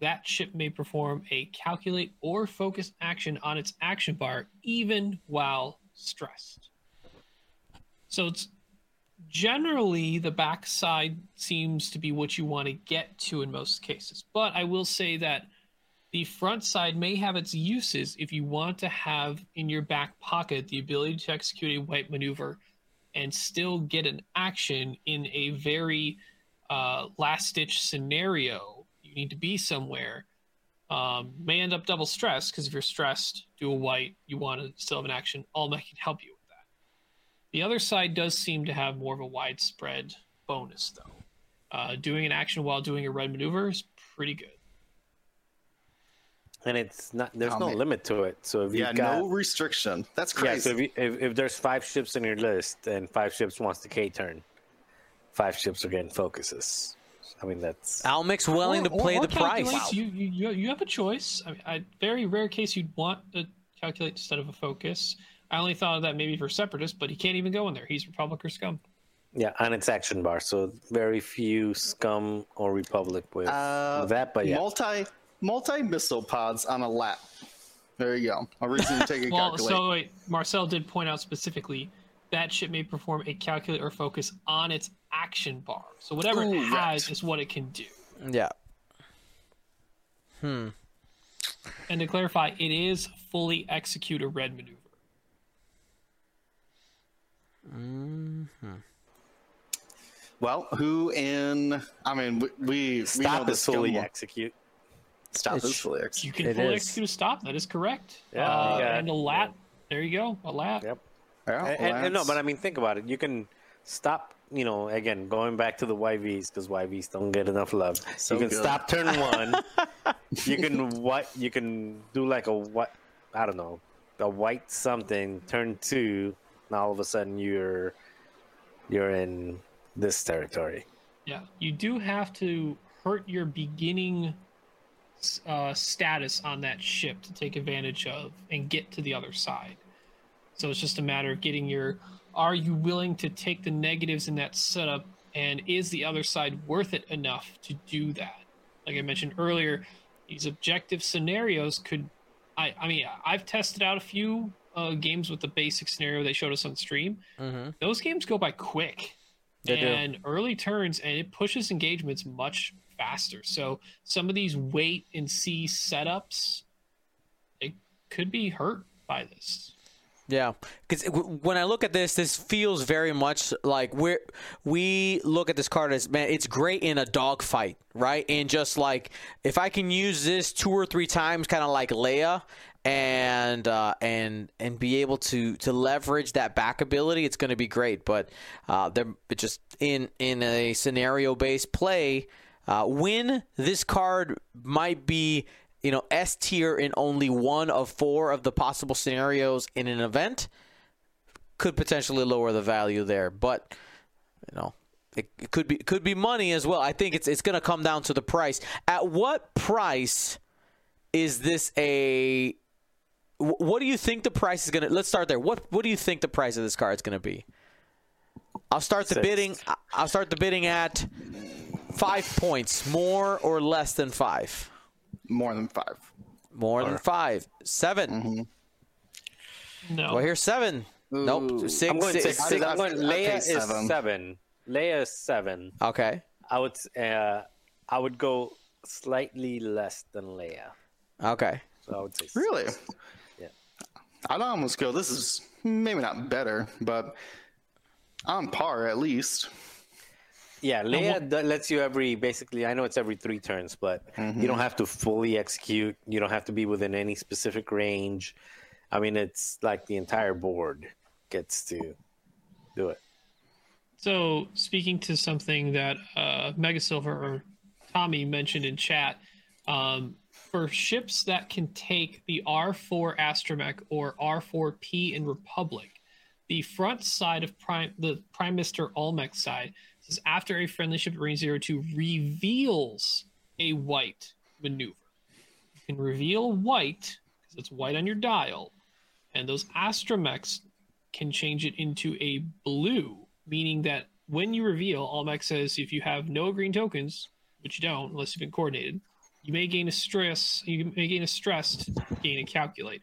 that 0.00 0.26
ship 0.26 0.54
may 0.54 0.70
perform 0.70 1.22
a 1.30 1.46
calculate 1.46 2.12
or 2.20 2.46
focus 2.46 2.92
action 3.00 3.38
on 3.42 3.58
its 3.58 3.74
action 3.80 4.14
bar 4.14 4.48
even 4.62 5.18
while 5.26 5.80
stressed. 5.94 6.70
So 8.08 8.26
it's 8.26 8.48
generally 9.28 10.18
the 10.18 10.30
backside 10.30 11.18
seems 11.34 11.90
to 11.90 11.98
be 11.98 12.12
what 12.12 12.38
you 12.38 12.44
want 12.44 12.66
to 12.66 12.72
get 12.72 13.18
to 13.18 13.42
in 13.42 13.50
most 13.50 13.82
cases. 13.82 14.24
But 14.32 14.54
I 14.54 14.64
will 14.64 14.84
say 14.84 15.16
that 15.18 15.42
the 16.12 16.24
front 16.24 16.64
side 16.64 16.96
may 16.96 17.16
have 17.16 17.36
its 17.36 17.52
uses 17.52 18.16
if 18.18 18.32
you 18.32 18.44
want 18.44 18.78
to 18.78 18.88
have 18.88 19.44
in 19.56 19.68
your 19.68 19.82
back 19.82 20.18
pocket 20.20 20.68
the 20.68 20.78
ability 20.78 21.16
to 21.16 21.32
execute 21.32 21.78
a 21.78 21.82
white 21.82 22.10
maneuver 22.10 22.58
and 23.14 23.32
still 23.32 23.80
get 23.80 24.06
an 24.06 24.22
action 24.34 24.96
in 25.04 25.26
a 25.32 25.50
very 25.50 26.16
uh, 26.70 27.06
last 27.18 27.54
ditch 27.54 27.82
scenario. 27.82 28.77
You 29.08 29.14
need 29.14 29.30
to 29.30 29.36
be 29.36 29.56
somewhere. 29.56 30.26
Um, 30.90 31.32
may 31.42 31.60
end 31.60 31.72
up 31.72 31.86
double 31.86 32.06
stressed 32.06 32.52
because 32.52 32.66
if 32.66 32.72
you're 32.72 32.82
stressed, 32.82 33.44
do 33.60 33.70
a 33.70 33.74
white, 33.74 34.16
you 34.26 34.38
want 34.38 34.60
to 34.60 34.72
still 34.76 34.98
have 34.98 35.04
an 35.04 35.10
action. 35.10 35.44
Almec 35.54 35.80
can 35.88 35.96
help 35.98 36.22
you 36.22 36.30
with 36.32 36.48
that. 36.48 36.64
The 37.52 37.62
other 37.62 37.78
side 37.78 38.14
does 38.14 38.36
seem 38.38 38.64
to 38.66 38.72
have 38.72 38.96
more 38.96 39.14
of 39.14 39.20
a 39.20 39.26
widespread 39.26 40.14
bonus, 40.46 40.92
though. 40.96 41.24
Uh, 41.70 41.96
doing 41.96 42.24
an 42.24 42.32
action 42.32 42.64
while 42.64 42.80
doing 42.80 43.06
a 43.06 43.10
red 43.10 43.30
maneuver 43.30 43.68
is 43.68 43.84
pretty 44.16 44.34
good. 44.34 44.48
and 46.64 46.76
it's 46.76 47.14
not. 47.14 47.30
There's 47.34 47.52
Oh, 47.54 47.58
no 47.58 47.66
man. 47.68 47.76
limit 47.78 48.04
to 48.04 48.24
it. 48.24 48.36
So 48.42 48.62
if 48.62 48.72
you 48.72 48.80
Yeah, 48.80 48.92
got 48.92 49.18
no 49.20 49.28
restriction. 49.28 50.04
That's 50.16 50.32
crazy. 50.32 50.54
yeah, 50.54 50.60
so 50.60 50.70
if, 50.70 50.78
you, 50.80 50.90
if 50.96 51.22
if 51.22 51.34
there's 51.36 51.56
five 51.58 51.84
ships 51.84 52.16
in 52.16 52.24
your 52.24 52.36
list 52.36 52.86
and 52.88 53.08
five 53.08 53.32
ships 53.32 53.60
wants 53.60 53.80
the 53.80 53.88
K 53.88 54.10
turn, 54.10 54.42
five 55.32 55.56
ships 55.56 55.84
are 55.84 55.88
getting 55.88 56.10
focuses. 56.10 56.96
I 57.42 57.46
mean 57.46 57.60
that's 57.60 58.02
Almec's 58.04 58.48
willing 58.48 58.84
to 58.84 58.90
Or- 58.90 58.94
or- 58.94 59.00
play 59.02 59.16
or 59.16 59.22
the 59.22 59.28
price. 59.28 59.70
calculate, 59.70 59.92
You, 59.92 60.04
you 60.04 60.30
you 60.30 60.50
you 60.50 60.68
have 60.68 60.80
a 60.80 60.84
choice. 60.86 61.42
I 61.46 61.50
mean, 61.52 61.62
I, 61.66 61.84
very 62.00 62.26
rare 62.26 62.48
case 62.48 62.76
you'd 62.76 62.94
want 62.96 63.20
to 63.32 63.46
calculate 63.80 64.12
instead 64.14 64.38
of 64.38 64.48
a 64.48 64.52
focus. 64.52 65.16
I 65.50 65.58
only 65.58 65.74
thought 65.74 65.96
of 65.96 66.02
that 66.02 66.16
maybe 66.16 66.36
for 66.36 66.48
separatist, 66.48 66.98
but 66.98 67.08
he 67.10 67.16
can't 67.16 67.36
even 67.36 67.52
go 67.52 67.68
in 67.68 67.74
there. 67.74 67.86
He's 67.86 68.06
Republic 68.06 68.44
or 68.44 68.48
Scum. 68.50 68.80
yeah, 69.32 69.52
and 69.60 69.72
it's 69.72 69.88
action 69.88 70.22
bar. 70.22 70.40
So 70.40 70.72
very 70.90 71.20
few 71.20 71.74
scum 71.74 72.44
or 72.56 72.72
republic 72.72 73.34
with 73.34 73.48
Uh, 73.48 74.04
that. 74.06 74.34
But 74.34 74.46
yeah, 74.46 74.56
Multi 74.56 75.06
multi 75.40 75.82
missile 75.82 76.22
pods 76.22 76.64
on 76.66 76.82
a 76.82 76.88
lap. 76.88 77.18
There 77.98 78.14
you 78.16 78.28
go. 78.30 78.48
A 78.60 78.68
reason 78.68 78.98
to 79.00 79.06
take 79.06 79.24
a 79.26 79.28
Well, 79.34 79.50
calculate. 79.50 79.76
so 79.76 79.90
wait, 79.90 80.10
Marcel 80.28 80.66
did 80.66 80.86
point 80.86 81.08
out 81.08 81.20
specifically 81.20 81.90
that 82.30 82.52
ship 82.52 82.70
may 82.70 82.82
perform 82.82 83.22
a 83.26 83.34
calculate 83.34 83.80
or 83.82 83.90
focus 83.90 84.32
on 84.46 84.70
its 84.70 84.90
action 85.12 85.60
bar. 85.60 85.84
So 86.00 86.14
whatever 86.14 86.42
it 86.42 86.50
Correct. 86.50 86.74
has 86.74 87.08
is 87.10 87.22
what 87.22 87.40
it 87.40 87.48
can 87.48 87.68
do. 87.70 87.84
Yeah. 88.30 88.48
Hmm. 90.40 90.68
And 91.90 92.00
to 92.00 92.06
clarify, 92.06 92.50
it 92.58 92.70
is 92.70 93.06
fully 93.30 93.66
execute 93.68 94.22
a 94.22 94.28
red 94.28 94.56
maneuver. 94.56 94.74
well, 100.40 100.68
who 100.76 101.10
in? 101.10 101.80
I 102.04 102.14
mean, 102.14 102.38
we 102.38 102.48
we, 102.58 102.66
we 102.66 102.98
know 103.00 103.04
stop 103.04 103.46
the 103.46 103.52
is 103.52 103.64
fully 103.64 103.92
scum- 103.92 104.04
execute. 104.04 104.54
Stop 105.32 105.56
It's- 105.56 105.72
is 105.72 105.78
fully 105.78 106.02
execute. 106.02 106.38
You 106.38 106.44
can 106.44 106.50
It 106.52 106.56
fully 106.56 106.74
is. 106.74 106.82
execute 106.82 107.04
a 107.04 107.12
stop. 107.12 107.42
That 107.44 107.54
is 107.54 107.66
correct. 107.66 108.22
Yeah, 108.32 108.48
Uh, 108.50 108.78
yeah. 108.78 108.98
and 108.98 109.08
a 109.08 109.12
lat. 109.12 109.52
There 109.90 110.00
you 110.02 110.16
go. 110.16 110.38
A 110.44 110.52
lat. 110.52 110.82
Yep. 110.84 110.98
Yeah, 111.48 111.64
And, 111.66 111.80
well, 111.80 111.94
and- 111.96 112.04
and 112.06 112.14
no, 112.14 112.24
but 112.24 112.36
I 112.36 112.42
mean, 112.42 112.56
think 112.56 112.78
about 112.78 112.98
it. 112.98 113.06
You 113.08 113.18
can 113.18 113.48
stop. 113.84 114.34
You 114.50 114.64
know, 114.64 114.88
again, 114.88 115.28
going 115.28 115.56
back 115.58 115.76
to 115.78 115.86
the 115.86 115.94
YVs 115.94 116.48
because 116.48 116.68
YVs 116.68 117.10
don't 117.10 117.30
get 117.32 117.48
enough 117.50 117.74
love. 117.74 117.98
So 118.16 118.34
you 118.34 118.40
can 118.40 118.48
good. 118.48 118.58
stop 118.62 118.88
turn 118.88 119.06
one. 119.20 119.54
you 120.46 120.56
can 120.56 120.88
what? 121.02 121.28
You 121.36 121.50
can 121.50 122.00
do 122.14 122.26
like 122.26 122.46
a 122.46 122.52
what? 122.56 122.94
I 123.34 123.44
don't 123.44 123.58
know, 123.58 123.78
a 124.20 124.28
white 124.28 124.70
something. 124.70 125.42
Turn 125.46 125.76
two. 125.82 126.34
Now 126.70 126.86
all 126.86 126.92
of 126.92 127.00
a 127.00 127.04
sudden 127.04 127.38
you're 127.38 127.92
you're 128.88 129.10
in 129.10 129.60
this 129.96 130.24
territory. 130.24 130.86
Yeah, 131.26 131.40
you 131.58 131.70
do 131.72 131.98
have 131.98 132.32
to 132.34 132.74
hurt 133.04 133.28
your 133.28 133.44
beginning 133.44 134.32
uh, 135.46 135.74
status 135.74 136.40
on 136.42 136.62
that 136.62 136.80
ship 136.82 137.20
to 137.22 137.34
take 137.34 137.56
advantage 137.56 138.06
of 138.06 138.32
and 138.50 138.70
get 138.70 138.90
to 138.92 139.02
the 139.02 139.12
other 139.12 139.32
side. 139.32 139.76
So 140.58 140.70
it's 140.70 140.80
just 140.80 140.98
a 140.98 141.02
matter 141.02 141.30
of 141.32 141.40
getting 141.40 141.66
your. 141.66 141.98
Are 142.34 142.54
you 142.54 142.74
willing 142.74 143.14
to 143.16 143.28
take 143.28 143.64
the 143.64 143.70
negatives 143.70 144.28
in 144.28 144.34
that 144.36 144.54
setup, 144.54 145.06
and 145.34 145.62
is 145.66 145.90
the 145.90 146.04
other 146.04 146.22
side 146.22 146.58
worth 146.66 146.94
it 146.94 147.04
enough 147.08 147.58
to 147.62 147.74
do 147.86 148.12
that? 148.14 148.40
Like 148.86 148.96
I 148.96 149.02
mentioned 149.02 149.34
earlier, 149.38 149.86
these 150.28 150.46
objective 150.46 151.02
scenarios 151.02 151.78
could. 151.78 152.08
I 152.56 152.74
I 152.80 152.88
mean 152.88 153.04
I've 153.24 153.46
tested 153.46 153.82
out 153.82 153.96
a 153.96 154.00
few 154.00 154.52
uh, 154.74 154.94
games 154.94 155.30
with 155.30 155.40
the 155.40 155.48
basic 155.48 155.88
scenario 155.88 156.22
they 156.22 156.32
showed 156.32 156.52
us 156.52 156.64
on 156.64 156.74
stream. 156.76 157.18
Mm-hmm. 157.38 157.70
Those 157.80 158.00
games 158.00 158.24
go 158.24 158.38
by 158.38 158.50
quick 158.52 159.16
They 159.64 159.80
do. 159.80 159.86
and 159.86 160.18
early 160.24 160.54
turns 160.56 160.98
and 161.00 161.18
it 161.18 161.32
pushes 161.32 161.70
engagements 161.70 162.24
much 162.24 162.74
faster 162.96 163.42
so 163.44 163.78
some 164.04 164.28
of 164.28 164.34
these 164.34 164.56
wait 164.56 165.06
and 165.14 165.30
see 165.30 165.66
setups 165.66 166.62
it 167.60 167.72
could 168.10 168.30
be 168.30 168.48
hurt 168.48 168.84
by 169.06 169.24
this 169.24 169.74
Yeah, 170.30 170.52
because 170.86 171.04
when 171.08 171.56
I 171.56 171.64
look 171.64 171.84
at 171.84 171.94
this, 171.94 172.12
this 172.12 172.36
feels 172.36 172.82
very 172.82 173.14
much 173.14 173.54
like 173.64 173.94
we're 173.94 174.20
we 174.62 175.22
look 175.24 175.48
at 175.48 175.56
this 175.56 175.70
card 175.70 175.90
as 175.94 176.06
man, 176.10 176.28
it's 176.28 176.46
great 176.46 176.82
in 176.82 176.98
a 176.98 177.06
dogfight, 177.06 177.78
right? 177.94 178.26
And 178.28 178.46
just 178.50 178.76
like 178.76 179.10
if 179.42 179.56
I 179.56 179.70
can 179.70 179.90
use 179.90 180.26
this 180.26 180.52
two 180.52 180.70
or 180.70 180.84
three 180.84 181.06
times, 181.06 181.46
kind 181.46 181.64
of 181.64 181.70
like 181.70 181.88
Leia, 181.88 182.42
and 182.84 183.66
uh, 183.66 183.94
and 184.02 184.52
and 184.60 184.78
be 184.78 184.96
able 185.00 185.16
to 185.16 185.56
to 185.56 185.72
leverage 185.72 186.32
that 186.34 186.54
back 186.54 186.82
ability, 186.82 187.24
it's 187.24 187.36
going 187.36 187.48
to 187.48 187.56
be 187.56 187.66
great. 187.66 188.04
But 188.04 188.28
uh, 188.68 188.90
they're 188.90 189.14
just 189.34 189.62
in 189.80 190.10
in 190.18 190.42
a 190.42 190.74
scenario 190.74 191.34
based 191.36 191.72
play, 191.72 192.28
uh, 192.66 192.84
when 192.84 193.44
this 193.56 193.82
card 193.82 194.38
might 194.62 195.06
be 195.06 195.46
you 195.82 195.90
know, 195.90 196.02
S 196.10 196.36
tier 196.36 196.76
in 196.76 196.92
only 196.96 197.30
one 197.30 197.70
of 197.70 197.90
four 197.90 198.32
of 198.32 198.42
the 198.42 198.52
possible 198.52 198.94
scenarios 198.94 199.66
in 199.74 199.86
an 199.86 200.00
event 200.00 200.48
could 201.56 201.76
potentially 201.76 202.24
lower 202.24 202.52
the 202.52 202.62
value 202.62 203.04
there. 203.04 203.30
But 203.30 203.74
you 204.50 204.58
know, 204.58 204.74
it, 205.16 205.30
it 205.38 205.50
could 205.50 205.68
be 205.68 205.76
it 205.76 205.86
could 205.86 206.04
be 206.04 206.14
money 206.14 206.52
as 206.52 206.66
well. 206.66 206.80
I 206.80 206.92
think 206.92 207.14
it's 207.14 207.28
it's 207.28 207.42
going 207.42 207.54
to 207.54 207.60
come 207.60 207.82
down 207.82 208.02
to 208.04 208.14
the 208.14 208.22
price. 208.22 208.60
At 208.86 209.08
what 209.08 209.54
price 209.54 210.38
is 211.12 211.40
this 211.40 211.72
a? 211.76 212.56
What 213.38 213.78
do 213.78 213.86
you 213.86 213.96
think 213.96 214.24
the 214.24 214.32
price 214.32 214.64
is 214.64 214.70
going 214.72 214.82
to? 214.82 214.92
Let's 214.92 215.08
start 215.08 215.28
there. 215.28 215.38
What 215.38 215.70
what 215.70 215.82
do 215.84 215.88
you 215.88 215.96
think 215.96 216.22
the 216.22 216.28
price 216.28 216.56
of 216.56 216.64
this 216.64 216.74
card 216.76 216.96
is 216.96 217.02
going 217.02 217.16
to 217.16 217.20
be? 217.20 217.44
I'll 218.70 218.80
start 218.80 219.06
the 219.08 219.14
Six. 219.14 219.26
bidding. 219.26 219.56
I'll 219.92 220.08
start 220.08 220.30
the 220.30 220.36
bidding 220.36 220.66
at 220.66 221.06
five 221.94 222.26
points, 222.36 222.86
more 222.90 223.38
or 223.38 223.60
less 223.60 223.94
than 223.94 224.10
five. 224.10 224.70
More 225.28 225.54
than 225.54 225.68
five. 225.68 225.96
More 226.54 226.84
than 226.84 226.98
five. 226.98 227.46
7 227.64 228.10
Mm-hmm. 228.10 229.94
no 229.96 230.14
Well, 230.14 230.18
here's 230.24 230.40
seven. 230.42 230.84
Nope. 231.10 231.50
Ooh. 231.52 231.68
Six. 231.68 231.90
I'm 231.90 231.98
going 231.98 232.12
six- 232.12 232.24
six. 232.24 232.40
I 232.40 232.42
six. 232.42 232.48
think 232.50 232.64
I'm 232.66 232.76
going. 232.76 232.92
I'd 232.92 232.98
pay 232.98 233.26
Leia 233.26 233.36
is 233.38 233.44
seven. 233.46 233.86
seven. 233.86 234.36
Leia 234.68 235.02
is 235.02 235.10
seven. 235.10 235.72
Okay. 235.80 236.22
I 236.50 236.58
would. 236.58 236.76
Uh, 236.98 237.42
I 237.88 237.98
would 237.98 238.18
go 238.18 238.52
slightly 238.84 239.60
less 239.60 240.04
than 240.12 240.24
Leia. 240.26 240.68
Okay. 241.22 241.60
So 241.86 241.94
I 241.96 242.00
would 242.02 242.14
say. 242.16 242.24
six. 242.26 242.36
Really? 242.36 242.64
Yeah. 243.40 243.48
I'd 244.28 244.40
almost 244.42 244.76
go. 244.78 244.92
This 244.92 245.10
is 245.10 245.40
maybe 245.64 246.00
not 246.00 246.28
better, 246.28 246.68
but 246.82 247.14
on 248.26 248.48
par 248.48 248.88
at 248.88 248.98
least. 248.98 249.48
Yeah, 250.60 250.82
Leia 250.82 251.28
d- 251.28 251.42
lets 251.42 251.70
you 251.70 251.80
every 251.80 252.14
basically. 252.14 252.66
I 252.66 252.74
know 252.74 252.84
it's 252.84 252.96
every 252.96 253.16
three 253.16 253.38
turns, 253.38 253.74
but 253.74 254.02
you 254.16 254.46
don't 254.46 254.58
have 254.58 254.76
to 254.76 254.86
fully 254.86 255.38
execute. 255.38 255.96
You 256.06 256.20
don't 256.20 256.30
have 256.30 256.44
to 256.46 256.52
be 256.52 256.66
within 256.66 256.94
any 256.94 257.14
specific 257.14 257.70
range. 257.70 258.34
I 258.90 259.00
mean, 259.00 259.16
it's 259.16 259.58
like 259.62 259.86
the 259.86 259.96
entire 259.96 260.34
board 260.34 260.88
gets 261.30 261.64
to 261.66 261.94
do 262.76 262.88
it. 262.88 263.00
So, 263.96 264.48
speaking 264.54 264.98
to 265.00 265.16
something 265.16 265.72
that 265.72 265.96
uh, 266.16 266.52
Mega 266.56 266.80
Silver 266.80 267.12
or 267.12 267.44
Tommy 267.92 268.24
mentioned 268.24 268.64
in 268.64 268.76
chat, 268.76 269.18
um, 269.66 270.14
for 270.30 270.68
ships 270.68 271.24
that 271.24 271.50
can 271.50 271.66
take 271.74 272.22
the 272.26 272.42
R4 272.46 273.18
Astromech 273.18 273.80
or 273.90 274.14
R4P 274.20 275.14
in 275.14 275.24
Republic, 275.24 276.00
the 276.48 276.62
front 276.62 277.04
side 277.04 277.44
of 277.44 277.58
Prime, 277.58 277.92
the 277.98 278.22
Prime 278.32 278.54
Minister 278.54 278.90
Almec 278.96 279.34
side 279.34 279.74
says 280.08 280.18
after 280.26 280.58
a 280.58 280.66
friendly 280.66 280.98
ship 280.98 281.14
range 281.16 281.40
02 281.40 281.84
reveals 281.94 283.24
a 283.58 283.72
white 283.72 284.32
maneuver. 284.62 284.94
You 285.74 285.80
can 285.86 285.96
reveal 285.96 286.52
white 286.52 287.18
because 287.42 287.58
it's 287.58 287.72
white 287.72 287.96
on 287.96 288.06
your 288.06 288.16
dial, 288.16 288.72
and 289.34 289.48
those 289.48 289.64
astromechs 289.76 290.60
can 291.12 291.30
change 291.30 291.64
it 291.64 291.74
into 291.78 292.16
a 292.20 292.44
blue, 292.64 293.26
meaning 293.46 293.82
that 293.82 294.06
when 294.28 294.52
you 294.52 294.64
reveal, 294.64 295.02
Almec 295.02 295.42
says 295.42 295.78
if 295.78 295.92
you 295.92 296.02
have 296.02 296.28
no 296.28 296.52
green 296.52 296.72
tokens, 296.72 297.28
which 297.62 297.80
you 297.80 297.88
don't 297.88 298.12
unless 298.12 298.34
you've 298.34 298.40
been 298.40 298.50
coordinated, 298.50 299.00
you 299.42 299.52
may 299.52 299.66
gain 299.66 299.88
a 299.88 299.92
stress. 299.92 300.62
You 300.66 300.92
may 300.94 301.06
gain 301.06 301.22
a 301.22 301.26
stress 301.26 301.76
to 301.76 301.92
gain 302.22 302.40
a 302.40 302.44
calculate. 302.44 303.02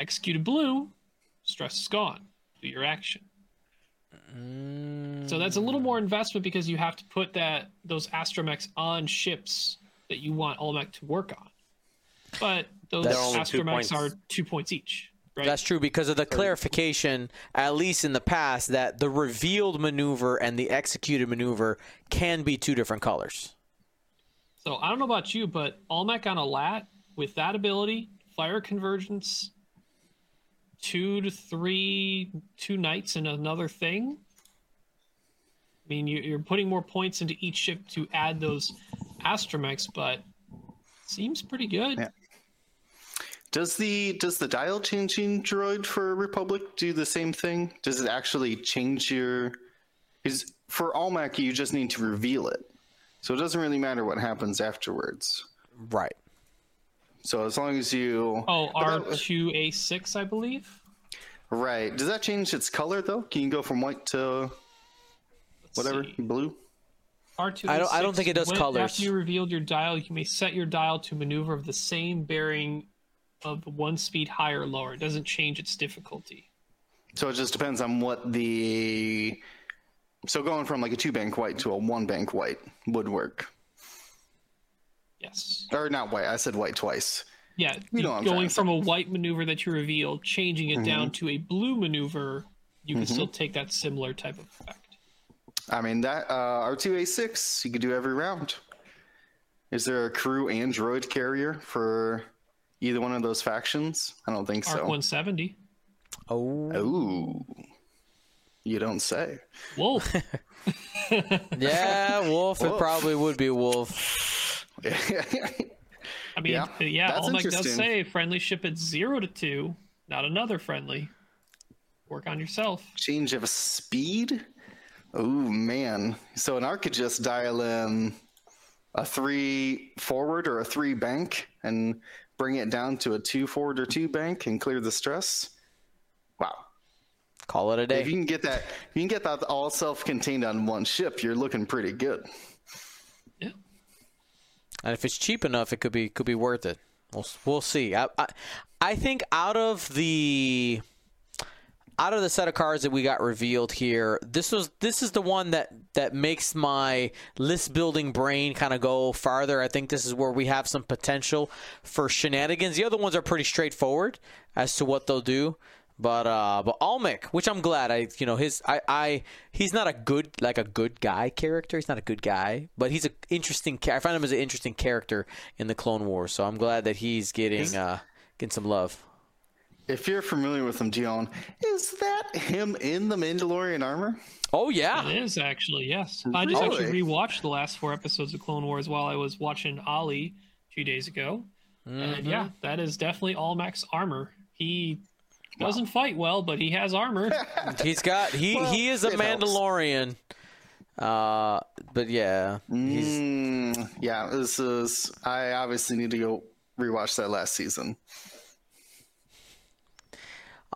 Execute 0.00 0.36
a 0.36 0.40
blue, 0.40 0.90
stress 1.44 1.80
is 1.80 1.88
gone. 1.88 2.26
Do 2.60 2.68
your 2.68 2.84
action. 2.84 3.22
Mm. 4.34 5.28
So 5.28 5.38
that's 5.38 5.56
a 5.56 5.60
little 5.60 5.80
more 5.80 5.98
investment 5.98 6.44
because 6.44 6.68
you 6.68 6.76
have 6.76 6.96
to 6.96 7.04
put 7.06 7.32
that 7.34 7.70
those 7.84 8.06
astromechs 8.08 8.68
on 8.76 9.06
ships 9.06 9.78
that 10.08 10.18
you 10.18 10.32
want 10.32 10.58
Almec 10.58 10.92
to 10.92 11.04
work 11.04 11.32
on. 11.36 11.48
But 12.40 12.66
those 12.90 13.04
That's 13.04 13.18
only 13.18 13.44
two 13.44 13.62
astromechs 13.62 13.92
are 13.92 14.10
two 14.28 14.44
points 14.44 14.72
each, 14.72 15.10
right? 15.36 15.46
That's 15.46 15.62
true 15.62 15.80
because 15.80 16.08
of 16.08 16.16
the 16.16 16.26
clarification, 16.26 17.30
at 17.54 17.74
least 17.74 18.04
in 18.04 18.12
the 18.12 18.20
past, 18.20 18.68
that 18.68 18.98
the 18.98 19.10
revealed 19.10 19.80
maneuver 19.80 20.36
and 20.36 20.58
the 20.58 20.70
executed 20.70 21.28
maneuver 21.28 21.78
can 22.10 22.42
be 22.42 22.56
two 22.56 22.74
different 22.74 23.02
colors. 23.02 23.54
So 24.56 24.76
I 24.76 24.88
don't 24.88 24.98
know 24.98 25.04
about 25.04 25.34
you, 25.34 25.46
but 25.46 25.80
Almec 25.90 26.26
on 26.26 26.38
a 26.38 26.44
lat 26.44 26.88
with 27.14 27.34
that 27.36 27.54
ability, 27.54 28.10
fire 28.36 28.60
convergence, 28.60 29.52
two 30.80 31.20
to 31.22 31.30
three, 31.30 32.30
two 32.56 32.76
nights 32.76 33.16
and 33.16 33.26
another 33.26 33.68
thing. 33.68 34.18
I 35.84 35.88
mean, 35.88 36.06
you- 36.06 36.20
you're 36.22 36.38
putting 36.38 36.68
more 36.68 36.82
points 36.82 37.20
into 37.20 37.34
each 37.40 37.56
ship 37.56 37.86
to 37.88 38.08
add 38.12 38.40
those 38.40 38.72
astromechs, 39.20 39.88
but 39.94 40.22
seems 41.06 41.42
pretty 41.42 41.66
good. 41.66 41.98
Yeah. 41.98 42.08
Does 43.52 43.76
the 43.76 44.14
does 44.14 44.38
the 44.38 44.48
dial 44.48 44.80
changing 44.80 45.42
droid 45.42 45.86
for 45.86 46.14
Republic 46.14 46.76
do 46.76 46.92
the 46.92 47.06
same 47.06 47.32
thing? 47.32 47.72
Does 47.82 48.00
it 48.00 48.08
actually 48.08 48.56
change 48.56 49.10
your? 49.10 49.52
Is 50.24 50.52
for 50.68 50.94
Almec 50.96 51.38
you 51.38 51.52
just 51.52 51.72
need 51.72 51.88
to 51.90 52.02
reveal 52.02 52.48
it, 52.48 52.68
so 53.20 53.32
it 53.32 53.38
doesn't 53.38 53.60
really 53.60 53.78
matter 53.78 54.04
what 54.04 54.18
happens 54.18 54.60
afterwards. 54.60 55.46
Right. 55.90 56.16
So 57.26 57.44
as 57.44 57.58
long 57.58 57.76
as 57.76 57.92
you 57.92 58.44
Oh, 58.46 58.68
R 58.74 59.00
two 59.16 59.50
A 59.52 59.72
six, 59.72 60.14
I 60.14 60.22
believe. 60.22 60.80
right, 61.50 61.94
does 61.96 62.06
that 62.06 62.22
change 62.22 62.54
its 62.54 62.70
color 62.70 63.02
though? 63.02 63.22
Can 63.22 63.42
you 63.42 63.48
go 63.50 63.62
from 63.62 63.80
white 63.80 64.06
to 64.06 64.50
Let's 65.64 65.76
whatever 65.76 66.04
see. 66.04 66.14
blue? 66.22 66.54
R2 67.38 67.68
I 67.68 67.78
don't- 67.78 67.92
I 67.92 68.00
don't 68.00 68.14
think 68.16 68.28
it 68.28 68.32
does 68.34 68.48
when, 68.48 68.56
colors. 68.56 68.80
After 68.92 69.02
you 69.02 69.12
revealed 69.12 69.50
your 69.50 69.60
dial, 69.60 69.98
you 69.98 70.14
may 70.14 70.24
set 70.24 70.54
your 70.54 70.64
dial 70.66 71.00
to 71.00 71.14
maneuver 71.16 71.52
of 71.52 71.66
the 71.66 71.72
same 71.72 72.22
bearing 72.24 72.86
of 73.44 73.66
one 73.66 73.98
speed 73.98 74.28
higher 74.28 74.62
or 74.62 74.66
lower. 74.66 74.94
It 74.94 75.00
doesn't 75.00 75.24
change 75.24 75.58
its 75.58 75.76
difficulty. 75.76 76.48
So 77.14 77.28
it 77.28 77.34
just 77.34 77.52
depends 77.52 77.80
on 77.82 78.00
what 78.00 78.32
the. 78.32 79.38
So 80.28 80.42
going 80.42 80.64
from 80.64 80.80
like 80.80 80.92
a 80.92 80.96
two 80.96 81.12
bank 81.12 81.36
white 81.36 81.58
to 81.58 81.72
a 81.72 81.76
one 81.76 82.06
bank 82.06 82.32
white 82.32 82.58
would 82.86 83.08
work, 83.08 83.52
Yes. 85.20 85.66
or 85.72 85.88
not 85.90 86.10
white. 86.12 86.26
I 86.26 86.36
said 86.36 86.54
white 86.54 86.76
twice. 86.76 87.24
Yeah. 87.56 87.74
You 87.74 87.80
you- 87.92 88.02
know 88.02 88.10
what 88.12 88.18
I'm 88.18 88.24
going 88.24 88.48
from 88.48 88.68
a 88.68 88.76
white 88.76 89.10
maneuver 89.10 89.44
that 89.46 89.64
you 89.66 89.72
reveal, 89.72 90.18
changing 90.18 90.70
it 90.70 90.74
Mm-hmm. 90.76 90.84
down 90.84 91.10
to 91.12 91.28
a 91.30 91.38
blue 91.38 91.76
maneuver, 91.76 92.44
you 92.84 92.94
can 92.94 93.06
still 93.06 93.26
take 93.26 93.52
that 93.54 93.72
similar 93.72 94.12
type 94.12 94.38
of 94.38 94.44
effect. 94.60 94.78
I 95.70 95.80
mean 95.80 96.00
that 96.02 96.30
uh, 96.30 96.68
R2A6 96.70 97.64
you 97.64 97.70
could 97.72 97.80
do 97.82 97.92
every 97.94 98.14
round. 98.14 98.54
Is 99.72 99.84
there 99.84 100.06
a 100.06 100.10
crew 100.10 100.48
android 100.48 101.10
carrier 101.10 101.54
for 101.54 102.22
either 102.80 103.00
one 103.00 103.12
of 103.12 103.22
those 103.22 103.42
factions? 103.42 104.14
I 104.28 104.32
don't 104.32 104.46
think 104.46 104.64
Arc 104.68 104.76
so. 104.76 104.82
170. 104.82 105.56
Oh. 106.28 106.72
Ooh, 106.76 107.44
you 108.64 108.78
don't 108.78 109.00
say. 109.00 109.38
Wolffe. 109.76 110.14
Yeah, 111.58 112.28
Wolffe. 112.28 112.62
It 112.62 112.78
probably 112.78 113.14
would 113.14 113.36
be 113.36 113.50
Wolffe. 113.50 114.45
I 116.36 116.40
mean, 116.40 116.52
Yeah, 116.52 116.66
yeah, 116.80 116.86
yeah 116.86 117.06
that's 117.12 117.26
Almec 117.26 117.42
does 117.44 117.74
say 117.74 118.02
friendly 118.02 118.38
ship 118.38 118.64
at 118.64 118.76
zero 118.76 119.20
to 119.20 119.26
two, 119.26 119.74
not 120.08 120.24
another 120.24 120.58
friendly. 120.58 121.08
Work 122.08 122.26
on 122.26 122.38
yourself. 122.38 122.84
Change 122.96 123.32
of 123.32 123.48
speed. 123.48 124.44
Oh 125.14 125.24
man! 125.24 126.14
So 126.34 126.56
an 126.56 126.64
arc 126.64 126.82
could 126.82 126.92
just 126.92 127.22
dial 127.22 127.62
in 127.62 128.14
a 128.94 129.04
three 129.04 129.92
forward 129.98 130.46
or 130.46 130.60
a 130.60 130.64
three 130.64 130.94
bank 130.94 131.48
and 131.64 132.00
bring 132.38 132.56
it 132.56 132.70
down 132.70 132.96
to 132.98 133.14
a 133.14 133.18
two 133.18 133.46
forward 133.46 133.80
or 133.80 133.86
two 133.86 134.08
bank 134.08 134.46
and 134.46 134.60
clear 134.60 134.80
the 134.80 134.92
stress. 134.92 135.50
Wow. 136.38 136.54
Call 137.46 137.72
it 137.72 137.78
a 137.78 137.86
day. 137.86 138.00
If 138.00 138.06
you 138.06 138.12
can 138.12 138.24
get 138.24 138.42
that, 138.42 138.58
if 138.58 138.90
you 138.94 139.02
can 139.02 139.08
get 139.08 139.24
that 139.24 139.42
all 139.44 139.70
self-contained 139.70 140.44
on 140.44 140.66
one 140.66 140.84
ship. 140.84 141.22
You're 141.22 141.34
looking 141.34 141.66
pretty 141.66 141.92
good. 141.92 142.26
And 144.86 144.92
if 144.92 145.04
it's 145.04 145.18
cheap 145.18 145.44
enough, 145.44 145.72
it 145.72 145.78
could 145.78 145.90
be 145.90 146.08
could 146.08 146.26
be 146.26 146.36
worth 146.36 146.64
it. 146.64 146.78
We'll 147.12 147.26
we'll 147.44 147.60
see. 147.60 147.96
I 147.96 148.06
I, 148.16 148.26
I 148.80 148.94
think 148.94 149.24
out 149.32 149.56
of 149.56 149.92
the 149.92 150.80
out 151.98 152.12
of 152.12 152.22
the 152.22 152.30
set 152.30 152.46
of 152.46 152.54
cards 152.54 152.84
that 152.84 152.92
we 152.92 153.02
got 153.02 153.20
revealed 153.20 153.72
here, 153.72 154.20
this 154.22 154.52
was 154.52 154.70
this 154.78 155.02
is 155.02 155.10
the 155.10 155.20
one 155.20 155.50
that 155.50 155.72
that 155.94 156.14
makes 156.14 156.54
my 156.54 157.10
list 157.36 157.72
building 157.72 158.12
brain 158.12 158.54
kind 158.54 158.72
of 158.72 158.80
go 158.80 159.12
farther. 159.12 159.60
I 159.60 159.66
think 159.66 159.90
this 159.90 160.06
is 160.06 160.14
where 160.14 160.30
we 160.30 160.46
have 160.46 160.68
some 160.68 160.84
potential 160.84 161.50
for 161.82 162.08
shenanigans. 162.08 162.76
The 162.76 162.84
other 162.84 162.96
ones 162.96 163.16
are 163.16 163.22
pretty 163.22 163.42
straightforward 163.42 164.20
as 164.54 164.76
to 164.76 164.84
what 164.84 165.08
they'll 165.08 165.20
do. 165.20 165.56
But 165.98 166.26
uh, 166.26 166.62
but 166.64 166.76
Almec, 166.80 167.24
which 167.32 167.48
I'm 167.48 167.62
glad 167.62 167.90
I 167.90 168.08
you 168.18 168.26
know 168.26 168.36
his 168.36 168.60
I, 168.66 168.80
I 168.86 169.22
he's 169.50 169.72
not 169.72 169.86
a 169.88 169.94
good 169.94 170.28
like 170.42 170.58
a 170.58 170.64
good 170.64 171.00
guy 171.00 171.30
character. 171.30 171.78
He's 171.78 171.88
not 171.88 171.96
a 171.96 172.02
good 172.02 172.20
guy, 172.20 172.68
but 172.76 172.90
he's 172.90 173.06
an 173.06 173.12
interesting. 173.30 173.78
I 173.90 173.98
find 174.00 174.14
him 174.14 174.22
as 174.24 174.32
an 174.32 174.38
interesting 174.38 174.74
character 174.74 175.26
in 175.56 175.68
the 175.68 175.74
Clone 175.74 176.04
Wars. 176.04 176.32
So 176.32 176.44
I'm 176.44 176.58
glad 176.58 176.84
that 176.84 176.96
he's 176.96 177.32
getting 177.32 177.74
uh 177.74 178.00
getting 178.36 178.50
some 178.50 178.66
love. 178.66 179.02
If 179.88 180.08
you're 180.08 180.20
familiar 180.20 180.64
with 180.64 180.80
him, 180.80 180.90
Dion, 180.90 181.28
is 181.64 181.92
that 182.00 182.34
him 182.34 182.76
in 182.80 183.08
the 183.08 183.16
Mandalorian 183.16 183.84
armor? 183.84 184.18
Oh 184.52 184.68
yeah, 184.68 185.08
It 185.08 185.22
is 185.22 185.38
actually, 185.38 185.84
yes. 185.86 186.24
I 186.34 186.44
just 186.44 186.60
actually 186.62 186.86
Really? 186.86 187.02
rewatched 187.02 187.40
the 187.42 187.48
last 187.48 187.78
four 187.78 187.92
episodes 187.92 188.34
of 188.34 188.40
Clone 188.40 188.64
Wars 188.64 188.88
while 188.88 189.06
I 189.06 189.14
was 189.14 189.38
watching 189.38 189.78
Ali 189.86 190.34
a 190.70 190.72
few 190.74 190.82
days 190.84 191.06
ago. 191.08 191.44
And 191.84 192.26
yeah, 192.26 192.48
that 192.62 192.80
is 192.80 192.96
definitely 192.96 193.36
Almec's 193.36 193.84
armor. 193.92 194.32
He 194.54 195.02
doesn't 195.58 195.86
fight 195.86 196.16
well, 196.16 196.42
but 196.42 196.58
he 196.58 196.70
has 196.70 196.94
armor. 196.94 197.30
he's 197.82 198.02
got 198.02 198.30
he 198.30 198.56
Well, 198.56 198.72
he 198.72 198.88
is 198.88 199.04
a. 199.04 199.10
Mandalorian. 199.10 200.16
Uh, 200.98 201.60
but 201.92 202.08
yeah, 202.08 202.58
he's 202.70 203.18
Mm, 203.18 203.90
yeah, 204.00 204.28
this 204.28 204.58
is. 204.58 205.12
I 205.24 205.52
obviously 205.52 205.96
need 205.96 206.10
to 206.12 206.18
go 206.18 206.44
rewatch 206.78 207.16
that 207.16 207.28
last 207.28 207.54
season. 207.54 207.96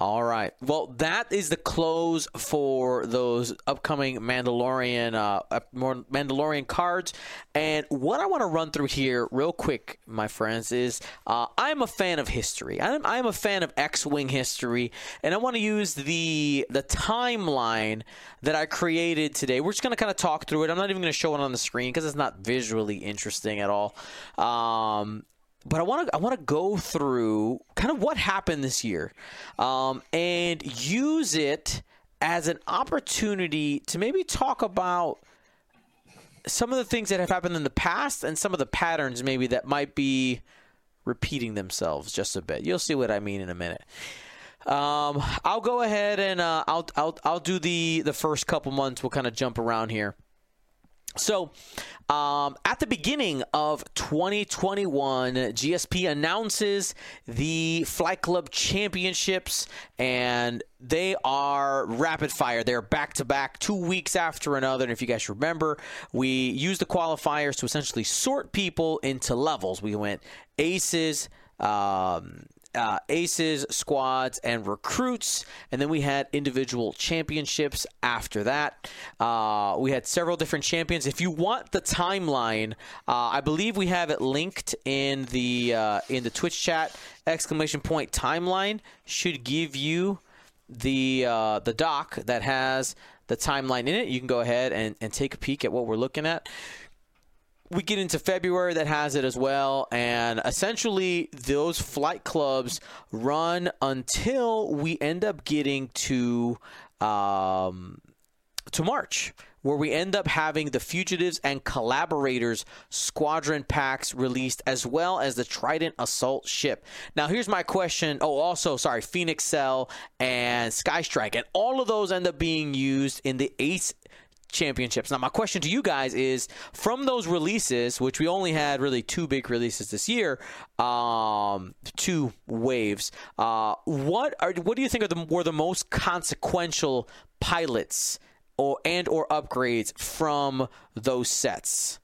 All 0.00 0.24
right. 0.24 0.54
Well, 0.62 0.94
that 0.96 1.30
is 1.30 1.50
the 1.50 1.58
close 1.58 2.26
for 2.34 3.04
those 3.04 3.54
upcoming 3.66 4.16
Mandalorian 4.20 5.12
uh, 5.12 5.60
Mandalorian 5.74 6.66
cards. 6.66 7.12
And 7.54 7.84
what 7.90 8.18
I 8.18 8.24
want 8.24 8.40
to 8.40 8.46
run 8.46 8.70
through 8.70 8.86
here, 8.86 9.28
real 9.30 9.52
quick, 9.52 10.00
my 10.06 10.26
friends, 10.26 10.72
is 10.72 11.02
uh, 11.26 11.48
I'm 11.58 11.82
a 11.82 11.86
fan 11.86 12.18
of 12.18 12.28
history. 12.28 12.80
I'm, 12.80 13.04
I'm 13.04 13.26
a 13.26 13.32
fan 13.32 13.62
of 13.62 13.74
X-wing 13.76 14.30
history, 14.30 14.90
and 15.22 15.34
I 15.34 15.36
want 15.36 15.56
to 15.56 15.60
use 15.60 15.92
the 15.92 16.66
the 16.70 16.82
timeline 16.82 18.00
that 18.40 18.54
I 18.54 18.64
created 18.64 19.34
today. 19.34 19.60
We're 19.60 19.72
just 19.72 19.82
going 19.82 19.92
to 19.92 19.96
kind 19.96 20.10
of 20.10 20.16
talk 20.16 20.46
through 20.46 20.64
it. 20.64 20.70
I'm 20.70 20.78
not 20.78 20.88
even 20.88 21.02
going 21.02 21.12
to 21.12 21.18
show 21.18 21.34
it 21.34 21.40
on 21.42 21.52
the 21.52 21.58
screen 21.58 21.90
because 21.90 22.06
it's 22.06 22.16
not 22.16 22.38
visually 22.38 22.96
interesting 22.96 23.60
at 23.60 23.68
all. 23.68 23.94
Um, 24.38 25.24
but 25.66 25.80
I 25.80 25.82
want 25.82 26.08
to 26.08 26.14
I 26.14 26.18
want 26.18 26.38
to 26.38 26.44
go 26.44 26.76
through 26.76 27.60
kind 27.74 27.90
of 27.90 28.02
what 28.02 28.16
happened 28.16 28.64
this 28.64 28.84
year, 28.84 29.12
um, 29.58 30.02
and 30.12 30.62
use 30.80 31.34
it 31.34 31.82
as 32.20 32.48
an 32.48 32.58
opportunity 32.66 33.80
to 33.86 33.98
maybe 33.98 34.24
talk 34.24 34.62
about 34.62 35.18
some 36.46 36.72
of 36.72 36.78
the 36.78 36.84
things 36.84 37.10
that 37.10 37.20
have 37.20 37.28
happened 37.28 37.56
in 37.56 37.64
the 37.64 37.70
past 37.70 38.24
and 38.24 38.38
some 38.38 38.52
of 38.52 38.58
the 38.58 38.66
patterns 38.66 39.22
maybe 39.22 39.46
that 39.46 39.66
might 39.66 39.94
be 39.94 40.40
repeating 41.04 41.54
themselves 41.54 42.12
just 42.12 42.36
a 42.36 42.42
bit. 42.42 42.64
You'll 42.64 42.78
see 42.78 42.94
what 42.94 43.10
I 43.10 43.20
mean 43.20 43.40
in 43.40 43.50
a 43.50 43.54
minute. 43.54 43.82
Um, 44.66 45.22
I'll 45.44 45.60
go 45.60 45.82
ahead 45.82 46.20
and 46.20 46.40
uh, 46.40 46.64
I'll 46.66 46.86
I'll 46.96 47.18
I'll 47.24 47.40
do 47.40 47.58
the 47.58 48.02
the 48.04 48.12
first 48.12 48.46
couple 48.46 48.72
months. 48.72 49.02
We'll 49.02 49.10
kind 49.10 49.26
of 49.26 49.34
jump 49.34 49.58
around 49.58 49.90
here. 49.90 50.16
So, 51.16 51.50
um, 52.08 52.56
at 52.64 52.78
the 52.78 52.86
beginning 52.86 53.42
of 53.52 53.82
2021, 53.94 55.34
GSP 55.34 56.08
announces 56.10 56.94
the 57.26 57.84
Flight 57.84 58.22
Club 58.22 58.50
Championships, 58.50 59.66
and 59.98 60.62
they 60.80 61.16
are 61.24 61.86
rapid 61.86 62.30
fire. 62.30 62.62
They're 62.62 62.80
back 62.80 63.14
to 63.14 63.24
back, 63.24 63.58
two 63.58 63.74
weeks 63.74 64.14
after 64.14 64.56
another. 64.56 64.84
And 64.84 64.92
if 64.92 65.02
you 65.02 65.08
guys 65.08 65.28
remember, 65.28 65.78
we 66.12 66.28
used 66.28 66.80
the 66.80 66.86
qualifiers 66.86 67.56
to 67.56 67.66
essentially 67.66 68.04
sort 68.04 68.52
people 68.52 68.98
into 68.98 69.34
levels. 69.34 69.82
We 69.82 69.96
went 69.96 70.22
aces. 70.58 71.28
Um, 71.58 72.46
uh, 72.74 72.98
aces, 73.08 73.66
squads, 73.70 74.38
and 74.38 74.66
recruits. 74.66 75.44
And 75.72 75.80
then 75.80 75.88
we 75.88 76.00
had 76.00 76.28
individual 76.32 76.92
championships 76.92 77.86
after 78.02 78.44
that. 78.44 78.90
Uh, 79.18 79.76
we 79.78 79.90
had 79.90 80.06
several 80.06 80.36
different 80.36 80.64
champions. 80.64 81.06
If 81.06 81.20
you 81.20 81.30
want 81.30 81.72
the 81.72 81.80
timeline, 81.80 82.72
uh, 83.08 83.30
I 83.32 83.40
believe 83.40 83.76
we 83.76 83.86
have 83.86 84.10
it 84.10 84.20
linked 84.20 84.74
in 84.84 85.24
the 85.26 85.74
uh, 85.74 86.00
in 86.08 86.24
the 86.24 86.30
Twitch 86.30 86.60
chat. 86.60 86.94
Exclamation 87.26 87.80
point 87.80 88.12
timeline 88.12 88.80
should 89.04 89.44
give 89.44 89.76
you 89.76 90.18
the 90.68 91.26
uh, 91.28 91.58
the 91.60 91.72
doc 91.74 92.16
that 92.26 92.42
has 92.42 92.94
the 93.26 93.36
timeline 93.36 93.80
in 93.80 93.94
it. 93.94 94.08
You 94.08 94.18
can 94.18 94.26
go 94.26 94.40
ahead 94.40 94.72
and, 94.72 94.96
and 95.00 95.12
take 95.12 95.34
a 95.34 95.38
peek 95.38 95.64
at 95.64 95.72
what 95.72 95.86
we're 95.86 95.96
looking 95.96 96.26
at 96.26 96.48
we 97.70 97.82
get 97.82 97.98
into 97.98 98.18
February 98.18 98.74
that 98.74 98.88
has 98.88 99.14
it 99.14 99.24
as 99.24 99.36
well, 99.36 99.86
and 99.92 100.40
essentially 100.44 101.28
those 101.32 101.80
flight 101.80 102.24
clubs 102.24 102.80
run 103.12 103.70
until 103.80 104.72
we 104.74 104.98
end 105.00 105.24
up 105.24 105.44
getting 105.44 105.88
to 105.94 106.58
um, 107.00 108.00
to 108.72 108.82
March, 108.82 109.32
where 109.62 109.76
we 109.76 109.92
end 109.92 110.16
up 110.16 110.26
having 110.26 110.70
the 110.70 110.80
fugitives 110.80 111.40
and 111.44 111.62
collaborators 111.62 112.64
squadron 112.88 113.62
packs 113.62 114.14
released, 114.14 114.62
as 114.66 114.84
well 114.84 115.20
as 115.20 115.36
the 115.36 115.44
Trident 115.44 115.94
assault 115.98 116.48
ship. 116.48 116.84
Now, 117.14 117.28
here's 117.28 117.48
my 117.48 117.62
question. 117.62 118.18
Oh, 118.20 118.38
also, 118.38 118.76
sorry, 118.76 119.00
Phoenix 119.00 119.44
Cell 119.44 119.90
and 120.18 120.72
Sky 120.72 121.02
Strike, 121.02 121.36
and 121.36 121.44
all 121.52 121.80
of 121.80 121.86
those 121.86 122.10
end 122.10 122.26
up 122.26 122.38
being 122.38 122.74
used 122.74 123.20
in 123.22 123.36
the 123.36 123.52
Ace 123.60 123.94
championships. 124.50 125.10
Now, 125.10 125.18
my 125.18 125.28
question 125.28 125.62
to 125.62 125.68
you 125.68 125.82
guys 125.82 126.14
is 126.14 126.48
from 126.72 127.06
those 127.06 127.26
releases, 127.26 128.00
which 128.00 128.18
we 128.18 128.28
only 128.28 128.52
had 128.52 128.80
really 128.80 129.02
two 129.02 129.26
big 129.26 129.50
releases 129.50 129.90
this 129.90 130.08
year, 130.08 130.38
um, 130.78 131.74
two 131.96 132.32
waves. 132.46 133.12
Uh, 133.38 133.74
what 133.84 134.34
are 134.40 134.52
what 134.52 134.76
do 134.76 134.82
you 134.82 134.88
think 134.88 135.04
are 135.04 135.08
the 135.08 135.24
were 135.28 135.44
the 135.44 135.52
most 135.52 135.90
consequential 135.90 137.08
pilots 137.40 138.18
or 138.56 138.78
and 138.84 139.08
or 139.08 139.26
upgrades 139.28 139.96
from 139.98 140.68
those 140.94 141.28
sets? 141.28 141.98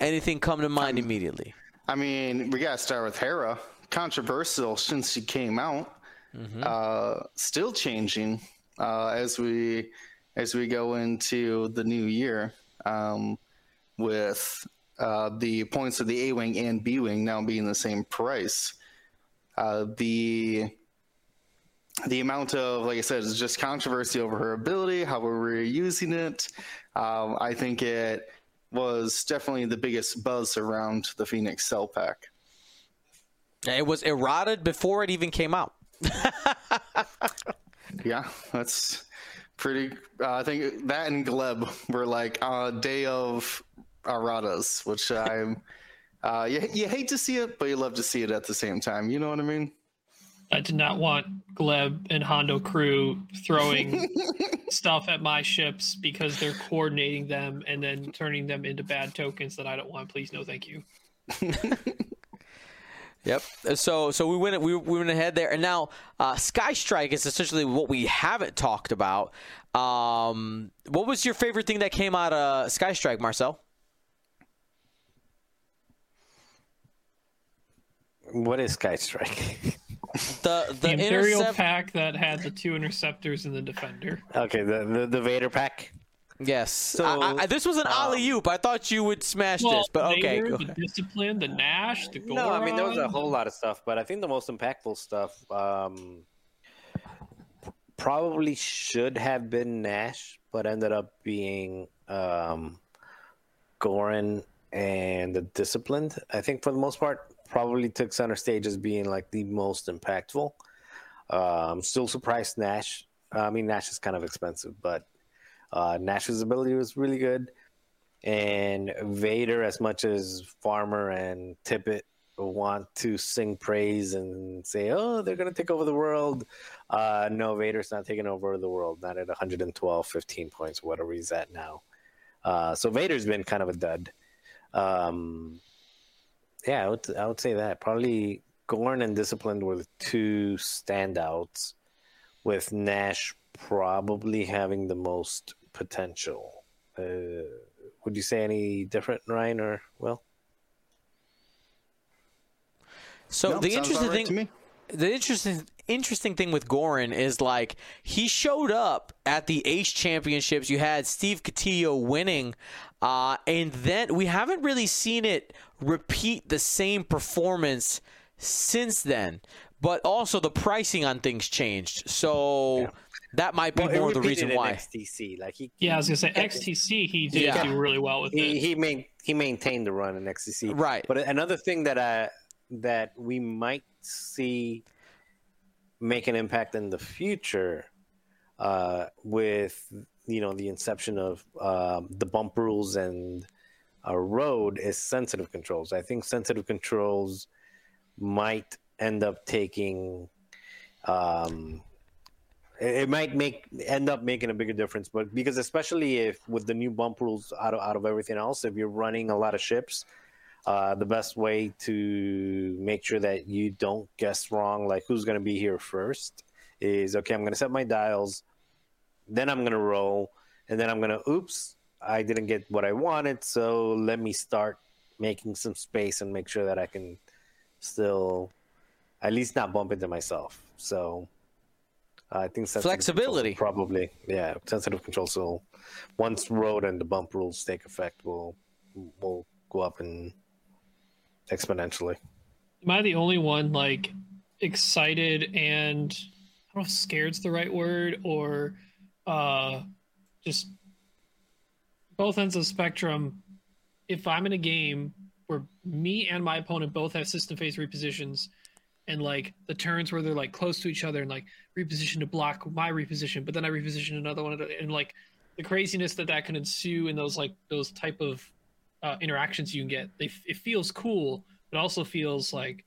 Anything 0.00 0.38
come 0.38 0.60
to 0.60 0.68
mind 0.68 0.98
immediately? 0.98 1.54
I 1.88 1.94
mean, 1.94 2.50
we 2.50 2.60
gotta 2.60 2.78
start 2.78 3.04
with 3.04 3.18
Hera. 3.18 3.58
Controversial 3.90 4.76
since 4.76 5.12
she 5.12 5.22
came 5.22 5.58
out. 5.58 5.94
Mm-hmm. 6.36 6.62
Uh, 6.64 7.20
still 7.34 7.72
changing 7.72 8.40
uh, 8.78 9.08
as 9.08 9.38
we 9.38 9.90
as 10.38 10.54
we 10.54 10.68
go 10.68 10.94
into 10.94 11.68
the 11.68 11.84
new 11.84 12.04
year 12.04 12.54
um, 12.86 13.36
with 13.98 14.66
uh, 14.98 15.30
the 15.38 15.64
points 15.64 16.00
of 16.00 16.06
the 16.06 16.28
A 16.28 16.32
wing 16.32 16.56
and 16.56 16.82
B 16.82 17.00
wing 17.00 17.24
now 17.24 17.42
being 17.42 17.66
the 17.66 17.74
same 17.74 18.04
price. 18.04 18.72
Uh, 19.56 19.86
the 19.96 20.70
the 22.06 22.20
amount 22.20 22.54
of, 22.54 22.86
like 22.86 22.98
I 22.98 23.00
said, 23.00 23.24
is 23.24 23.36
just 23.36 23.58
controversy 23.58 24.20
over 24.20 24.38
her 24.38 24.52
ability, 24.52 25.02
how 25.02 25.18
we 25.18 25.26
were 25.26 25.60
using 25.60 26.12
it. 26.12 26.46
Um, 26.94 27.36
I 27.40 27.54
think 27.54 27.82
it 27.82 28.28
was 28.70 29.24
definitely 29.24 29.64
the 29.64 29.76
biggest 29.76 30.22
buzz 30.22 30.56
around 30.56 31.08
the 31.16 31.26
Phoenix 31.26 31.66
Cell 31.66 31.88
Pack. 31.88 32.28
It 33.66 33.84
was 33.84 34.04
errata'd 34.04 34.62
before 34.62 35.02
it 35.02 35.10
even 35.10 35.32
came 35.32 35.54
out. 35.54 35.74
yeah, 38.04 38.28
that's 38.52 39.04
pretty. 39.58 39.94
Uh, 40.20 40.36
I 40.36 40.42
think 40.42 40.86
that 40.86 41.08
and 41.08 41.26
Gleb 41.26 41.68
were 41.92 42.06
like 42.06 42.38
a 42.40 42.72
day 42.72 43.04
of 43.04 43.62
Aradas, 44.04 44.86
which 44.86 45.10
I'm. 45.12 45.60
Uh, 46.22 46.48
you, 46.50 46.68
you 46.72 46.88
hate 46.88 47.06
to 47.08 47.18
see 47.18 47.36
it, 47.36 47.58
but 47.58 47.68
you 47.68 47.76
love 47.76 47.94
to 47.94 48.02
see 48.02 48.22
it 48.22 48.30
at 48.32 48.44
the 48.44 48.54
same 48.54 48.80
time. 48.80 49.08
You 49.10 49.20
know 49.20 49.28
what 49.28 49.38
I 49.38 49.44
mean? 49.44 49.70
I 50.50 50.60
did 50.60 50.74
not 50.74 50.98
want 50.98 51.26
Gleb 51.54 52.06
and 52.10 52.24
Hondo 52.24 52.58
crew 52.58 53.22
throwing 53.46 54.08
stuff 54.70 55.08
at 55.08 55.20
my 55.20 55.42
ships 55.42 55.94
because 55.94 56.40
they're 56.40 56.54
coordinating 56.54 57.28
them 57.28 57.62
and 57.66 57.82
then 57.82 58.10
turning 58.12 58.46
them 58.46 58.64
into 58.64 58.82
bad 58.82 59.14
tokens 59.14 59.56
that 59.56 59.66
I 59.66 59.76
don't 59.76 59.90
want. 59.90 60.08
Please, 60.08 60.32
no, 60.32 60.42
thank 60.42 60.66
you. 60.66 60.82
Yep. 63.24 63.42
So 63.74 64.10
so 64.10 64.26
we 64.26 64.36
went 64.36 64.60
we, 64.60 64.74
we 64.74 64.98
went 64.98 65.10
ahead 65.10 65.34
there, 65.34 65.52
and 65.52 65.60
now 65.60 65.90
uh, 66.18 66.36
Sky 66.36 66.72
Strike 66.72 67.12
is 67.12 67.26
essentially 67.26 67.64
what 67.64 67.88
we 67.88 68.06
haven't 68.06 68.56
talked 68.56 68.92
about. 68.92 69.32
Um, 69.74 70.70
what 70.88 71.06
was 71.06 71.24
your 71.24 71.34
favorite 71.34 71.66
thing 71.66 71.80
that 71.80 71.92
came 71.92 72.14
out 72.14 72.32
of 72.32 72.72
Sky 72.72 72.92
Strike, 72.92 73.20
Marcel? 73.20 73.60
What 78.32 78.60
is 78.60 78.74
Sky 78.74 78.96
Strike? 78.96 79.78
the 80.42 80.66
the, 80.68 80.76
the 80.80 80.92
Imperial 80.92 81.40
intercept- 81.40 81.56
pack 81.56 81.92
that 81.92 82.16
had 82.16 82.42
the 82.42 82.50
two 82.50 82.74
interceptors 82.76 83.46
and 83.46 83.54
the 83.54 83.62
defender. 83.62 84.20
Okay, 84.34 84.62
the 84.62 84.84
the, 84.84 85.06
the 85.06 85.20
Vader 85.20 85.50
pack. 85.50 85.92
Yes. 86.40 86.70
So 86.70 87.04
I, 87.04 87.42
I, 87.42 87.46
this 87.46 87.66
was 87.66 87.76
an 87.78 87.86
um, 87.86 87.92
alley 87.92 88.28
oop. 88.28 88.46
I 88.46 88.56
thought 88.56 88.90
you 88.90 89.02
would 89.02 89.22
smash 89.22 89.62
well, 89.62 89.78
this, 89.78 89.88
but 89.92 90.04
okay. 90.18 90.40
Vader, 90.40 90.56
the 90.56 90.64
discipline, 90.66 91.38
the 91.40 91.48
Nash, 91.48 92.08
the 92.08 92.20
Goran. 92.20 92.34
No, 92.34 92.50
I 92.50 92.64
mean 92.64 92.76
there 92.76 92.86
was 92.86 92.98
a 92.98 93.08
whole 93.08 93.28
lot 93.28 93.46
of 93.46 93.52
stuff, 93.52 93.82
but 93.84 93.98
I 93.98 94.04
think 94.04 94.20
the 94.20 94.28
most 94.28 94.48
impactful 94.48 94.96
stuff 94.96 95.44
um, 95.50 96.20
probably 97.96 98.54
should 98.54 99.18
have 99.18 99.50
been 99.50 99.82
Nash, 99.82 100.38
but 100.52 100.64
ended 100.64 100.92
up 100.92 101.12
being 101.24 101.88
um, 102.06 102.78
Goran 103.80 104.44
and 104.72 105.34
the 105.34 105.42
disciplined. 105.42 106.16
I 106.30 106.40
think 106.40 106.62
for 106.62 106.70
the 106.70 106.78
most 106.78 107.00
part, 107.00 107.32
probably 107.50 107.88
took 107.88 108.12
center 108.12 108.36
stage 108.36 108.66
as 108.66 108.76
being 108.76 109.06
like 109.06 109.30
the 109.32 109.42
most 109.44 109.88
impactful. 109.88 110.52
Um, 111.30 111.82
still 111.82 112.06
surprised 112.06 112.58
Nash. 112.58 113.06
I 113.32 113.50
mean, 113.50 113.66
Nash 113.66 113.90
is 113.90 113.98
kind 113.98 114.14
of 114.16 114.22
expensive, 114.22 114.80
but 114.80 115.06
uh, 115.72 115.98
Nash's 116.00 116.42
ability 116.42 116.74
was 116.74 116.96
really 116.96 117.18
good, 117.18 117.50
and 118.24 118.92
Vader, 119.02 119.62
as 119.62 119.80
much 119.80 120.04
as 120.04 120.42
Farmer 120.62 121.10
and 121.10 121.56
Tippett 121.64 122.02
want 122.36 122.86
to 122.94 123.18
sing 123.18 123.56
praise 123.56 124.14
and 124.14 124.66
say, 124.66 124.90
"Oh, 124.90 125.22
they're 125.22 125.36
going 125.36 125.52
to 125.52 125.54
take 125.54 125.70
over 125.70 125.84
the 125.84 125.94
world," 125.94 126.44
uh, 126.90 127.28
no, 127.30 127.56
Vader's 127.56 127.90
not 127.90 128.06
taking 128.06 128.26
over 128.26 128.56
the 128.58 128.68
world. 128.68 129.02
Not 129.02 129.18
at 129.18 129.28
112, 129.28 130.06
15 130.06 130.50
points, 130.50 130.82
whatever 130.82 131.12
he's 131.12 131.32
at 131.32 131.52
now. 131.52 131.82
Uh, 132.44 132.74
so 132.74 132.90
Vader's 132.90 133.26
been 133.26 133.44
kind 133.44 133.62
of 133.62 133.68
a 133.68 133.74
dud. 133.74 134.12
Um, 134.72 135.60
yeah, 136.66 136.84
I 136.84 136.88
would, 136.88 137.16
I 137.16 137.26
would 137.26 137.40
say 137.40 137.54
that 137.54 137.80
probably 137.80 138.42
Goran 138.68 139.02
and 139.02 139.16
Disciplined 139.16 139.62
were 139.62 139.76
the 139.76 139.86
two 139.98 140.56
standouts, 140.58 141.74
with 142.44 142.72
Nash 142.72 143.34
probably 143.52 144.44
having 144.44 144.86
the 144.86 144.94
most 144.94 145.54
potential. 145.78 146.64
Uh, 146.98 147.46
would 148.04 148.16
you 148.16 148.22
say 148.22 148.42
any 148.42 148.84
different, 148.84 149.22
Ryan 149.28 149.60
or 149.60 149.80
Will? 149.98 150.22
So 153.28 153.52
no, 153.52 153.60
the 153.60 153.74
interesting 153.74 154.08
right 154.08 154.26
thing, 154.26 154.48
the 154.88 155.12
interesting 155.12 155.66
interesting 155.86 156.34
thing 156.34 156.50
with 156.50 156.66
Goran 156.66 157.12
is 157.12 157.40
like 157.40 157.76
he 158.02 158.26
showed 158.26 158.70
up 158.70 159.12
at 159.24 159.46
the 159.46 159.64
Ace 159.66 159.92
Championships. 159.92 160.68
You 160.68 160.78
had 160.78 161.06
Steve 161.06 161.42
Catillo 161.42 162.02
winning, 162.02 162.54
uh, 163.00 163.36
and 163.46 163.72
then 163.72 164.14
we 164.14 164.26
haven't 164.26 164.62
really 164.62 164.86
seen 164.86 165.24
it 165.24 165.52
repeat 165.80 166.48
the 166.48 166.58
same 166.58 167.04
performance 167.04 168.00
since 168.38 169.02
then. 169.02 169.40
But 169.80 170.00
also 170.04 170.40
the 170.40 170.50
pricing 170.50 171.04
on 171.04 171.20
things 171.20 171.46
changed, 171.46 172.10
so. 172.10 172.80
Yeah 172.80 172.90
that 173.34 173.54
might 173.54 173.74
be 173.74 173.84
well, 173.84 174.00
more 174.00 174.12
the 174.12 174.20
reason 174.20 174.54
why. 174.54 174.72
XTC, 174.72 175.38
like 175.38 175.56
he. 175.56 175.70
Yeah, 175.78 175.94
I 175.94 175.96
was 175.98 176.08
gonna 176.08 176.16
say 176.16 176.32
XTC. 176.32 177.08
He 177.08 177.28
did 177.28 177.42
yeah. 177.42 177.62
do 177.62 177.76
really 177.76 177.98
well 177.98 178.22
with 178.22 178.32
he, 178.32 178.56
it. 178.56 178.60
He 178.60 178.74
main, 178.74 179.04
he 179.22 179.34
maintained 179.34 179.86
the 179.86 179.92
run 179.92 180.16
in 180.16 180.24
XTC. 180.24 180.78
Right. 180.78 181.04
But 181.06 181.18
another 181.18 181.56
thing 181.56 181.84
that 181.84 181.98
I 181.98 182.30
that 182.70 183.12
we 183.16 183.38
might 183.38 183.84
see 184.02 184.84
make 186.00 186.26
an 186.26 186.36
impact 186.36 186.74
in 186.74 186.90
the 186.90 186.98
future 186.98 187.84
uh, 188.58 189.06
with 189.24 189.86
you 190.26 190.40
know 190.40 190.52
the 190.52 190.68
inception 190.68 191.18
of 191.18 191.44
um, 191.60 192.08
the 192.10 192.26
bump 192.26 192.56
rules 192.56 192.96
and 192.96 193.46
a 194.04 194.18
road 194.18 194.78
is 194.78 194.96
sensitive 194.96 195.50
controls. 195.52 195.92
I 195.92 196.02
think 196.02 196.24
sensitive 196.24 196.66
controls 196.66 197.48
might 198.18 198.76
end 198.98 199.22
up 199.22 199.44
taking 199.44 200.28
um, 201.04 201.82
it, 202.80 203.08
might 203.08 203.34
make 203.34 203.66
end 203.86 204.08
up 204.08 204.22
making 204.22 204.50
a 204.50 204.54
bigger 204.54 204.72
difference. 204.72 205.08
But 205.08 205.34
because 205.34 205.58
especially 205.58 206.18
if 206.18 206.46
with 206.48 206.66
the 206.66 206.74
new 206.74 206.90
bump 206.90 207.20
rules 207.20 207.52
out 207.60 207.74
of 207.74 207.80
out 207.80 207.96
of 207.96 208.06
everything 208.06 208.36
else, 208.36 208.64
if 208.64 208.74
you're 208.74 208.88
running 208.88 209.30
a 209.30 209.38
lot 209.38 209.54
of 209.54 209.60
ships, 209.60 210.04
uh, 210.66 210.94
the 210.94 211.06
best 211.06 211.36
way 211.36 211.72
to 211.80 212.76
make 212.78 213.04
sure 213.04 213.20
that 213.20 213.48
you 213.48 213.70
don't 213.70 214.08
guess 214.16 214.50
wrong, 214.50 214.86
like 214.86 215.04
who's 215.06 215.24
going 215.24 215.38
to 215.38 215.44
be 215.44 215.58
here 215.58 215.78
first, 215.78 216.44
is 216.80 217.16
okay. 217.16 217.34
I'm 217.34 217.40
going 217.40 217.52
to 217.52 217.58
set 217.58 217.70
my 217.70 217.84
dials, 217.84 218.42
then 219.28 219.48
I'm 219.48 219.60
going 219.60 219.72
to 219.72 219.78
roll, 219.78 220.30
and 220.68 220.78
then 220.78 220.90
I'm 220.90 220.98
going 220.98 221.10
to 221.10 221.28
oops, 221.28 221.76
I 222.00 222.22
didn't 222.22 222.46
get 222.46 222.70
what 222.70 222.84
I 222.84 222.92
wanted, 222.92 223.42
so 223.42 223.94
let 223.94 224.20
me 224.20 224.32
start 224.32 224.78
making 225.18 225.54
some 225.56 225.74
space 225.74 226.20
and 226.20 226.32
make 226.32 226.48
sure 226.48 226.64
that 226.64 226.78
I 226.78 226.86
can 226.86 227.18
still 227.80 228.50
at 229.22 229.32
least 229.32 229.56
not 229.56 229.72
bump 229.72 229.90
into 229.92 230.06
myself. 230.06 230.62
So 230.76 231.26
I 232.30 232.48
think 232.48 232.68
sensitive 232.68 232.90
Flexibility. 232.90 233.54
probably 233.54 234.10
yeah 234.26 234.54
sensitive 234.66 235.02
controls 235.02 235.36
will 235.36 235.64
once 236.18 236.50
road 236.50 236.84
and 236.84 237.00
the 237.00 237.04
bump 237.04 237.34
rules 237.34 237.64
take 237.64 237.84
effect 237.86 238.24
will 238.24 238.56
will 238.94 239.46
go 239.70 239.80
up 239.80 240.00
and 240.00 240.32
exponentially. 241.50 242.16
Am 242.84 242.90
I 242.90 243.02
the 243.02 243.14
only 243.14 243.38
one 243.38 243.72
like 243.72 244.12
excited 244.60 245.54
and 245.54 246.12
I 246.12 246.74
don't 246.74 246.82
know 246.82 246.86
if 246.86 246.90
scared's 246.90 247.40
the 247.40 247.50
right 247.50 247.72
word 247.72 248.20
or 248.24 248.74
uh 249.26 249.82
just 250.44 250.68
both 252.16 252.36
ends 252.38 252.56
of 252.56 252.62
the 252.62 252.66
spectrum. 252.66 253.42
If 254.08 254.26
I'm 254.26 254.44
in 254.46 254.52
a 254.52 254.58
game 254.58 255.14
where 255.46 255.62
me 255.84 256.28
and 256.28 256.44
my 256.44 256.58
opponent 256.58 256.92
both 256.92 257.12
have 257.14 257.28
system 257.28 257.56
phase 257.56 257.76
repositions 257.76 258.48
and 259.08 259.22
like 259.22 259.54
the 259.66 259.74
turns 259.74 260.12
where 260.12 260.22
they're 260.22 260.34
like 260.34 260.52
close 260.52 260.78
to 260.80 260.88
each 260.88 261.02
other 261.02 261.22
and 261.22 261.30
like 261.30 261.44
reposition 261.76 262.20
to 262.20 262.26
block 262.26 262.70
my 262.70 262.90
reposition, 262.90 263.44
but 263.44 263.54
then 263.54 263.64
I 263.64 263.70
reposition 263.70 264.18
another 264.18 264.44
one 264.44 264.60
and 264.80 264.92
like 264.92 265.14
the 265.56 265.64
craziness 265.64 266.14
that 266.14 266.28
that 266.28 266.44
can 266.44 266.54
ensue 266.54 267.08
in 267.08 267.16
those 267.16 267.36
like 267.36 267.52
those 267.68 267.90
type 267.90 268.20
of 268.20 268.48
uh, 269.02 269.16
interactions 269.20 269.74
you 269.74 269.82
can 269.82 269.88
get. 269.88 270.10
They, 270.18 270.30
it 270.46 270.58
feels 270.58 270.92
cool, 270.92 271.44
but 271.70 271.78
also 271.78 272.04
feels 272.04 272.52
like 272.52 272.84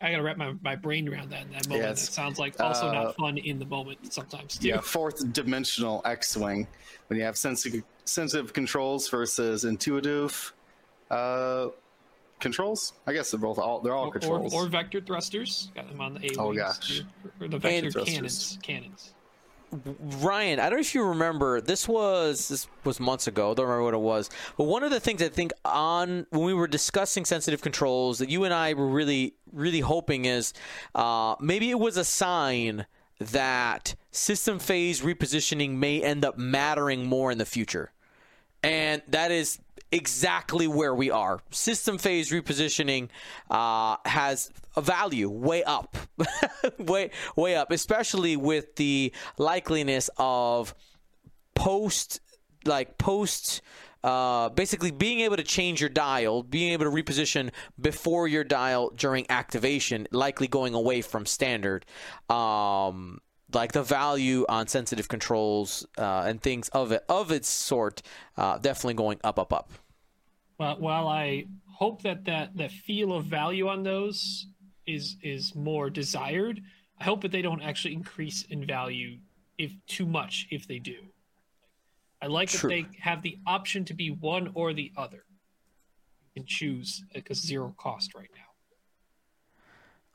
I 0.00 0.12
gotta 0.12 0.22
wrap 0.22 0.36
my, 0.36 0.54
my 0.62 0.76
brain 0.76 1.08
around 1.08 1.30
that 1.30 1.42
in 1.42 1.52
that 1.52 1.68
moment. 1.68 1.84
Yeah, 1.84 1.90
it 1.90 1.98
sounds 1.98 2.38
like 2.38 2.58
also 2.60 2.88
uh, 2.88 2.92
not 2.92 3.16
fun 3.16 3.38
in 3.38 3.58
the 3.58 3.66
moment 3.66 4.12
sometimes 4.12 4.58
too. 4.58 4.68
Yeah, 4.68 4.80
fourth 4.80 5.32
dimensional 5.32 6.00
X-wing 6.04 6.68
when 7.08 7.18
you 7.18 7.24
have 7.24 7.36
sensitive 7.36 7.82
sensitive 8.04 8.52
controls 8.52 9.08
versus 9.08 9.64
intuitive 9.64 10.54
uh, 11.10 11.68
controls. 12.40 12.92
I 13.06 13.12
guess 13.12 13.30
they're 13.30 13.40
both 13.40 13.58
all 13.58 13.80
they're 13.80 13.94
all 13.94 14.04
Or, 14.04 14.08
or, 14.08 14.12
controls. 14.12 14.54
or 14.54 14.66
vector 14.66 15.00
thrusters. 15.00 15.70
Got 15.74 15.88
them 15.88 16.00
on 16.00 16.14
the 16.14 16.26
A 16.26 16.36
Oh, 16.38 16.52
gosh. 16.52 16.98
too. 17.00 17.04
Or 17.40 17.48
the 17.48 17.58
vector 17.58 17.90
cannons. 18.04 18.58
Cannons. 18.62 19.12
Ryan, 20.22 20.60
I 20.60 20.70
don't 20.70 20.78
know 20.78 20.80
if 20.80 20.94
you 20.94 21.02
remember. 21.04 21.60
This 21.60 21.86
was 21.86 22.48
this 22.48 22.66
was 22.84 22.98
months 23.00 23.26
ago. 23.26 23.50
I 23.50 23.54
don't 23.54 23.66
remember 23.66 23.84
what 23.84 23.94
it 23.94 24.00
was. 24.00 24.30
But 24.56 24.64
one 24.64 24.82
of 24.82 24.90
the 24.90 24.98
things 25.00 25.22
I 25.22 25.28
think 25.28 25.52
on 25.64 26.26
when 26.30 26.42
we 26.42 26.54
were 26.54 26.66
discussing 26.68 27.26
sensitive 27.26 27.60
controls 27.60 28.18
that 28.18 28.30
you 28.30 28.44
and 28.44 28.54
I 28.54 28.72
were 28.72 28.86
really 28.88 29.34
really 29.52 29.80
hoping 29.80 30.24
is 30.24 30.54
uh, 30.94 31.34
maybe 31.38 31.68
it 31.70 31.78
was 31.78 31.98
a 31.98 32.04
sign 32.04 32.86
that 33.18 33.94
system 34.10 34.58
phase 34.58 35.02
repositioning 35.02 35.72
may 35.76 36.02
end 36.02 36.24
up 36.24 36.38
mattering 36.38 37.04
more 37.06 37.30
in 37.30 37.36
the 37.36 37.44
future. 37.46 37.92
And 38.62 39.02
that 39.08 39.30
is 39.30 39.58
exactly 39.90 40.66
where 40.66 40.94
we 40.94 41.10
are. 41.10 41.40
System 41.50 41.98
phase 41.98 42.30
repositioning 42.30 43.08
uh, 43.50 43.96
has 44.04 44.50
a 44.76 44.80
value 44.80 45.28
way 45.28 45.64
up, 45.64 45.96
way 46.78 47.10
way 47.36 47.56
up, 47.56 47.70
especially 47.70 48.36
with 48.36 48.76
the 48.76 49.12
likeliness 49.38 50.10
of 50.16 50.74
post 51.54 52.20
like 52.64 52.98
post 52.98 53.62
uh, 54.04 54.48
basically 54.50 54.90
being 54.90 55.20
able 55.20 55.36
to 55.36 55.42
change 55.42 55.80
your 55.80 55.90
dial, 55.90 56.42
being 56.42 56.72
able 56.72 56.84
to 56.84 56.90
reposition 56.90 57.50
before 57.80 58.28
your 58.28 58.44
dial 58.44 58.90
during 58.94 59.26
activation, 59.28 60.06
likely 60.12 60.46
going 60.46 60.74
away 60.74 61.02
from 61.02 61.26
standard. 61.26 61.84
Um, 62.30 63.20
like 63.52 63.72
the 63.72 63.82
value 63.82 64.44
on 64.48 64.66
sensitive 64.66 65.08
controls 65.08 65.86
uh, 65.96 66.24
and 66.26 66.42
things 66.42 66.68
of 66.70 66.92
it 66.92 67.04
of 67.08 67.30
its 67.30 67.48
sort, 67.48 68.02
uh, 68.36 68.58
definitely 68.58 68.94
going 68.94 69.18
up, 69.24 69.38
up, 69.38 69.52
up. 69.52 69.70
Well, 70.58 70.76
while 70.78 71.08
I 71.08 71.46
hope 71.66 72.02
that 72.02 72.24
that 72.24 72.56
that 72.56 72.70
feel 72.72 73.12
of 73.12 73.24
value 73.24 73.68
on 73.68 73.82
those 73.82 74.46
is 74.86 75.16
is 75.22 75.54
more 75.54 75.90
desired, 75.90 76.60
I 76.98 77.04
hope 77.04 77.22
that 77.22 77.32
they 77.32 77.42
don't 77.42 77.62
actually 77.62 77.94
increase 77.94 78.42
in 78.42 78.66
value 78.66 79.18
if 79.56 79.72
too 79.86 80.06
much 80.06 80.46
if 80.50 80.66
they 80.66 80.78
do. 80.78 80.96
I 82.20 82.26
like 82.26 82.48
True. 82.48 82.68
that 82.68 82.74
they 82.74 83.00
have 83.00 83.22
the 83.22 83.38
option 83.46 83.84
to 83.86 83.94
be 83.94 84.10
one 84.10 84.50
or 84.54 84.72
the 84.72 84.92
other. 84.96 85.24
You 86.24 86.42
can 86.42 86.46
choose 86.46 87.04
because 87.14 87.40
zero 87.40 87.74
cost 87.78 88.14
right 88.14 88.30
now. 88.34 88.47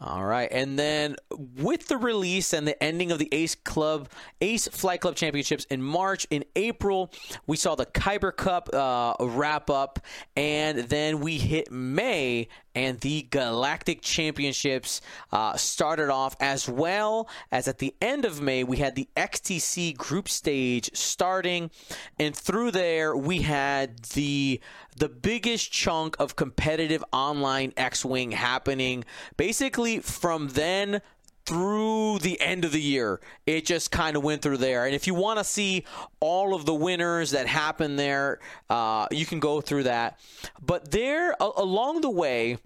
All 0.05 0.25
right, 0.25 0.49
and 0.51 0.77
then 0.77 1.15
with 1.31 1.87
the 1.87 1.95
release 1.95 2.51
and 2.51 2.67
the 2.67 2.81
ending 2.83 3.13
of 3.13 3.19
the 3.19 3.29
Ace 3.31 3.55
Club, 3.55 4.09
Ace 4.41 4.67
Flight 4.67 4.99
Club 4.99 5.15
Championships 5.15 5.63
in 5.69 5.81
March, 5.81 6.27
in 6.29 6.43
April, 6.57 7.09
we 7.47 7.55
saw 7.55 7.75
the 7.75 7.85
Kyber 7.85 8.35
Cup 8.35 8.69
uh, 8.73 9.13
wrap 9.21 9.69
up, 9.69 9.99
and 10.35 10.79
then 10.79 11.21
we 11.21 11.37
hit 11.37 11.71
May, 11.71 12.49
and 12.76 12.99
the 13.01 13.28
Galactic 13.30 14.01
Championships 14.01 15.01
uh, 15.32 15.55
started 15.55 16.09
off 16.09 16.36
as 16.39 16.67
well 16.67 17.30
as 17.51 17.67
at 17.67 17.78
the 17.78 17.95
end 18.01 18.26
of 18.26 18.41
May 18.41 18.63
we 18.63 18.78
had 18.78 18.95
the 18.95 19.07
XTC 19.15 19.95
Group 19.97 20.28
Stage 20.30 20.89
starting, 20.93 21.71
and 22.19 22.36
through 22.36 22.71
there 22.71 23.15
we 23.15 23.39
had 23.39 24.03
the 24.03 24.59
the 24.95 25.09
biggest 25.09 25.71
chunk 25.71 26.15
of 26.19 26.36
competitive 26.36 27.03
online 27.11 27.74
X-wing 27.78 28.32
happening. 28.32 29.03
Basically 29.38 29.99
from 29.99 30.49
then 30.49 31.01
through 31.45 32.19
the 32.19 32.39
end 32.39 32.65
of 32.65 32.71
the 32.71 32.81
year. 32.81 33.19
It 33.45 33.65
just 33.65 33.91
kind 33.91 34.15
of 34.15 34.23
went 34.23 34.41
through 34.41 34.57
there. 34.57 34.85
And 34.85 34.95
if 34.95 35.07
you 35.07 35.13
want 35.13 35.39
to 35.39 35.43
see 35.43 35.85
all 36.19 36.53
of 36.53 36.65
the 36.65 36.73
winners 36.73 37.31
that 37.31 37.47
happened 37.47 37.99
there, 37.99 38.39
uh, 38.69 39.07
you 39.11 39.25
can 39.25 39.39
go 39.39 39.61
through 39.61 39.83
that. 39.83 40.19
But 40.61 40.91
there, 40.91 41.31
a- 41.39 41.51
along 41.57 42.01
the 42.01 42.09
way, 42.09 42.57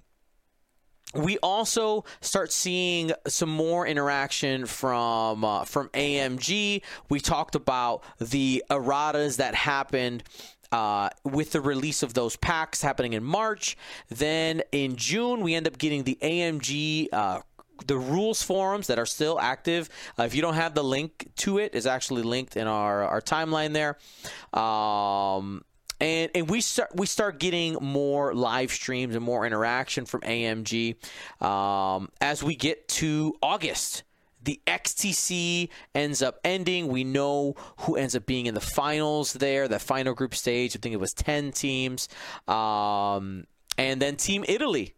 we 1.13 1.38
also 1.39 2.03
start 2.21 2.51
seeing 2.51 3.11
some 3.28 3.49
more 3.49 3.88
interaction 3.88 4.65
from 4.65 5.43
uh, 5.43 5.63
from 5.63 5.88
AMG. 5.89 6.82
We 7.09 7.19
talked 7.19 7.55
about 7.55 8.03
the 8.19 8.63
erratas 8.69 9.38
that 9.38 9.55
happened 9.55 10.23
uh, 10.71 11.09
with 11.23 11.51
the 11.51 11.61
release 11.61 12.03
of 12.03 12.13
those 12.13 12.36
packs 12.36 12.82
happening 12.82 13.13
in 13.13 13.23
March. 13.23 13.78
Then 14.09 14.61
in 14.73 14.97
June, 14.97 15.41
we 15.41 15.55
end 15.55 15.65
up 15.65 15.78
getting 15.78 16.03
the 16.03 16.17
AMG. 16.21 17.07
Uh, 17.11 17.39
the 17.86 17.97
rules 17.97 18.41
forums 18.41 18.88
that 18.88 18.99
are 18.99 19.05
still 19.05 19.39
active. 19.39 19.89
Uh, 20.17 20.23
if 20.23 20.34
you 20.34 20.41
don't 20.41 20.55
have 20.55 20.73
the 20.73 20.84
link 20.84 21.30
to 21.38 21.57
it's 21.57 21.86
actually 21.86 22.23
linked 22.23 22.57
in 22.57 22.67
our, 22.67 23.03
our 23.03 23.21
timeline 23.21 23.73
there. 23.73 23.97
Um, 24.59 25.63
and 25.99 26.32
and 26.36 26.49
we 26.49 26.61
start 26.61 26.95
we 26.95 27.07
start 27.07 27.39
getting 27.39 27.73
more 27.82 28.34
live 28.34 28.71
streams 28.71 29.15
and 29.15 29.23
more 29.23 29.45
interaction 29.45 30.05
from 30.05 30.21
AMG 30.21 30.95
um, 31.43 32.09
as 32.21 32.43
we 32.43 32.55
get 32.55 32.88
to 32.89 33.34
August. 33.41 34.03
The 34.43 34.61
XTC 34.67 35.69
ends 35.93 36.21
up 36.21 36.39
ending. 36.43 36.88
We 36.88 37.03
know 37.03 37.55
who 37.80 37.95
ends 37.95 38.15
up 38.15 38.25
being 38.25 38.45
in 38.45 38.53
the 38.53 38.61
finals 38.61 39.34
there, 39.34 39.67
the 39.67 39.80
final 39.80 40.13
group 40.13 40.36
stage. 40.36 40.75
I 40.75 40.80
think 40.80 40.93
it 40.93 40.99
was 40.99 41.13
ten 41.13 41.51
teams, 41.51 42.07
um, 42.47 43.45
and 43.78 44.01
then 44.01 44.15
Team 44.15 44.45
Italy 44.47 44.93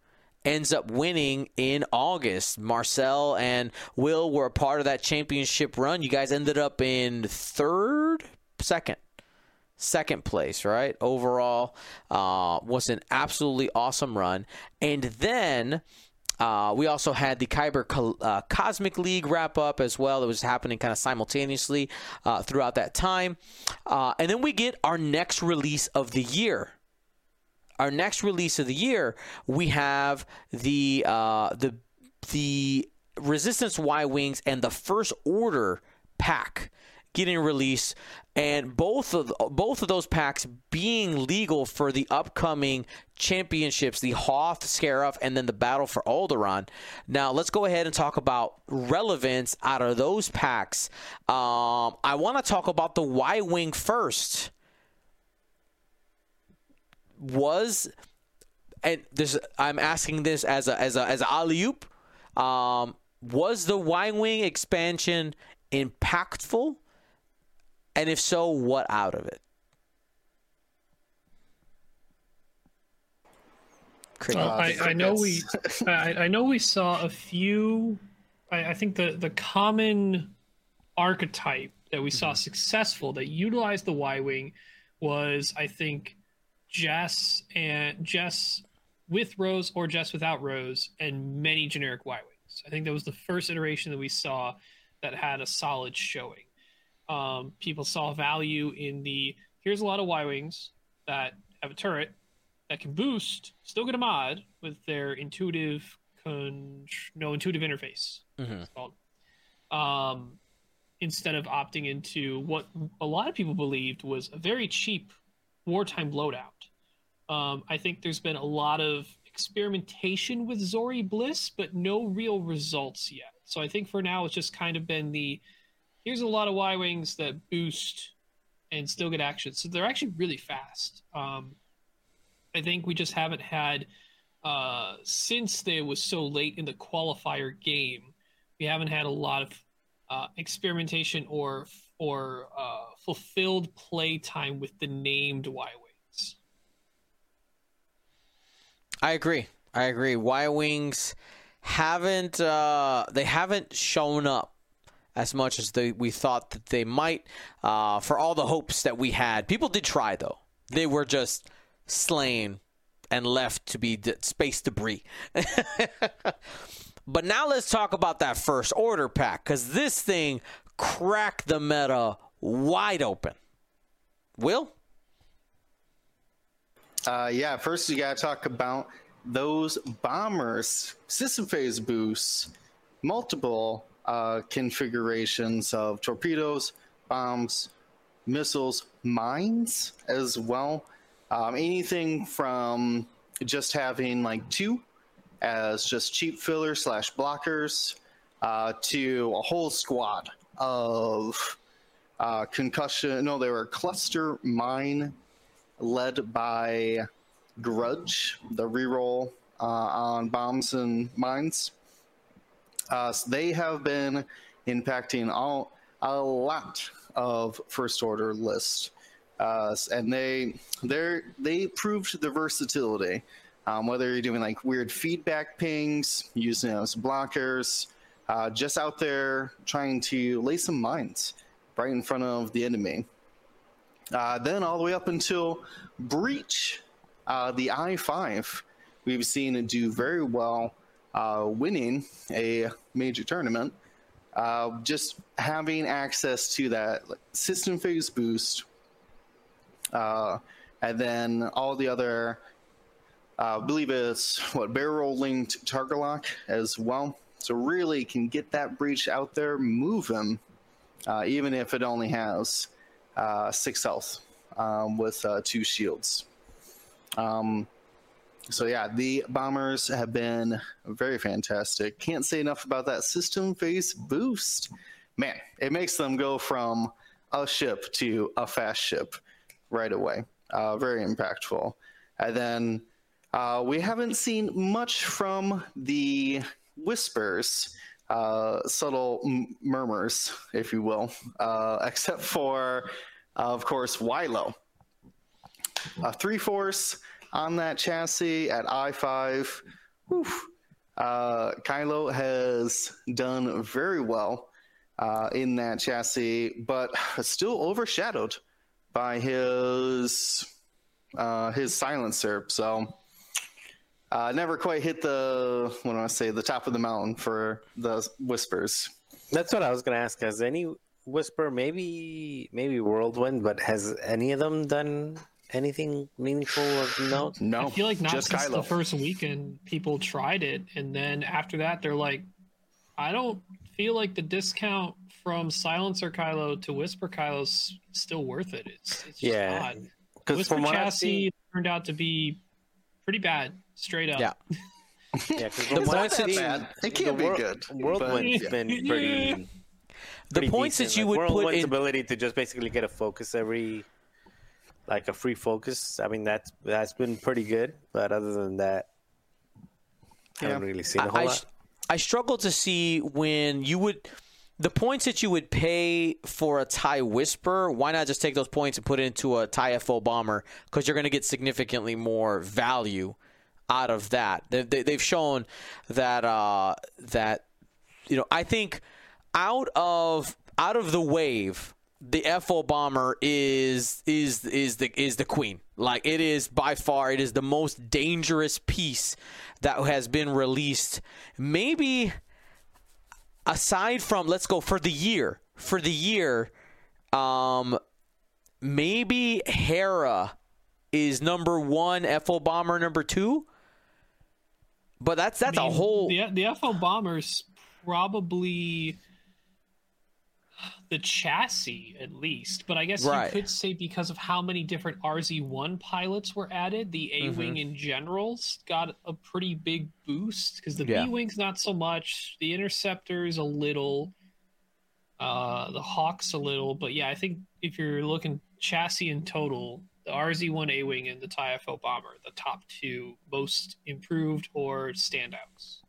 ends 0.46 0.74
up 0.74 0.90
winning 0.92 1.50
in 1.58 1.86
August. 1.92 2.60
Marcel 2.60 3.36
and 3.38 3.72
Will 3.96 4.32
were 4.32 4.46
a 4.46 4.52
part 4.52 4.80
of 4.80 4.86
that 4.86 5.02
championship 5.02 5.78
run. 5.78 6.02
You 6.02 6.10
guys 6.10 6.32
ended 6.32 6.58
up 6.58 6.82
in 6.82 7.24
third, 7.24 8.24
second 8.60 8.98
second 9.80 10.26
place, 10.26 10.66
right? 10.66 10.96
Overall, 11.02 11.76
uh, 12.12 12.60
was 12.64 12.90
an 12.90 13.00
absolutely 13.10 13.70
awesome 13.74 14.18
run. 14.18 14.46
And 14.82 15.04
then 15.04 15.82
uh, 16.40 16.74
we 16.76 16.88
also 16.88 17.14
had 17.14 17.40
the 17.40 17.48
Kyber 17.48 17.88
Co- 17.88 18.18
uh, 18.22 18.42
Cosmic 18.50 18.98
League 18.98 19.26
wrap 19.26 19.58
up 19.58 19.80
as 19.80 19.98
well. 19.98 20.24
It 20.24 20.28
was 20.28 20.42
happening 20.42 20.78
kind 20.78 20.92
of 20.92 20.98
simultaneously 20.98 21.90
uh, 22.26 22.44
throughout 22.44 22.76
that 22.76 22.94
time. 22.94 23.38
Uh, 23.86 24.14
and 24.20 24.30
then 24.30 24.42
we 24.42 24.54
get 24.54 24.78
our 24.84 24.98
next 24.98 25.42
release 25.42 25.88
of 25.88 26.12
the 26.12 26.24
year. 26.24 26.74
Our 27.80 27.92
next 27.92 28.24
release 28.24 28.60
of 28.60 28.68
the 28.68 28.74
year, 28.74 29.16
we 29.48 29.70
have 29.70 30.26
the 30.52 31.06
uh, 31.08 31.56
the 31.56 31.76
the 32.32 32.90
Resistance 33.18 33.80
Y 33.80 34.06
Wings 34.06 34.42
and 34.46 34.62
the 34.62 34.70
First 34.70 35.14
Order 35.24 35.82
pack 36.18 36.72
getting 37.14 37.40
released, 37.40 37.96
and 38.36 38.76
both 38.76 39.14
of 39.14 39.34
both 39.50 39.82
of 39.82 39.88
those 39.88 40.06
packs 40.06 40.46
being 40.72 41.26
legal 41.26 41.66
for 41.66 41.92
the 41.92 42.08
upcoming 42.12 42.86
championships, 43.16 44.00
the 44.00 44.12
Hoth 44.12 44.62
Scarif, 44.62 45.18
and 45.22 45.36
then 45.36 45.46
the 45.46 45.54
Battle 45.54 45.88
for 45.88 46.04
Alderaan. 46.06 46.68
Now, 47.08 47.32
let's 47.32 47.50
go 47.50 47.66
ahead 47.66 47.86
and 47.86 47.96
talk 47.96 48.18
about 48.18 48.56
relevance 48.68 49.58
out 49.64 49.82
of 49.82 49.98
those 49.98 50.30
packs. 50.30 50.90
Um, 51.28 51.96
I 52.04 52.16
want 52.16 52.44
to 52.44 52.48
talk 52.48 52.68
about 52.68 52.96
the 52.96 53.04
Y 53.04 53.42
Wing 53.42 53.72
first. 53.72 54.52
Was 57.20 57.90
and 58.84 59.02
this 59.12 59.38
I'm 59.58 59.80
asking 59.80 60.24
this 60.24 60.44
as 60.44 60.68
a 60.68 60.80
as 60.80 60.96
a 60.96 61.06
as 61.06 61.22
a 61.22 61.32
alley 61.32 61.62
oop. 61.64 61.86
Um, 62.38 62.96
was 63.22 63.66
the 63.66 63.78
Y 63.78 64.12
Wing 64.12 64.44
expansion 64.44 65.36
impactful? 65.72 66.76
And 67.96 68.10
if 68.10 68.20
so, 68.20 68.50
what 68.50 68.86
out 68.90 69.16
of 69.16 69.26
it? 69.28 69.42
Well, 74.28 74.50
I, 74.50 74.76
I 74.82 74.94
know 74.94 75.14
we, 75.14 75.42
I, 75.88 76.14
I, 76.14 76.28
know 76.28 76.44
we 76.44 76.60
saw 76.60 77.02
a 77.04 77.10
few. 77.10 77.98
I, 78.52 78.66
I, 78.66 78.74
think 78.74 78.96
the 78.96 79.16
the 79.18 79.30
common 79.30 80.36
archetype 80.98 81.72
that 81.92 82.02
we 82.02 82.12
saw 82.12 82.28
mm-hmm. 82.28 82.36
successful 82.36 83.14
that 83.14 83.30
utilized 83.30 83.86
the 83.86 83.94
Y 83.94 84.20
wing 84.20 84.52
was, 85.00 85.54
I 85.58 85.68
think, 85.68 86.18
Jess 86.70 87.44
and 87.56 88.04
Jess 88.04 88.64
with 89.10 89.34
Rose 89.38 89.72
or 89.76 89.88
Jess 89.88 90.14
without 90.14 90.42
Rose, 90.42 90.92
and 91.00 91.42
many 91.42 91.68
generic 91.68 92.06
Y 92.06 92.18
wings. 92.18 92.64
I 92.66 92.70
think 92.70 92.86
that 92.86 92.94
was 92.94 93.04
the 93.04 93.12
first 93.12 93.50
iteration 93.50 93.92
that 93.92 93.98
we 93.98 94.10
saw 94.10 94.56
that 95.02 95.16
had 95.16 95.42
a 95.42 95.46
solid 95.46 95.96
showing. 95.96 96.44
Um, 97.08 97.54
people 97.60 97.84
saw 97.84 98.14
value 98.14 98.72
in 98.78 99.02
the 99.04 99.36
here's 99.62 99.82
a 99.82 99.86
lot 99.86 100.00
of 100.00 100.06
Y 100.06 100.26
wings 100.26 100.72
that 101.08 101.34
have 101.62 101.72
a 101.72 101.76
turret 101.76 102.12
that 102.70 102.80
can 102.80 102.94
boost, 102.94 103.54
still 103.64 103.86
get 103.86 103.96
a 103.96 103.98
mod 103.98 104.44
with 104.62 104.78
their 104.86 105.14
intuitive 105.14 105.98
con- 106.24 106.86
no 107.16 107.34
intuitive 107.34 107.62
interface. 107.62 108.20
Mm-hmm. 108.38 108.64
called. 108.76 108.94
Um, 109.72 110.40
instead 111.02 111.36
of 111.36 111.46
opting 111.46 111.90
into 111.90 112.40
what 112.42 112.68
a 113.02 113.06
lot 113.06 113.28
of 113.28 113.36
people 113.36 113.54
believed 113.54 114.04
was 114.04 114.30
a 114.34 114.38
very 114.38 114.68
cheap 114.68 115.12
wartime 115.66 116.12
loadout. 116.12 116.44
Um, 117.30 117.64
I 117.70 117.78
think 117.78 118.02
there's 118.02 118.20
been 118.20 118.36
a 118.36 118.44
lot 118.44 118.82
of 118.82 119.08
experimentation 119.26 120.46
with 120.48 120.60
Zorii 120.60 121.08
Bliss, 121.08 121.50
but 121.50 121.74
no 121.74 122.06
real 122.06 122.42
results 122.42 123.12
yet. 123.12 123.34
So 123.46 123.62
I 123.62 123.68
think 123.68 123.88
for 123.88 124.02
now 124.02 124.26
it's 124.26 124.34
just 124.34 124.58
kind 124.58 124.76
of 124.76 124.86
been 124.88 125.12
the 125.12 125.40
here's 126.04 126.22
a 126.22 126.28
lot 126.28 126.48
of 126.48 126.56
Y 126.56 126.76
wings 126.76 127.16
that 127.18 127.50
boost 127.50 128.12
and 128.72 128.90
still 128.90 129.10
get 129.10 129.22
action. 129.22 129.54
So 129.54 129.70
they're 129.70 129.86
actually 129.86 130.14
really 130.18 130.38
fast. 130.38 131.04
Um, 131.14 131.56
I 132.56 132.62
think 132.62 132.86
we 132.86 132.94
just 132.94 133.14
haven't 133.14 133.42
had 133.42 133.86
uh, 134.44 134.96
since 135.04 135.62
they 135.62 135.82
was 135.82 136.02
so 136.02 136.26
late 136.26 136.56
in 136.58 136.66
the 136.66 136.74
qualifier 136.74 137.60
game. 137.60 138.14
We 138.60 138.66
haven't 138.66 138.88
had 138.88 139.06
a 139.06 139.10
lot 139.10 139.44
of 139.44 139.50
uh, 140.10 140.28
experimentation 140.38 141.26
or 141.30 141.68
or 142.00 142.48
uh, 142.58 142.86
fulfilled 143.06 143.76
play 143.76 144.18
time 144.18 144.60
with 144.60 144.78
the 144.80 144.88
named 144.88 145.46
Y 145.48 145.70
wings. 145.82 146.36
I 149.02 149.12
agree. 149.12 149.48
I 149.74 149.84
agree. 149.84 150.16
Y 150.16 150.48
wings 150.48 151.16
haven't 151.62 152.40
uh, 152.40 153.06
they 153.12 153.26
haven't 153.26 153.74
shown 153.74 154.26
up 154.26 154.56
as 155.16 155.34
much 155.34 155.60
as 155.60 155.72
they, 155.72 155.92
we 155.92 156.12
thought 156.12 156.52
that 156.52 156.68
they 156.68 156.86
might 156.86 157.26
uh, 157.64 158.00
for 158.00 158.18
all 158.18 158.36
the 158.36 158.46
hopes 158.46 158.84
that 158.84 158.98
we 158.98 159.12
had. 159.12 159.48
People 159.48 159.70
did 159.70 159.84
try 159.84 160.16
though. 160.16 160.40
They 160.72 160.86
were 160.86 161.06
just 161.06 161.50
slain 161.88 162.60
and 163.12 163.26
left 163.26 163.66
to 163.68 163.78
be 163.78 163.98
d- 163.98 164.14
space 164.22 164.62
debris. 164.62 165.04
but 167.08 167.26
now 167.26 167.48
let's 167.48 167.70
talk 167.70 167.92
about 167.94 168.20
that 168.20 168.38
first 168.38 168.72
order 168.76 169.10
pack 169.10 169.44
because 169.44 169.74
this 169.74 170.02
thing 170.02 170.42
cracked 170.80 171.46
the 171.46 171.60
meta 171.60 172.18
wide 172.40 173.02
open. 173.02 173.34
Will? 174.38 174.72
Uh, 177.06 177.30
yeah, 177.32 177.58
first 177.58 177.90
you 177.90 177.98
got 177.98 178.16
to 178.16 178.22
talk 178.22 178.46
about 178.46 178.88
those 179.26 179.78
bombers, 180.02 180.96
system 181.08 181.46
phase 181.46 181.80
boosts, 181.80 182.52
multiple 183.04 183.86
uh, 184.06 184.42
configurations 184.50 185.74
of 185.74 186.00
torpedoes, 186.00 186.72
bombs, 187.10 187.70
missiles, 188.26 188.86
mines 189.04 189.94
as 190.08 190.40
well. 190.40 190.86
Um, 191.30 191.56
anything 191.56 192.26
from 192.26 193.06
just 193.44 193.74
having 193.74 194.24
like 194.24 194.48
two 194.50 194.82
as 195.42 195.86
just 195.86 196.14
cheap 196.14 196.40
filler 196.40 196.74
slash 196.74 197.14
blockers 197.16 197.96
uh, 198.42 198.74
to 198.82 199.34
a 199.36 199.42
whole 199.42 199.70
squad 199.70 200.30
of 200.60 201.58
uh, 202.20 202.46
concussion. 202.46 203.26
No, 203.26 203.38
they 203.38 203.50
were 203.50 203.66
cluster 203.66 204.38
mine 204.44 205.14
led 205.80 206.34
by 206.34 207.00
Grudge, 207.62 208.40
the 208.52 208.70
reroll 208.70 209.32
uh, 209.60 209.66
on 209.66 210.30
bombs 210.30 210.74
and 210.74 211.10
mines. 211.18 211.72
Uh, 212.90 213.12
so 213.12 213.30
they 213.30 213.52
have 213.52 213.84
been 213.84 214.26
impacting 214.68 215.32
all 215.32 215.72
a 216.02 216.16
lot 216.16 216.90
of 217.16 217.60
first 217.68 218.02
order 218.02 218.34
lists, 218.34 218.92
uh, 219.40 219.76
and 219.92 220.12
they 220.12 220.54
they 220.84 221.20
they 221.38 221.68
proved 221.68 222.20
the 222.22 222.30
versatility. 222.30 223.22
Um, 223.68 223.86
whether 223.86 224.12
you're 224.12 224.22
doing 224.22 224.42
like 224.42 224.64
weird 224.64 224.92
feedback 224.92 225.58
pings, 225.58 226.32
using 226.34 226.72
those 226.72 226.96
blockers, 226.96 227.88
uh, 228.30 228.50
just 228.52 228.78
out 228.78 229.00
there 229.00 229.54
trying 229.66 230.00
to 230.00 230.40
lay 230.42 230.56
some 230.56 230.80
mines 230.80 231.34
right 231.76 231.90
in 231.90 232.02
front 232.02 232.24
of 232.24 232.54
the 232.54 232.64
enemy. 232.64 233.06
Uh, 234.14 234.38
then 234.38 234.64
all 234.64 234.78
the 234.78 234.84
way 234.84 234.94
up 234.94 235.08
until 235.08 235.64
breach, 235.98 236.82
uh, 237.28 237.52
the 237.52 237.68
i5, 237.68 238.62
we've 239.06 239.26
seen 239.26 239.56
it 239.56 239.68
do 239.68 239.92
very 239.92 240.24
well, 240.24 240.76
uh, 241.16 241.44
winning 241.48 242.06
a 242.32 242.68
major 242.94 243.24
tournament. 243.24 243.74
Uh, 244.34 244.80
just 244.84 245.16
having 245.40 245.88
access 245.88 246.54
to 246.56 246.70
that 246.70 247.02
system 247.34 247.80
phase 247.80 248.10
boost, 248.12 248.64
uh, 249.92 250.38
and 250.84 251.00
then 251.00 251.50
all 251.54 251.76
the 251.76 251.88
other, 251.88 252.40
I 253.40 253.60
believe 253.60 253.90
it's 253.90 254.38
what 254.54 254.72
barrel 254.72 255.18
linked 255.18 255.66
target 255.66 255.98
lock 255.98 256.26
as 256.48 256.78
well. 256.78 257.18
So 257.40 257.56
really 257.56 258.06
can 258.06 258.28
get 258.28 258.52
that 258.52 258.78
breach 258.78 259.08
out 259.08 259.34
there 259.34 259.58
moving, 259.58 260.40
uh, 261.08 261.24
even 261.26 261.54
if 261.54 261.74
it 261.74 261.84
only 261.84 262.10
has 262.10 262.68
six 263.52 263.84
health 263.84 264.20
um, 264.58 264.98
with 264.98 265.26
two 265.44 265.64
shields. 265.64 266.26
Um, 267.18 267.68
so 268.50 268.66
yeah, 268.66 268.88
the 268.88 269.24
bombers 269.30 269.88
have 269.88 270.12
been 270.12 270.60
very 270.86 271.18
fantastic. 271.20 272.00
Can't 272.00 272.26
say 272.26 272.40
enough 272.40 272.66
about 272.66 272.86
that 272.88 273.04
system 273.04 273.54
phase 273.54 273.94
boost. 273.94 274.70
Man, 275.18 275.36
it 275.60 275.72
makes 275.72 275.98
them 275.98 276.18
go 276.18 276.38
from 276.38 276.92
a 277.32 277.46
ship 277.46 277.92
to 277.94 278.32
a 278.38 278.48
fast 278.48 278.82
ship 278.82 279.16
right 279.70 279.92
away. 279.92 280.24
Uh, 280.50 280.78
very 280.78 281.06
impactful. 281.06 281.74
And 282.18 282.36
then 282.36 282.82
uh, 283.34 283.62
we 283.64 283.80
haven't 283.80 284.16
seen 284.16 284.50
much 284.54 285.06
from 285.06 285.64
the 285.76 286.42
whispers, 286.84 287.76
uh, 288.10 288.62
subtle 288.68 289.22
m- 289.26 289.56
murmurs, 289.62 290.32
if 290.54 290.74
you 290.74 290.82
will, 290.82 291.12
uh, 291.40 291.80
except 291.84 292.22
for, 292.22 292.90
of 293.36 293.66
course, 293.66 293.98
Kylo. 293.98 294.54
a 296.04 296.14
three 296.14 296.38
force 296.38 296.98
on 297.34 297.56
that 297.58 297.78
chassis 297.78 298.50
at 298.50 298.66
i5. 298.66 299.62
Uh, 300.98 301.52
Kylo 301.66 302.12
has 302.12 302.92
done 303.14 303.64
very 303.64 304.02
well 304.02 304.50
uh, 304.98 305.30
in 305.34 305.56
that 305.56 305.80
chassis, 305.80 306.64
but 306.68 306.92
still 307.22 307.62
overshadowed 307.62 308.36
by 308.94 309.20
his 309.20 310.46
uh, 311.18 311.52
his 311.52 311.74
silencer. 311.74 312.46
So 312.50 312.94
uh, 314.12 314.32
never 314.34 314.58
quite 314.58 314.82
hit 314.82 315.02
the 315.02 315.76
what 315.84 315.94
do 315.94 316.00
I 316.00 316.08
say 316.08 316.32
the 316.32 316.44
top 316.44 316.68
of 316.68 316.74
the 316.74 316.80
mountain 316.80 317.16
for 317.16 317.62
the 317.78 318.08
whispers. 318.20 318.90
That's 319.32 319.54
what 319.54 319.64
I 319.64 319.70
was 319.70 319.82
going 319.82 319.96
to 319.96 320.02
ask. 320.02 320.20
Has 320.22 320.42
any 320.42 320.68
whisper, 321.06 321.52
maybe 321.52 322.50
maybe 322.52 322.80
whirlwind, 322.80 323.44
but 323.44 323.60
has 323.60 323.96
any 324.04 324.32
of 324.32 324.40
them 324.40 324.68
done 324.68 325.18
anything 325.52 326.10
meaningful 326.18 326.64
of 326.64 327.00
note? 327.10 327.42
No. 327.42 327.68
I 327.68 327.70
feel 327.70 327.86
like 327.86 328.02
not 328.02 328.12
just 328.12 328.30
since 328.30 328.46
Kylo. 328.46 328.52
the 328.54 328.64
first 328.64 328.94
weekend 328.94 329.60
people 329.66 330.00
tried 330.00 330.44
it, 330.44 330.64
and 330.76 330.96
then 330.96 331.24
after 331.24 331.58
that 331.58 331.82
they're 331.82 331.96
like, 331.96 332.24
I 332.98 333.12
don't 333.12 333.42
feel 333.78 333.94
like 333.94 334.16
the 334.16 334.22
discount 334.22 334.96
from 335.24 335.52
Silencer 335.52 336.10
Kylo 336.10 336.60
to 336.64 336.74
Whisper 336.74 337.08
Kylo's 337.08 337.78
still 337.92 338.26
worth 338.26 338.54
it. 338.54 338.68
It's, 338.68 339.06
it's 339.06 339.20
just 339.20 339.24
Yeah. 339.24 339.74
Because 340.16 340.38
Whisper 340.38 340.56
from 340.56 340.64
what 340.64 340.74
chassis 340.74 340.98
seen, 340.98 341.32
turned 341.54 341.68
out 341.68 341.86
to 341.86 341.94
be 341.94 342.40
pretty 343.06 343.20
bad, 343.20 343.54
straight 343.84 344.10
up. 344.10 344.20
Yeah. 344.20 344.34
yeah, 345.30 345.50
'cause 345.50 345.58
The 345.70 345.76
from 345.76 345.78
It's 345.84 345.92
not 345.92 346.10
that 346.10 346.12
seen, 346.14 346.36
bad. 346.36 346.68
It 346.84 346.96
can't 346.96 347.18
be 347.18 347.24
World- 347.26 347.38
good. 347.38 347.64
Whirlwind's 347.72 348.44
but- 348.44 348.52
been 348.52 348.68
pretty. 348.88 349.48
The 350.32 350.42
pretty 350.42 350.50
points 350.52 350.78
that 350.78 350.96
you 350.96 351.06
Like, 351.06 351.18
would 351.18 351.28
put 351.30 351.36
Whirlwind's 351.38 351.64
in 351.64 351.70
ability 351.70 352.04
to 352.04 352.16
just 352.16 352.36
basically 352.36 352.70
get 352.70 352.84
a 352.84 352.88
focus 352.88 353.34
every, 353.34 353.84
like 354.88 355.08
a 355.08 355.14
free 355.14 355.34
focus. 355.34 356.00
I 356.00 356.08
mean, 356.08 356.24
that's 356.24 356.52
that's 356.64 356.94
been 356.94 357.18
pretty 357.18 357.44
good. 357.44 357.74
But 357.94 358.12
other 358.12 358.32
than 358.34 358.58
that, 358.58 358.90
I 360.42 360.46
haven't 360.46 360.68
really 360.68 360.84
seen 360.84 361.02
a 361.02 361.10
whole 361.10 361.18
I, 361.20 361.24
lot. 361.26 361.46
I 361.90 361.98
struggle 361.98 362.38
to 362.38 362.52
see 362.52 363.00
when 363.00 363.64
you 363.64 363.80
would 363.80 364.08
the 364.60 364.70
points 364.70 365.06
that 365.06 365.24
you 365.24 365.32
would 365.32 365.50
pay 365.50 366.18
for 366.28 366.60
a 366.60 366.66
tie 366.66 367.02
whisper. 367.02 367.72
Why 367.72 367.92
not 367.92 368.06
just 368.06 368.22
take 368.22 368.36
those 368.36 368.48
points 368.50 368.78
and 368.78 368.86
put 368.86 369.00
it 369.00 369.04
into 369.04 369.40
a 369.40 369.48
tie 369.48 369.78
FO 369.80 370.00
bomber 370.00 370.44
because 370.66 370.88
you're 370.88 370.94
going 370.96 371.06
to 371.06 371.10
get 371.10 371.26
significantly 371.26 371.96
more 371.96 372.40
value 372.42 373.16
out 373.70 373.90
of 373.90 374.10
that. 374.10 374.44
They, 374.50 374.64
they, 374.64 374.84
they've 374.84 375.02
shown 375.02 375.46
that 375.90 376.26
uh, 376.26 376.76
that 377.00 377.46
you 378.08 378.18
know 378.18 378.26
I 378.32 378.44
think 378.44 378.82
out 379.34 379.70
of 379.76 380.36
out 380.58 380.76
of 380.76 380.92
the 380.92 381.02
wave. 381.02 381.74
The 382.02 382.26
FO 382.42 382.64
bomber 382.64 383.18
is 383.22 384.04
is 384.06 384.46
is 384.46 384.78
the 384.78 384.90
is 384.96 385.18
the 385.18 385.26
queen. 385.26 385.60
Like 385.76 386.06
it 386.06 386.22
is 386.22 386.48
by 386.48 386.76
far 386.76 387.12
it 387.12 387.20
is 387.20 387.34
the 387.34 387.42
most 387.42 387.90
dangerous 387.90 388.58
piece 388.58 389.18
that 389.62 389.82
has 389.82 390.08
been 390.08 390.30
released. 390.30 391.02
Maybe 391.38 392.14
aside 393.46 394.02
from 394.02 394.28
let's 394.28 394.46
go 394.48 394.62
for 394.62 394.80
the 394.80 394.92
year 394.92 395.42
for 395.56 395.82
the 395.82 395.92
year 395.92 396.52
um 397.12 397.78
maybe 398.62 399.42
hera 399.48 400.34
is 400.92 401.22
number 401.22 401.60
one 401.60 402.04
fo 402.22 402.40
bomber 402.40 402.78
number 402.78 403.04
two 403.04 403.46
but 405.02 405.16
that's 405.16 405.40
that's 405.40 405.58
I 405.58 405.62
mean, 405.64 405.72
a 405.72 405.74
whole 405.74 406.08
The 406.10 406.28
the 406.32 406.56
FO 406.56 406.74
bombers 406.74 407.44
probably 407.86 408.98
the 410.90 411.00
chassis 411.00 411.96
at 412.02 412.14
least, 412.14 412.66
but 412.68 412.78
I 412.78 412.84
guess 412.84 413.06
Right. 413.06 413.26
you 413.34 413.42
could 413.42 413.50
say 413.50 413.72
because 413.74 414.10
of 414.10 414.18
how 414.18 414.42
many 414.42 414.64
different 414.64 415.00
RZ1 415.02 415.80
pilots 415.80 416.36
were 416.36 416.50
added, 416.52 416.92
the 416.92 417.12
A 417.14 417.30
wing 417.30 417.52
Mm-hmm. 417.52 417.58
in 417.58 417.76
general's 417.76 418.60
got 418.68 418.98
a 419.06 419.14
pretty 419.14 419.56
big 419.56 419.88
boost 420.06 420.58
because 420.58 420.76
the 420.76 420.86
Yeah. 420.86 421.06
B 421.06 421.12
wing's 421.12 421.38
not 421.38 421.58
so 421.60 421.74
much, 421.74 422.36
the 422.42 422.54
interceptors 422.54 423.38
a 423.38 423.44
little, 423.44 424.14
uh, 425.22 425.72
the 425.72 425.82
Hawks 425.82 426.34
a 426.34 426.38
little, 426.38 426.76
but 426.76 426.94
yeah, 426.94 427.08
I 427.08 427.16
think 427.16 427.38
if 427.62 427.78
you're 427.80 428.04
looking 428.06 428.42
chassis 428.60 429.10
in 429.10 429.24
total, 429.24 429.82
the 430.10 430.16
RZ1 430.16 430.72
A 430.72 430.84
wing 430.84 431.08
and 431.08 431.22
the 431.22 431.28
TIE 431.28 431.60
FO 431.60 431.78
bomber, 431.78 432.18
the 432.26 432.32
top 432.32 432.64
two 432.68 433.16
most 433.32 433.78
improved 433.86 434.50
or 434.56 434.90
standouts. 434.94 435.82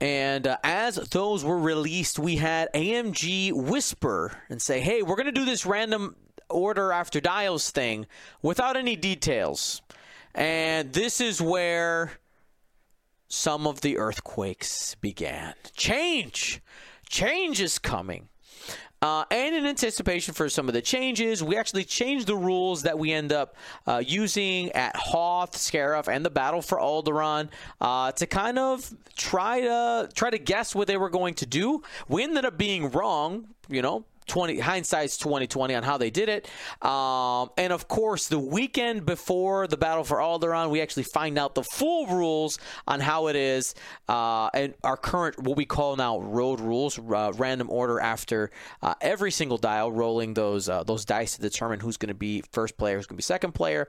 And 0.00 0.48
uh, 0.48 0.56
as 0.64 0.96
those 0.96 1.44
were 1.44 1.58
released, 1.58 2.18
we 2.18 2.36
had 2.36 2.68
AMG 2.74 3.52
whisper 3.52 4.32
and 4.48 4.60
say, 4.60 4.80
hey, 4.80 5.02
we're 5.02 5.14
going 5.14 5.26
to 5.26 5.32
do 5.32 5.44
this 5.44 5.64
random 5.64 6.16
order 6.50 6.90
after 6.90 7.20
dials 7.20 7.70
thing 7.70 8.06
without 8.42 8.76
any 8.76 8.96
details. 8.96 9.80
And 10.34 10.92
this 10.92 11.20
is 11.20 11.40
where 11.40 12.14
some 13.28 13.64
of 13.64 13.80
the 13.80 13.96
earthquakes 13.96 14.96
began. 14.96 15.54
Change! 15.76 16.60
Change 17.08 17.60
is 17.60 17.78
coming. 17.78 18.28
Uh, 19.04 19.22
and 19.30 19.54
in 19.54 19.66
anticipation 19.66 20.32
for 20.32 20.48
some 20.48 20.66
of 20.66 20.72
the 20.72 20.80
changes, 20.80 21.42
we 21.42 21.58
actually 21.58 21.84
changed 21.84 22.26
the 22.26 22.34
rules 22.34 22.84
that 22.84 22.98
we 22.98 23.12
end 23.12 23.34
up 23.34 23.54
uh, 23.86 24.02
using 24.02 24.72
at 24.72 24.96
Hoth, 24.96 25.52
Scarif, 25.58 26.08
and 26.08 26.24
the 26.24 26.30
Battle 26.30 26.62
for 26.62 26.78
Alderaan 26.78 27.50
uh, 27.82 28.12
to 28.12 28.26
kind 28.26 28.58
of 28.58 28.90
try 29.14 29.60
to 29.60 30.08
try 30.14 30.30
to 30.30 30.38
guess 30.38 30.74
what 30.74 30.86
they 30.86 30.96
were 30.96 31.10
going 31.10 31.34
to 31.34 31.44
do. 31.44 31.82
We 32.08 32.22
ended 32.22 32.46
up 32.46 32.56
being 32.56 32.90
wrong, 32.92 33.48
you 33.68 33.82
know. 33.82 34.06
20 34.26 34.58
hindsight's 34.58 35.16
2020 35.18 35.74
on 35.74 35.82
how 35.82 35.98
they 35.98 36.10
did 36.10 36.28
it. 36.28 36.48
Um, 36.82 37.50
and 37.56 37.72
of 37.72 37.88
course 37.88 38.28
the 38.28 38.38
weekend 38.38 39.06
before 39.06 39.66
the 39.66 39.76
battle 39.76 40.04
for 40.04 40.18
alderaan 40.18 40.70
we 40.70 40.80
actually 40.80 41.02
find 41.02 41.38
out 41.38 41.54
the 41.54 41.62
full 41.62 42.06
rules 42.06 42.58
on 42.86 43.00
how 43.00 43.26
it 43.28 43.36
is 43.36 43.74
uh, 44.08 44.48
and 44.54 44.74
our 44.82 44.96
current 44.96 45.38
what 45.42 45.56
we 45.56 45.64
call 45.64 45.96
now 45.96 46.18
road 46.18 46.60
rules 46.60 46.98
uh, 46.98 47.32
random 47.36 47.68
order 47.70 48.00
after 48.00 48.50
uh, 48.82 48.94
every 49.00 49.30
single 49.30 49.58
dial 49.58 49.92
rolling 49.92 50.34
those 50.34 50.68
uh, 50.68 50.82
those 50.84 51.04
dice 51.04 51.36
to 51.36 51.42
determine 51.42 51.80
who's 51.80 51.96
going 51.96 52.08
to 52.08 52.14
be 52.14 52.42
first 52.52 52.76
player 52.76 52.96
who's 52.96 53.06
going 53.06 53.16
to 53.16 53.18
be 53.18 53.22
second 53.22 53.52
player. 53.52 53.88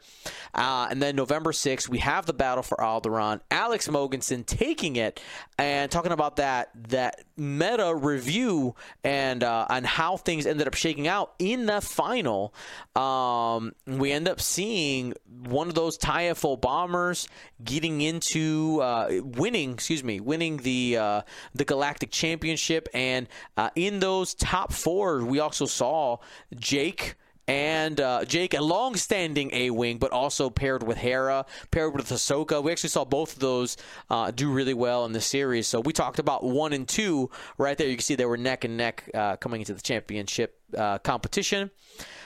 Uh, 0.53 0.87
and 0.89 1.01
then 1.01 1.15
november 1.15 1.51
6th 1.51 1.87
we 1.89 1.99
have 1.99 2.25
the 2.25 2.33
battle 2.33 2.63
for 2.63 2.77
alderaan. 2.77 3.39
Alex 3.51 3.87
mogensen 3.87 4.45
taking 4.45 4.95
it 4.97 5.21
and 5.57 5.89
talking 5.91 6.11
about 6.11 6.37
that 6.37 6.69
that 6.89 7.23
meta 7.37 7.93
review 7.95 8.75
and 9.03 9.43
uh, 9.43 9.65
and 9.69 9.85
how 9.85 10.17
things 10.25 10.45
ended 10.45 10.67
up 10.67 10.73
shaking 10.73 11.07
out 11.07 11.33
in 11.39 11.65
the 11.67 11.81
final. 11.81 12.53
Um, 12.95 13.73
we 13.85 14.11
end 14.11 14.27
up 14.27 14.41
seeing 14.41 15.13
one 15.45 15.67
of 15.67 15.75
those 15.75 15.97
TIE 15.97 16.33
FO 16.33 16.57
bombers 16.57 17.27
getting 17.63 18.01
into 18.01 18.81
uh, 18.81 19.21
winning, 19.23 19.73
excuse 19.73 20.03
me, 20.03 20.19
winning 20.19 20.57
the 20.57 20.97
uh, 20.97 21.21
the 21.53 21.65
Galactic 21.65 22.11
Championship, 22.11 22.89
and 22.93 23.27
uh, 23.57 23.69
in 23.75 23.99
those 23.99 24.33
top 24.33 24.73
four, 24.73 25.23
we 25.23 25.39
also 25.39 25.65
saw 25.65 26.17
Jake 26.55 27.15
and 27.47 27.99
uh, 27.99 28.25
Jake, 28.25 28.53
a 28.53 28.61
long-standing 28.61 29.51
A-wing, 29.53 29.97
but 29.97 30.11
also 30.11 30.49
paired 30.49 30.83
with 30.83 30.97
Hera, 30.97 31.45
paired 31.71 31.93
with 31.95 32.09
Ahsoka. 32.09 32.63
We 32.63 32.71
actually 32.71 32.89
saw 32.89 33.05
both 33.05 33.33
of 33.33 33.39
those 33.39 33.77
uh, 34.09 34.31
do 34.31 34.51
really 34.51 34.73
well 34.73 35.05
in 35.05 35.11
the 35.11 35.21
series. 35.21 35.67
So 35.67 35.79
we 35.79 35.93
talked 35.93 36.19
about 36.19 36.43
one 36.43 36.73
and 36.73 36.87
two 36.87 37.29
right 37.57 37.77
there. 37.77 37.87
You 37.87 37.95
can 37.95 38.03
see 38.03 38.15
they 38.15 38.25
were 38.25 38.37
neck 38.37 38.63
and 38.63 38.77
neck 38.77 39.09
uh, 39.13 39.35
coming 39.37 39.61
into 39.61 39.73
the 39.73 39.81
championship 39.81 40.59
uh, 40.75 40.97
competition. 40.99 41.69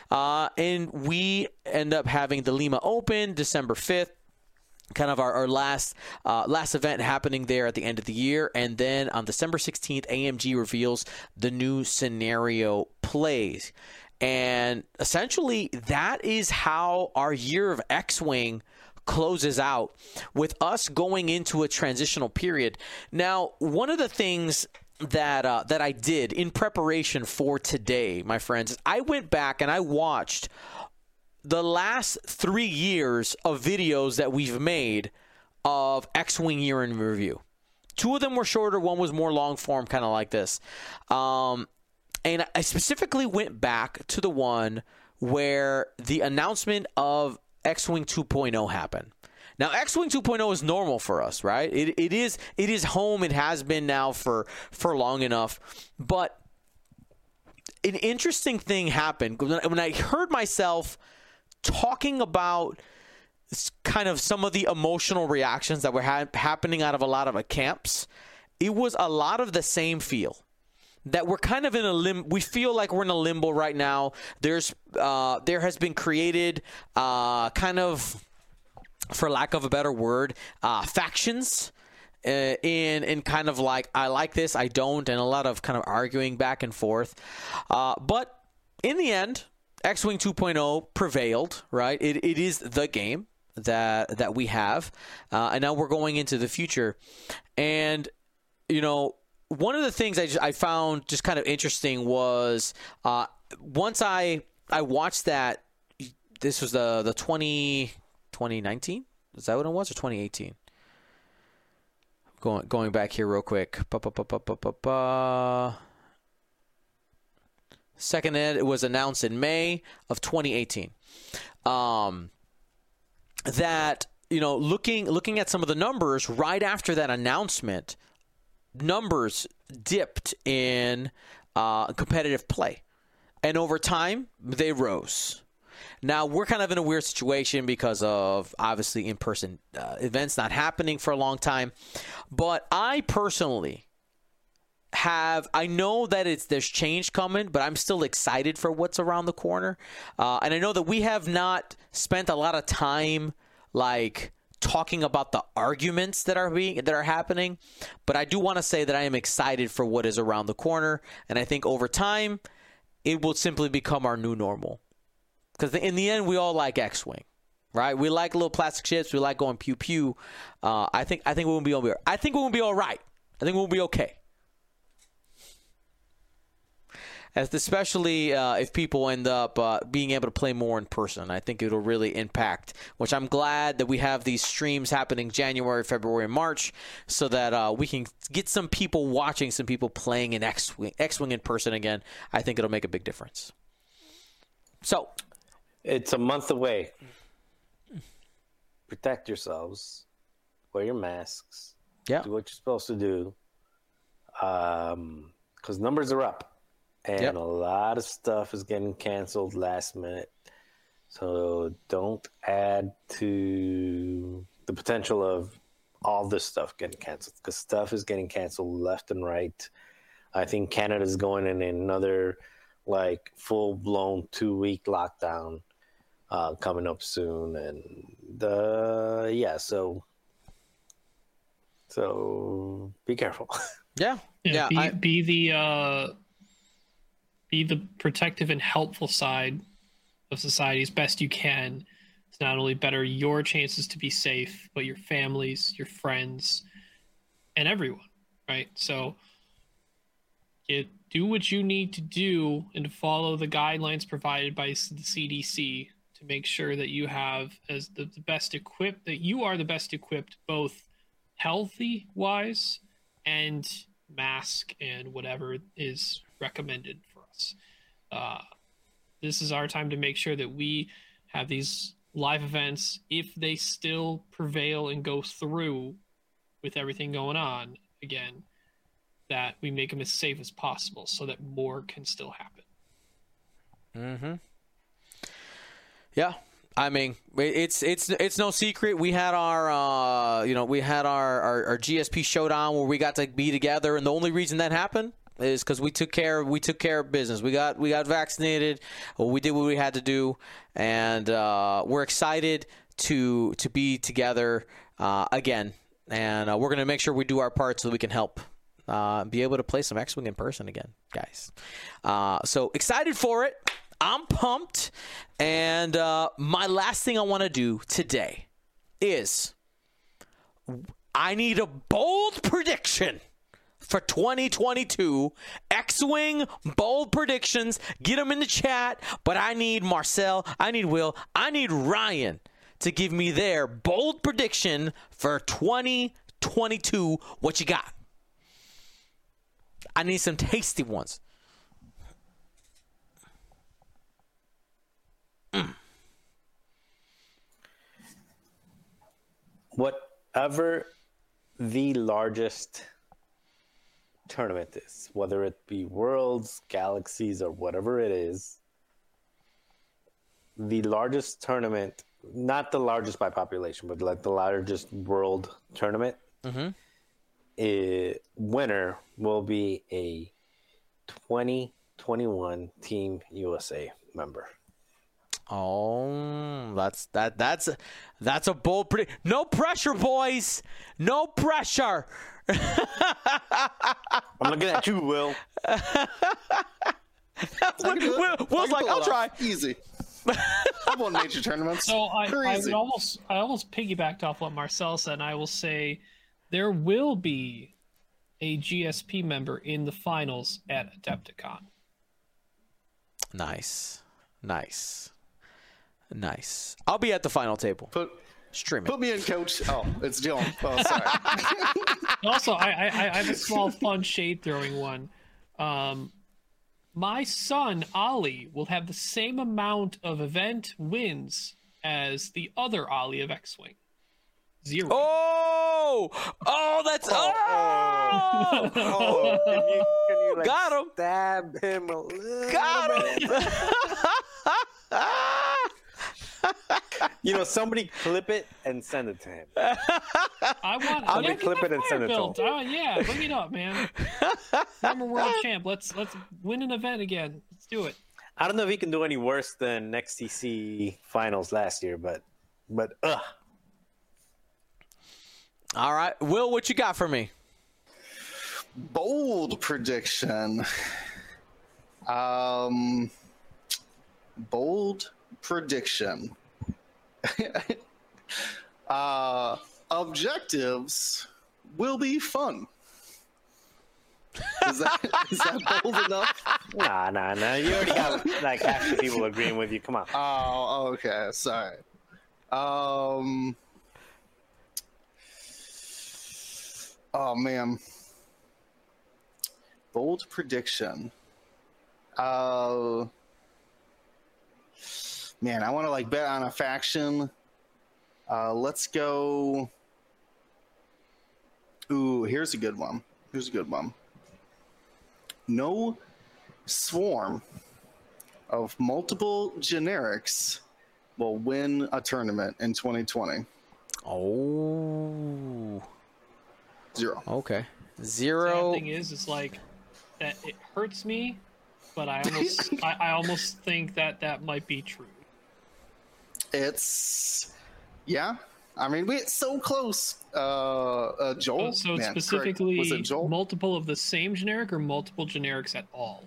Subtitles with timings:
[0.09, 4.09] Uh, and we end up having the Lima Open December 5th
[4.95, 5.93] kind of our, our last
[6.25, 9.59] uh, last event happening there at the end of the year and then on december
[9.59, 11.05] 16th amg reveals
[11.37, 13.71] the new scenario plays
[14.21, 18.61] and essentially that is how our year of x-wing
[19.05, 19.95] closes out
[20.33, 22.77] with us going into a transitional period
[23.11, 24.67] now one of the things
[24.99, 29.71] that uh, that I did in preparation for today, my friends, I went back and
[29.71, 30.49] I watched
[31.43, 35.11] the last three years of videos that we've made
[35.63, 37.41] of X Wing year in review.
[37.95, 40.59] Two of them were shorter, one was more long form, kind of like this.
[41.09, 41.67] Um,
[42.23, 44.83] and I specifically went back to the one
[45.19, 49.11] where the announcement of X Wing 2.0 happened.
[49.59, 51.71] Now, X-wing 2.0 is normal for us, right?
[51.71, 53.23] It, it is it is home.
[53.23, 55.59] It has been now for for long enough.
[55.99, 56.39] But
[57.83, 60.97] an interesting thing happened when I heard myself
[61.61, 62.79] talking about
[63.83, 67.27] kind of some of the emotional reactions that were ha- happening out of a lot
[67.27, 68.07] of camps.
[68.61, 70.37] It was a lot of the same feel
[71.11, 72.29] that we're kind of in a lim.
[72.29, 74.13] We feel like we're in a limbo right now.
[74.41, 76.61] There's uh, there has been created
[76.95, 78.23] uh, kind of
[79.11, 81.71] for lack of a better word, uh, factions.
[82.25, 85.61] Uh, in in kind of like I like this, I don't, and a lot of
[85.61, 87.15] kind of arguing back and forth.
[87.69, 88.43] Uh, but
[88.83, 89.45] in the end,
[89.85, 91.63] X Wing 2.0 prevailed.
[91.71, 94.91] Right, it, it is the game that that we have,
[95.31, 96.97] uh, and now we're going into the future.
[97.57, 98.09] And
[98.67, 99.15] you know,
[99.49, 102.73] one of the things I, just, I found just kind of interesting was
[103.03, 103.25] uh,
[103.59, 105.63] once I I watched that
[106.39, 107.91] this was the the 20
[108.31, 109.05] 2019
[109.35, 110.55] is that what it was or 2018
[112.39, 113.79] going going back here real quick.
[113.89, 115.77] Ba, ba, ba,
[117.97, 120.91] second ed it was announced in May of 2018
[121.65, 122.29] um
[123.45, 127.97] that you know looking looking at some of the numbers right after that announcement
[128.81, 129.47] numbers
[129.83, 131.11] dipped in
[131.55, 132.81] uh, competitive play.
[133.43, 135.41] And over time they rose.
[136.01, 140.51] Now we're kind of in a weird situation because of obviously in-person uh, events not
[140.51, 141.71] happening for a long time.
[142.31, 143.85] But i personally
[144.93, 149.25] have I know that it's there's change coming, but I'm still excited for what's around
[149.25, 149.77] the corner.
[150.17, 153.33] Uh, and I know that we have not spent a lot of time
[153.73, 157.57] like talking about the arguments that are being that are happening,
[158.05, 160.53] but I do want to say that I am excited for what is around the
[160.53, 162.39] corner, and I think over time
[163.03, 164.81] it will simply become our new normal.
[165.53, 167.25] Because in the end, we all like X-wing,
[167.73, 167.97] right?
[167.97, 169.11] We like little plastic ships.
[169.11, 170.15] We like going pew pew.
[170.63, 172.99] Uh, I think I think we'll be all I think we'll be all right.
[173.41, 174.15] I think we'll be okay.
[176.93, 176.97] As
[177.35, 181.39] especially uh, if people end up uh, being able to play more in person, I
[181.39, 182.73] think it'll really impact.
[182.97, 186.73] Which I'm glad that we have these streams happening January, February, and March,
[187.07, 191.31] so that uh, we can get some people watching, some people playing in X-wing, X-wing
[191.31, 192.03] in person again.
[192.33, 193.51] I think it'll make a big difference.
[194.81, 195.09] So,
[195.83, 196.91] It's a month away.
[198.87, 200.05] Protect yourselves.
[200.73, 201.75] Wear your masks.
[202.07, 203.33] yeah, Do what you're supposed to do.
[204.41, 206.48] Um, because numbers are up,
[207.09, 207.35] and Yep.
[207.35, 210.31] a lot of stuff is getting canceled last minute.
[211.07, 215.59] So don't add to the potential of
[216.05, 219.69] all this stuff getting canceled because stuff is getting canceled left and right.
[220.33, 222.37] I think Canada's going in another
[222.85, 225.61] like full blown two week lockdown
[226.29, 227.81] uh, coming up soon, and
[228.37, 230.03] the yeah, so
[231.87, 233.47] so be careful.
[233.99, 234.67] yeah, Yeah, yeah.
[234.69, 236.07] be, I, be the uh,
[237.49, 239.59] be the protective and helpful side
[240.31, 241.85] of society as best you can
[242.31, 246.63] to not only better your chances to be safe, but your families, your friends,
[247.55, 248.01] and everyone.
[248.47, 248.67] Right.
[248.75, 249.15] So,
[251.09, 255.87] do what you need to do and follow the guidelines provided by the CDC
[256.19, 259.63] to make sure that you have as the, the best equipped that you are the
[259.63, 260.83] best equipped both
[261.35, 262.79] healthy wise
[263.25, 263.85] and
[264.15, 266.99] mask and whatever is recommended
[267.31, 267.55] us.
[268.11, 268.39] Uh,
[269.21, 270.89] this is our time to make sure that we
[271.27, 275.95] have these live events, if they still prevail and go through
[276.63, 278.43] with everything going on again,
[279.29, 282.63] that we make them as safe as possible so that more can still happen.
[283.95, 284.33] Mm-hmm.
[286.15, 286.33] Yeah,
[286.75, 288.97] I mean, it's it's it's no secret.
[288.97, 292.97] We had our uh, you know we had our, our our GSP showdown where we
[292.97, 296.43] got to be together, and the only reason that happened is because we took care
[296.43, 297.41] we took care of business.
[297.41, 298.81] We got we got vaccinated.
[299.17, 300.37] We did what we had to do,
[300.75, 302.65] and uh, we're excited
[302.97, 304.65] to to be together
[304.97, 305.73] uh, again.
[306.09, 308.39] And uh, we're gonna make sure we do our part so we can help
[308.87, 311.51] uh, be able to play some X Wing in person again, guys.
[312.03, 313.53] Uh, so excited for it.
[314.01, 314.91] I'm pumped.
[315.39, 318.47] And uh, my last thing I want to do today
[319.01, 319.53] is
[321.13, 323.21] I need a bold prediction
[323.89, 325.33] for 2022
[325.71, 326.45] X-wing
[326.77, 327.79] bold predictions.
[328.01, 329.01] Get them in the chat.
[329.23, 330.45] But I need Marcel.
[330.59, 331.17] I need Will.
[331.35, 332.39] I need Ryan
[332.79, 337.17] to give me their bold prediction for 2022.
[337.39, 337.93] What you got?
[339.95, 341.19] I need some tasty ones.
[349.71, 350.85] Whatever
[351.57, 352.83] the largest
[354.29, 358.59] tournament is, whether it be worlds, galaxies, or whatever it is,
[360.57, 362.03] the largest tournament,
[362.33, 366.15] not the largest by population, but like the largest world tournament,
[367.57, 370.31] eh, winner will be a
[371.07, 374.47] 2021 Team USA member.
[375.49, 377.69] Oh, that's that that's
[378.21, 379.17] that's a bold prediction.
[379.23, 380.61] No pressure, boys.
[380.99, 382.05] No pressure.
[382.49, 385.35] I'm looking at you, Will.
[385.65, 386.07] I
[387.81, 388.19] can do it.
[388.19, 389.29] Will- I Will's like, I'll try.
[389.39, 389.75] Easy.
[390.87, 391.85] I've won major tournaments.
[391.85, 395.35] So I, Very I would almost I almost piggybacked off what Marcel said, and I
[395.35, 396.01] will say
[396.51, 397.75] there will be
[398.41, 401.59] a GSP member in the finals at Adepticon.
[403.33, 404.01] Nice,
[404.41, 405.11] nice,
[406.11, 406.75] nice.
[406.87, 407.87] I'll be at the final table.
[407.91, 408.11] Put
[408.51, 408.87] Stream it.
[408.87, 409.61] put me in, coach.
[409.69, 410.55] Oh, it's Dylan.
[410.63, 411.05] Oh, sorry.
[412.25, 415.09] also, I, I, I have a small fun shade throwing one.
[415.59, 416.11] Um,
[416.95, 421.53] my son Ollie will have the same amount of event wins
[421.83, 423.75] as the other Ollie of X-wing.
[424.67, 424.89] Zero.
[424.91, 426.09] Oh,
[426.45, 427.33] oh, that's oh,
[428.75, 430.89] Oh, can you, can you like Got him.
[430.93, 433.23] stab him a little got bit?
[433.23, 433.29] him.
[437.21, 439.47] You know, somebody clip it and send it to him.
[439.55, 441.03] I want.
[441.07, 442.19] I'll yeah, be clipping get and that send it to him.
[442.19, 442.39] built.
[442.41, 443.89] Oh, yeah, bring it up, man.
[444.81, 445.65] Former world champ.
[445.65, 447.41] Let's let's win an event again.
[447.51, 447.95] Let's do it.
[448.37, 452.23] I don't know if he can do any worse than XTC finals last year, but
[452.69, 453.19] but ugh.
[455.75, 457.31] All right, Will, what you got for me?
[458.75, 460.65] bold prediction.
[462.07, 463.11] Um,
[464.37, 465.11] bold
[465.41, 466.35] prediction.
[468.87, 469.57] uh,
[469.91, 471.27] objectives
[471.77, 472.67] will be fun.
[474.67, 474.99] Is that
[475.31, 476.43] is that bold enough?
[476.75, 477.55] Nah, nah, nah.
[477.55, 479.79] You already got like half the people agreeing with you.
[479.79, 480.05] Come on.
[480.13, 481.29] Oh, okay.
[481.31, 481.77] Sorry.
[482.51, 483.55] Um.
[487.11, 487.79] Oh man.
[489.93, 491.11] Bold prediction.
[492.17, 493.05] Uh.
[495.41, 497.29] Man, I want to like bet on a faction.
[498.29, 499.69] Uh, let's go.
[501.91, 503.01] Ooh, here's a good one.
[503.31, 503.93] Here's a good one.
[505.47, 505.97] No
[506.65, 507.41] swarm
[508.49, 510.59] of multiple generics
[511.17, 513.45] will win a tournament in 2020.
[514.05, 515.81] Oh,
[516.95, 517.23] Zero.
[517.27, 517.65] okay.
[518.03, 518.71] Zero.
[518.71, 519.59] The thing is, it's like
[520.19, 520.37] that.
[520.45, 521.37] It hurts me,
[521.95, 525.05] but I almost I, I almost think that that might be true.
[526.53, 527.51] It's
[528.05, 528.35] yeah.
[528.77, 530.15] I mean, we it's so close.
[530.33, 531.73] Uh, uh Joel.
[531.73, 532.11] so it's Man, correct.
[532.11, 533.27] specifically was it Joel?
[533.27, 536.23] multiple of the same generic or multiple generics at all.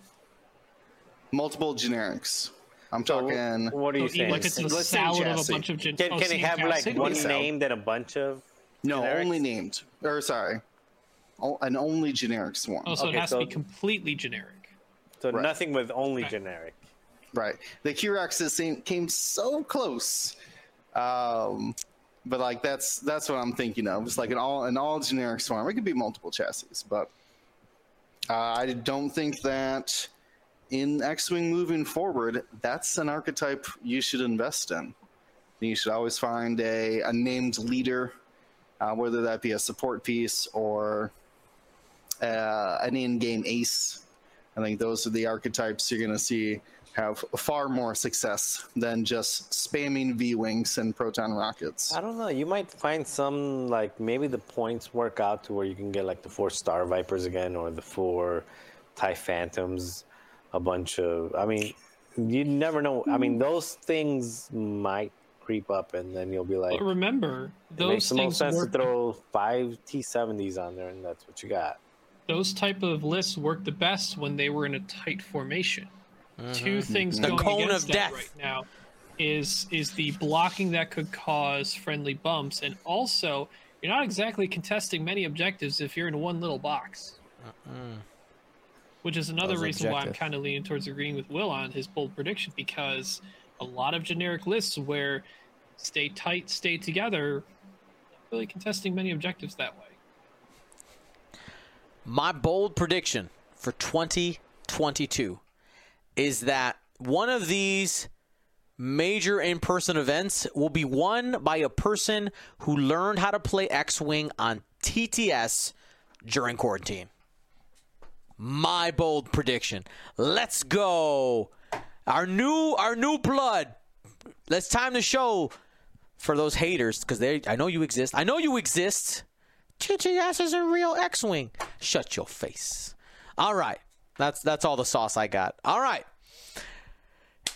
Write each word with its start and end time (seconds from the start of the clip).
Multiple 1.33 1.75
generics. 1.75 2.51
I'm 2.93 3.07
So, 3.07 3.23
talking. 3.23 3.71
what 3.71 3.95
are 3.95 3.99
you 4.01 4.09
So, 4.09 4.17
saying? 4.17 4.31
like 4.31 4.45
it's 4.45 4.59
a 4.59 4.63
Let's 4.63 4.89
say 4.89 4.99
salad 4.99 5.27
of 5.27 5.41
a 5.49 5.51
bunch 5.53 5.71
of 5.71 5.79
gen- 5.79 5.97
Can, 5.97 6.09
oh, 6.13 6.17
can 6.19 6.27
it 6.27 6.29
same 6.29 6.41
have 6.41 6.59
like 6.59 6.85
one 6.95 7.15
Salad. 7.15 7.29
name 7.39 7.59
then 7.59 7.73
a 7.73 7.77
bunch 7.77 8.19
of? 8.19 8.43
No, 8.85 9.01
generics? 9.01 9.21
only 9.25 9.39
named. 9.39 9.83
Or 10.03 10.21
sorry, 10.21 10.61
O- 11.41 11.57
an 11.63 11.75
only 11.77 12.13
generic 12.13 12.55
swarm. 12.57 12.83
Oh, 12.87 12.95
so 12.95 13.07
Okay, 13.09 13.17
it 13.17 13.21
has 13.21 13.31
so- 13.31 13.41
to 13.41 13.47
be 13.47 13.51
completely 13.53 14.15
generic. 14.15 14.69
So 15.21 15.31
Right. 15.31 15.43
nothing 15.43 15.73
with 15.73 15.91
only 15.95 16.23
Right. 16.23 16.31
generic. 16.31 16.75
Right. 17.35 17.57
The 17.83 17.95
Q-Rexes 17.95 18.57
came, 18.57 18.83
came 18.83 19.09
so 19.09 19.63
close. 19.65 20.37
Um, 20.95 21.75
but 22.27 22.41
like 22.41 22.63
that's 22.63 22.99
that's 23.01 23.29
what 23.29 23.37
I'm 23.37 23.53
thinking 23.53 23.89
of. 23.89 24.05
It's 24.07 24.19
like 24.19 24.31
an 24.31 24.39
all 24.39 24.65
an 24.67 24.77
all 24.77 25.01
generic 25.01 25.41
swarm. 25.41 25.69
It 25.69 25.75
could 25.75 25.85
be 25.85 25.93
multiple 25.93 26.31
chassis, 26.31 26.87
but 26.89 27.11
uh, 28.31 28.55
I 28.57 28.73
don't 28.73 29.11
think 29.11 29.41
that 29.41 30.07
in 30.71 31.03
X-wing 31.03 31.51
moving 31.51 31.85
forward, 31.85 32.45
that's 32.61 32.97
an 32.99 33.09
archetype 33.09 33.67
you 33.83 34.01
should 34.01 34.21
invest 34.21 34.71
in. 34.71 34.95
You 35.61 35.77
should 35.77 35.93
always 35.93 36.19
find 36.19 36.61
a, 36.61 37.03
a 37.03 37.13
named 37.13 37.59
leader, 37.59 38.15
uh, 38.81 38.93
whether 38.95 39.23
that 39.23 39.43
be 39.43 39.53
a 39.53 39.59
support 39.59 40.03
piece 40.03 40.49
or 40.55 41.13
uh, 42.21 42.79
an 42.83 42.97
in-game 42.97 43.45
ace. 43.47 44.07
I 44.57 44.63
think 44.63 44.79
those 44.79 45.07
are 45.07 45.11
the 45.11 45.27
archetypes 45.27 45.91
you're 45.91 46.01
going 46.01 46.13
to 46.13 46.19
see 46.19 46.61
have 46.95 47.19
far 47.37 47.69
more 47.69 47.95
success 47.95 48.67
than 48.77 49.05
just 49.05 49.51
spamming 49.51 50.15
V 50.15 50.35
wings 50.35 50.79
and 50.79 50.95
proton 50.95 51.33
rockets. 51.33 51.95
I 51.95 52.01
don't 52.01 52.19
know. 52.19 52.29
You 52.29 52.45
might 52.47 52.71
find 52.71 53.07
some 53.07 53.69
like 53.69 53.99
maybe 53.99 54.27
the 54.27 54.39
points 54.39 54.93
work 54.93 55.19
out 55.21 55.43
to 55.45 55.53
where 55.55 55.65
you 55.65 55.75
can 55.75 55.91
get 55.91 56.05
like 56.05 56.23
the 56.23 56.29
four 56.29 56.51
Star 56.51 56.85
Vipers 56.85 57.25
again 57.25 57.57
or 57.57 57.71
the 57.71 57.83
four 57.83 58.45
Tie 58.95 59.15
Phantoms, 59.15 60.05
a 60.53 60.61
bunch 60.61 60.99
of. 60.99 61.35
I 61.35 61.47
mean, 61.47 61.73
you 62.19 62.45
never 62.45 62.83
know. 62.83 63.05
I 63.11 63.17
mean, 63.17 63.39
those 63.39 63.75
things 63.75 64.51
might 64.53 65.13
creep 65.41 65.71
up, 65.71 65.95
and 65.95 66.15
then 66.15 66.33
you'll 66.33 66.45
be 66.45 66.57
like, 66.57 66.79
But 66.79 66.85
remember, 66.85 67.51
it 67.77 67.87
makes 67.87 68.09
those 68.09 68.09
the 68.11 68.15
most 68.17 68.39
sense 68.39 68.57
work. 68.57 68.73
to 68.73 68.79
throw 68.79 69.13
five 69.33 69.79
T70s 69.87 70.59
on 70.59 70.77
there, 70.77 70.91
and 70.91 71.03
that's 71.03 71.27
what 71.27 71.43
you 71.43 71.49
got. 71.49 71.79
Those 72.29 72.53
type 72.53 72.83
of 72.83 73.03
lists 73.03 73.37
work 73.37 73.65
the 73.65 73.73
best 73.73 74.17
when 74.19 74.37
they 74.37 74.51
were 74.51 74.67
in 74.67 74.75
a 74.75 74.81
tight 74.81 75.23
formation. 75.23 75.89
Two 76.53 76.83
things 76.83 77.19
The 77.19 77.29
going 77.29 77.39
cone 77.39 77.63
against 77.63 77.85
of 77.85 77.87
that 77.89 77.93
death. 77.93 78.13
right 78.13 78.31
now 78.39 78.65
is 79.19 79.67
is 79.71 79.93
the 79.93 80.13
blocking 80.13 80.73
that 80.73 80.91
could 80.91 81.13
cause 81.13 81.75
friendly 81.75 82.15
bumps, 82.15 82.63
and 82.63 82.77
also 82.85 83.49
you're 83.81 83.93
not 83.93 84.05
exactly 84.05 84.49
contesting 84.49 85.05
many 85.05 85.25
objectives 85.25 85.81
if 85.81 85.97
you're 85.97 86.09
in 86.09 86.19
one 86.19 86.41
little 86.41 86.59
box. 86.59 87.19
Which 89.03 89.17
is 89.17 89.31
another 89.31 89.55
Those 89.55 89.63
reason 89.65 89.91
why 89.91 90.03
I'm 90.03 90.13
kind 90.13 90.35
of 90.35 90.43
leaning 90.43 90.63
towards 90.63 90.87
agreeing 90.87 91.17
with 91.17 91.29
Will 91.29 91.51
on 91.51 91.73
his 91.73 91.89
bold 91.89 92.15
prediction 92.15 92.53
because 92.57 93.21
a 93.61 93.65
lot 93.65 93.95
of 93.95 94.05
generic 94.05 94.47
lists 94.47 94.79
where 94.79 95.25
stay 95.77 96.09
tight, 96.09 96.49
stay 96.49 96.77
together, 96.77 97.35
not 97.35 98.21
really 98.31 98.47
contesting 98.47 98.95
many 98.95 99.11
objectives 99.11 99.57
that 99.57 99.75
way. 99.77 101.41
My 102.05 102.31
bold 102.33 102.77
prediction 102.77 103.31
for 103.57 103.73
2022 103.73 105.39
is 106.17 106.41
that 106.41 106.77
one 106.99 107.29
of 107.29 107.49
these 107.49 108.09
major 108.79 109.41
in 109.41 109.59
person 109.59 109.97
events 109.97 110.47
will 110.55 110.69
be 110.69 110.85
won 110.85 111.37
by 111.43 111.59
a 111.59 111.69
person 111.69 112.31
who 112.59 112.77
learned 112.77 113.19
how 113.19 113.31
to 113.31 113.41
play 113.41 113.69
X 113.69 114.01
Wing 114.01 114.31
on 114.39 114.63
TTS 114.83 115.73
during 116.25 116.57
quarantine. 116.57 117.09
My 118.37 118.91
bold 118.91 119.31
prediction. 119.33 119.85
Let's 120.17 120.63
go. 120.63 121.51
Our 122.07 122.27
new 122.27 122.75
our 122.79 122.97
new 122.97 123.19
blood. 123.19 123.75
Let's 124.49 124.69
time 124.69 124.95
the 124.95 125.03
show 125.03 125.51
for 126.19 126.37
those 126.37 126.55
haters 126.55 127.01
because 127.01 127.19
they 127.19 127.43
I 127.47 127.57
know 127.57 127.69
you 127.69 127.83
exist. 127.83 128.15
I 128.17 128.25
know 128.25 128.39
you 128.39 128.57
exist. 128.57 129.25
TTS 129.79 130.41
is 130.41 130.53
a 130.53 130.63
real 130.65 130.95
X-wing. 130.95 131.51
Shut 131.81 132.17
your 132.17 132.27
face. 132.27 132.95
All 133.37 133.55
right, 133.55 133.79
that's 134.19 134.41
that's 134.41 134.65
all 134.65 134.77
the 134.77 134.85
sauce 134.85 135.17
I 135.17 135.27
got. 135.27 135.55
All 135.65 135.81
right. 135.81 136.05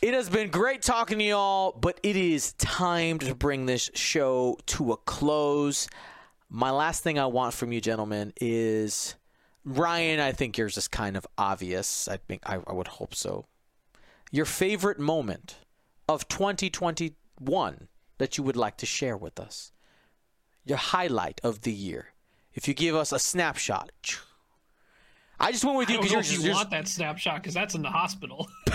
It 0.02 0.12
has 0.12 0.28
been 0.28 0.50
great 0.50 0.82
talking 0.82 1.18
to 1.18 1.24
y'all, 1.24 1.72
but 1.72 1.98
it 2.02 2.16
is 2.16 2.52
time 2.54 3.18
to 3.20 3.34
bring 3.34 3.64
this 3.66 3.90
show 3.94 4.58
to 4.66 4.92
a 4.92 4.96
close. 4.98 5.88
My 6.50 6.70
last 6.70 7.02
thing 7.02 7.18
I 7.18 7.26
want 7.26 7.54
from 7.54 7.72
you, 7.72 7.80
gentlemen, 7.80 8.32
is 8.40 9.14
Ryan. 9.64 10.20
I 10.20 10.32
think 10.32 10.58
yours 10.58 10.76
is 10.76 10.86
kind 10.86 11.16
of 11.16 11.26
obvious. 11.38 12.08
I 12.08 12.18
think 12.18 12.42
I, 12.44 12.58
I 12.66 12.72
would 12.74 12.88
hope 12.88 13.14
so. 13.14 13.46
Your 14.30 14.44
favorite 14.44 14.98
moment 14.98 15.56
of 16.08 16.28
2021 16.28 17.88
that 18.18 18.36
you 18.36 18.44
would 18.44 18.56
like 18.56 18.76
to 18.78 18.86
share 18.86 19.16
with 19.16 19.40
us 19.40 19.72
your 20.66 20.78
highlight 20.78 21.40
of 21.42 21.62
the 21.62 21.72
year. 21.72 22.12
If 22.52 22.68
you 22.68 22.74
give 22.74 22.94
us 22.94 23.12
a 23.12 23.18
snapshot, 23.18 23.92
I 25.38 25.52
just 25.52 25.64
went 25.64 25.76
with 25.76 25.90
you 25.90 25.98
because 25.98 26.12
you're 26.12 26.20
if 26.20 26.26
just, 26.26 26.44
you 26.44 26.52
want 26.52 26.70
that 26.70 26.88
snapshot 26.88 27.42
because 27.42 27.54
that's 27.54 27.74
in 27.74 27.82
the 27.82 27.90
hospital. 27.90 28.48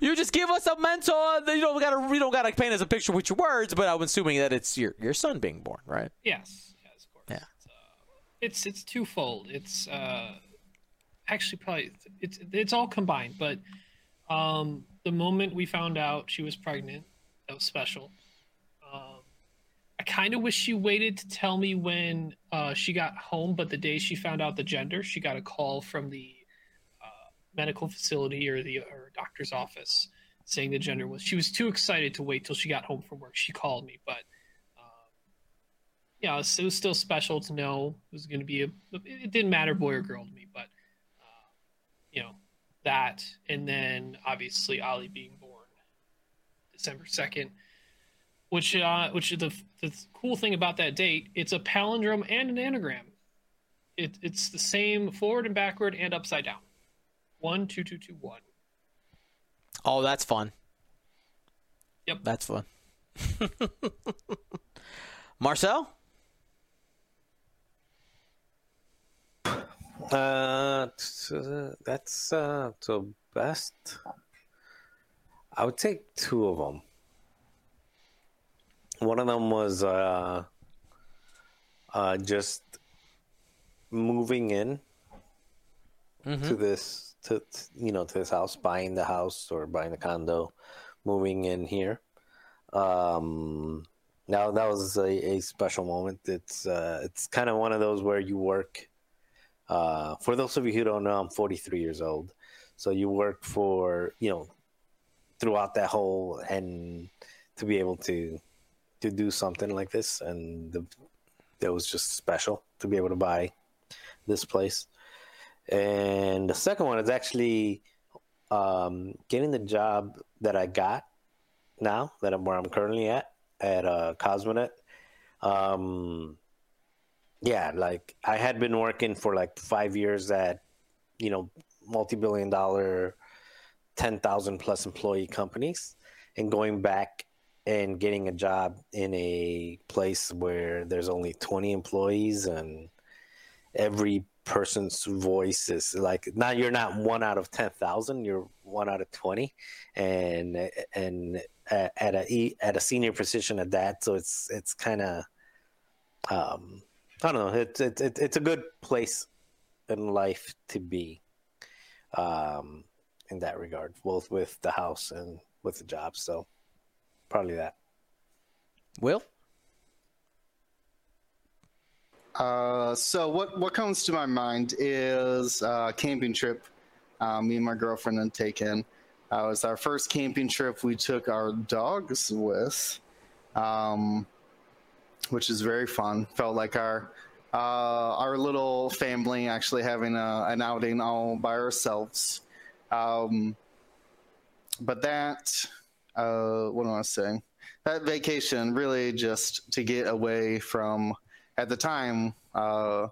you 0.00 0.16
just 0.16 0.32
give 0.32 0.50
us 0.50 0.66
a 0.66 0.78
mental. 0.78 1.40
You 1.46 1.60
don't 1.60 1.80
gotta 1.80 2.12
you 2.12 2.18
don't 2.18 2.32
gotta 2.32 2.52
paint 2.52 2.72
us 2.72 2.80
a 2.80 2.86
picture 2.86 3.12
with 3.12 3.30
your 3.30 3.36
words, 3.36 3.74
but 3.74 3.88
I'm 3.88 4.02
assuming 4.02 4.38
that 4.38 4.52
it's 4.52 4.76
your 4.76 4.94
your 5.00 5.14
son 5.14 5.38
being 5.38 5.60
born, 5.60 5.80
right? 5.86 6.10
yes, 6.24 6.74
yes, 6.82 7.04
of 7.04 7.12
course. 7.12 7.24
Yeah. 7.30 7.36
It's, 7.36 7.66
uh, 7.66 7.70
it's 8.40 8.66
it's 8.66 8.84
twofold. 8.84 9.48
It's 9.50 9.88
uh, 9.88 10.32
actually 11.28 11.58
probably 11.58 11.92
it's 12.20 12.38
it's 12.52 12.72
all 12.72 12.88
combined. 12.88 13.34
But 13.38 13.60
um, 14.28 14.84
the 15.04 15.12
moment 15.12 15.54
we 15.54 15.66
found 15.66 15.96
out 15.96 16.30
she 16.30 16.42
was 16.42 16.56
pregnant, 16.56 17.04
that 17.48 17.54
was 17.54 17.64
special. 17.64 18.10
Kind 20.06 20.34
of 20.34 20.42
wish 20.42 20.54
she 20.54 20.72
waited 20.72 21.18
to 21.18 21.28
tell 21.28 21.58
me 21.58 21.74
when 21.74 22.34
uh, 22.52 22.74
she 22.74 22.92
got 22.92 23.16
home, 23.16 23.54
but 23.54 23.68
the 23.68 23.76
day 23.76 23.98
she 23.98 24.14
found 24.14 24.40
out 24.40 24.56
the 24.56 24.62
gender, 24.62 25.02
she 25.02 25.20
got 25.20 25.36
a 25.36 25.42
call 25.42 25.82
from 25.82 26.10
the 26.10 26.34
uh, 27.02 27.30
medical 27.56 27.88
facility 27.88 28.48
or 28.48 28.62
the 28.62 28.78
or 28.78 29.10
doctor's 29.14 29.52
office 29.52 30.08
saying 30.44 30.70
the 30.70 30.78
gender 30.78 31.08
was. 31.08 31.22
She 31.22 31.34
was 31.34 31.50
too 31.50 31.66
excited 31.66 32.14
to 32.14 32.22
wait 32.22 32.44
till 32.44 32.54
she 32.54 32.68
got 32.68 32.84
home 32.84 33.02
from 33.02 33.18
work. 33.18 33.34
She 33.34 33.52
called 33.52 33.84
me, 33.84 33.98
but 34.06 34.22
um, 34.78 35.08
yeah, 36.20 36.34
it 36.34 36.38
was, 36.38 36.58
it 36.60 36.64
was 36.64 36.76
still 36.76 36.94
special 36.94 37.40
to 37.40 37.52
know 37.52 37.96
it 38.12 38.14
was 38.14 38.26
going 38.26 38.40
to 38.40 38.46
be 38.46 38.62
a. 38.62 38.68
It 38.92 39.32
didn't 39.32 39.50
matter 39.50 39.74
boy 39.74 39.94
or 39.94 40.02
girl 40.02 40.24
to 40.24 40.32
me, 40.32 40.46
but 40.54 40.68
uh, 41.20 41.50
you 42.12 42.22
know 42.22 42.36
that, 42.84 43.24
and 43.48 43.68
then 43.68 44.18
obviously 44.24 44.80
Ollie 44.80 45.08
being 45.08 45.32
born 45.40 45.64
December 46.72 47.06
second 47.06 47.50
which 48.50 48.76
uh, 48.76 49.10
which 49.10 49.32
is 49.32 49.38
the 49.38 49.52
the 49.80 49.92
cool 50.14 50.36
thing 50.36 50.54
about 50.54 50.76
that 50.78 50.96
date, 50.96 51.28
it's 51.34 51.52
a 51.52 51.58
palindrome 51.58 52.24
and 52.28 52.50
an 52.50 52.58
anagram. 52.58 53.06
It, 53.96 54.18
it's 54.20 54.50
the 54.50 54.58
same 54.58 55.10
forward 55.10 55.46
and 55.46 55.54
backward 55.54 55.94
and 55.94 56.12
upside 56.12 56.44
down. 56.44 56.60
One 57.38 57.66
two 57.66 57.84
two 57.84 57.98
two 57.98 58.16
one. 58.20 58.40
Oh, 59.84 60.02
that's 60.02 60.24
fun. 60.24 60.52
Yep. 62.06 62.18
That's 62.22 62.46
fun. 62.46 62.64
Marcel? 65.40 65.90
Uh, 70.12 70.86
t- 70.96 71.36
uh, 71.36 71.70
that's 71.84 72.32
uh, 72.32 72.70
the 72.86 73.12
best. 73.34 73.98
I 75.56 75.64
would 75.64 75.76
take 75.76 76.14
two 76.14 76.46
of 76.46 76.58
them. 76.58 76.82
One 79.00 79.18
of 79.18 79.26
them 79.26 79.50
was 79.50 79.84
uh, 79.84 80.44
uh, 81.92 82.16
just 82.18 82.62
moving 83.90 84.50
in 84.50 84.80
to 86.48 86.54
this 86.56 87.14
to 87.24 87.40
to, 87.40 87.62
you 87.76 87.92
know 87.92 88.04
to 88.04 88.14
this 88.14 88.30
house, 88.30 88.56
buying 88.56 88.94
the 88.94 89.04
house 89.04 89.48
or 89.50 89.66
buying 89.66 89.90
the 89.90 89.96
condo, 89.96 90.52
moving 91.04 91.44
in 91.44 91.64
here. 91.64 92.00
Um, 92.72 93.84
now 94.28 94.50
that 94.50 94.68
was 94.68 94.96
a, 94.96 95.08
a 95.36 95.40
special 95.40 95.84
moment. 95.84 96.20
It's 96.24 96.66
uh, 96.66 97.00
it's 97.04 97.26
kind 97.26 97.48
of 97.48 97.56
one 97.56 97.72
of 97.72 97.80
those 97.80 98.02
where 98.02 98.20
you 98.20 98.38
work. 98.38 98.88
Uh, 99.68 100.16
for 100.16 100.36
those 100.36 100.56
of 100.56 100.66
you 100.66 100.72
who 100.72 100.84
don't 100.84 101.04
know, 101.04 101.18
I'm 101.20 101.28
43 101.28 101.80
years 101.80 102.00
old, 102.00 102.32
so 102.76 102.90
you 102.90 103.08
work 103.08 103.44
for 103.44 104.14
you 104.20 104.30
know 104.30 104.48
throughout 105.38 105.74
that 105.74 105.88
whole 105.88 106.42
and 106.48 107.08
to 107.56 107.64
be 107.66 107.78
able 107.78 107.96
to 107.96 108.38
to 109.10 109.16
do 109.16 109.30
something 109.30 109.70
like 109.70 109.90
this, 109.90 110.20
and 110.20 110.72
the, 110.72 110.86
that 111.60 111.72
was 111.72 111.86
just 111.86 112.16
special 112.16 112.62
to 112.78 112.88
be 112.88 112.96
able 112.96 113.08
to 113.08 113.16
buy 113.16 113.50
this 114.26 114.44
place. 114.44 114.86
And 115.68 116.48
the 116.48 116.54
second 116.54 116.86
one 116.86 116.98
is 116.98 117.10
actually 117.10 117.82
um, 118.50 119.14
getting 119.28 119.50
the 119.50 119.58
job 119.58 120.18
that 120.40 120.54
I 120.54 120.66
got 120.66 121.04
now 121.80 122.12
that 122.22 122.32
I'm 122.32 122.44
where 122.44 122.56
I'm 122.56 122.66
currently 122.66 123.08
at 123.08 123.32
at 123.60 123.84
uh, 123.84 124.14
Cosmonet. 124.18 124.70
Um, 125.42 126.38
yeah, 127.42 127.72
like 127.74 128.14
I 128.24 128.36
had 128.36 128.58
been 128.58 128.78
working 128.78 129.14
for 129.14 129.34
like 129.34 129.58
five 129.58 129.96
years 129.96 130.30
at, 130.30 130.60
you 131.18 131.30
know, 131.30 131.50
multi-billion 131.86 132.50
dollar, 132.50 133.16
ten 133.96 134.20
thousand 134.20 134.58
plus 134.58 134.86
employee 134.86 135.26
companies, 135.26 135.96
and 136.36 136.50
going 136.50 136.80
back 136.80 137.25
and 137.66 137.98
getting 137.98 138.28
a 138.28 138.32
job 138.32 138.78
in 138.92 139.12
a 139.14 139.78
place 139.88 140.32
where 140.32 140.84
there's 140.84 141.08
only 141.08 141.34
twenty 141.34 141.72
employees 141.72 142.46
and 142.46 142.88
every 143.74 144.24
person's 144.46 145.04
voice 145.04 145.68
is 145.68 145.94
like 145.98 146.28
now 146.36 146.50
you're 146.50 146.70
not 146.70 146.94
one 146.96 147.22
out 147.22 147.36
of 147.36 147.50
10,000 147.50 148.24
you're 148.24 148.46
one 148.62 148.88
out 148.88 149.00
of 149.00 149.10
20 149.10 149.52
and 149.96 150.70
and 150.94 151.42
at 151.68 152.14
a 152.14 152.54
at 152.60 152.76
a 152.76 152.80
senior 152.80 153.12
position 153.12 153.58
at 153.58 153.72
that 153.72 154.04
so 154.04 154.14
it's 154.14 154.48
it's 154.50 154.72
kind 154.72 155.02
of 155.02 155.24
um 156.30 156.80
I 157.24 157.32
don't 157.32 157.34
know 157.34 157.60
it's 157.60 157.80
it's 157.80 158.00
it's 158.00 158.20
it's 158.20 158.36
a 158.36 158.40
good 158.40 158.62
place 158.82 159.26
in 159.88 160.08
life 160.08 160.54
to 160.68 160.78
be 160.78 161.22
um 162.16 162.84
in 163.30 163.40
that 163.40 163.58
regard 163.58 163.94
both 164.04 164.30
with 164.30 164.56
the 164.62 164.70
house 164.70 165.10
and 165.10 165.40
with 165.64 165.78
the 165.78 165.84
job 165.84 166.16
so 166.16 166.46
probably 167.28 167.54
that 167.54 167.74
Will? 169.00 169.22
Uh, 172.34 172.94
so 172.94 173.28
what 173.28 173.58
what 173.58 173.72
comes 173.72 174.04
to 174.04 174.12
my 174.12 174.26
mind 174.26 174.74
is 174.78 175.62
uh, 175.62 175.92
camping 175.92 176.32
trip. 176.32 176.66
Uh, 177.20 177.40
me 177.40 177.56
and 177.56 177.64
my 177.64 177.74
girlfriend 177.74 178.18
had 178.18 178.34
taken. 178.34 178.84
Uh, 179.32 179.44
it 179.44 179.48
was 179.48 179.64
our 179.64 179.76
first 179.76 180.10
camping 180.10 180.48
trip. 180.48 180.84
We 180.84 180.94
took 180.94 181.28
our 181.28 181.52
dogs 181.52 182.30
with, 182.30 183.00
um, 183.54 184.26
which 185.30 185.50
is 185.50 185.62
very 185.62 185.86
fun. 185.86 186.26
Felt 186.36 186.54
like 186.54 186.76
our 186.76 187.10
uh, 187.54 188.16
our 188.16 188.36
little 188.36 188.90
family 188.90 189.48
actually 189.48 189.82
having 189.82 190.14
a, 190.14 190.46
an 190.48 190.60
outing 190.60 191.00
all 191.00 191.36
by 191.36 191.52
ourselves. 191.52 192.42
Um, 192.92 193.56
but 194.80 195.00
that, 195.02 195.64
uh, 196.16 196.66
what 196.66 196.84
do 196.84 196.90
I 196.90 197.02
saying? 197.02 197.42
That 197.84 198.02
vacation 198.02 198.74
really 198.74 199.12
just 199.12 199.72
to 199.72 199.84
get 199.84 200.08
away 200.08 200.58
from 200.58 201.14
at 201.58 201.68
the 201.68 201.76
time, 201.76 202.34
uh, 202.54 203.08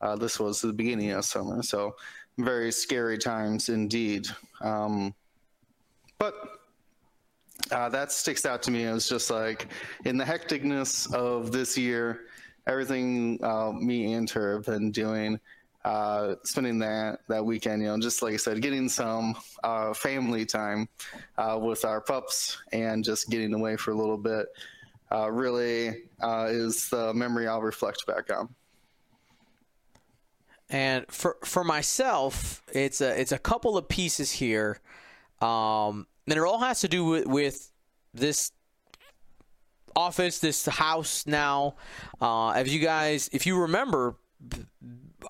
uh, 0.00 0.16
this 0.16 0.38
was 0.38 0.60
the 0.60 0.72
beginning 0.72 1.12
of 1.12 1.24
summer, 1.24 1.62
so 1.62 1.94
very 2.38 2.72
scary 2.72 3.18
times 3.18 3.68
indeed. 3.68 4.26
Um, 4.60 5.14
but 6.18 6.34
uh, 7.70 7.88
that 7.88 8.12
sticks 8.12 8.44
out 8.44 8.62
to 8.62 8.70
me 8.70 8.84
as 8.84 9.08
just 9.08 9.30
like 9.30 9.68
in 10.04 10.16
the 10.16 10.24
hecticness 10.24 11.12
of 11.14 11.52
this 11.52 11.78
year, 11.78 12.26
everything 12.66 13.38
uh, 13.42 13.72
me 13.72 14.14
and 14.14 14.28
her 14.30 14.56
have 14.56 14.66
been 14.66 14.90
doing, 14.90 15.38
uh, 15.84 16.34
spending 16.44 16.78
that 16.78 17.20
that 17.28 17.44
weekend, 17.44 17.82
you 17.82 17.88
know, 17.88 17.98
just 17.98 18.22
like 18.22 18.34
I 18.34 18.36
said, 18.38 18.62
getting 18.62 18.88
some 18.88 19.36
uh, 19.62 19.92
family 19.92 20.46
time 20.46 20.88
uh, 21.36 21.58
with 21.60 21.84
our 21.84 22.00
pups 22.00 22.58
and 22.72 23.04
just 23.04 23.28
getting 23.28 23.52
away 23.52 23.76
for 23.76 23.90
a 23.90 23.94
little 23.94 24.16
bit 24.16 24.46
uh, 25.12 25.30
really 25.30 26.04
uh, 26.22 26.46
is 26.50 26.88
the 26.88 27.12
memory 27.14 27.46
I'll 27.46 27.62
reflect 27.62 28.06
back 28.06 28.32
on. 28.32 28.48
And 30.70 31.04
for 31.08 31.36
for 31.44 31.62
myself, 31.62 32.62
it's 32.72 33.00
a 33.00 33.20
it's 33.20 33.32
a 33.32 33.38
couple 33.38 33.76
of 33.76 33.86
pieces 33.86 34.32
here, 34.32 34.80
um, 35.42 36.06
and 36.26 36.38
it 36.38 36.42
all 36.42 36.58
has 36.58 36.80
to 36.80 36.88
do 36.88 37.04
with, 37.04 37.26
with 37.26 37.70
this 38.14 38.50
office, 39.94 40.38
this 40.38 40.64
house 40.66 41.26
now. 41.26 41.76
Uh, 42.20 42.50
as 42.50 42.74
you 42.74 42.80
guys, 42.80 43.28
if 43.32 43.46
you 43.46 43.60
remember, 43.60 44.16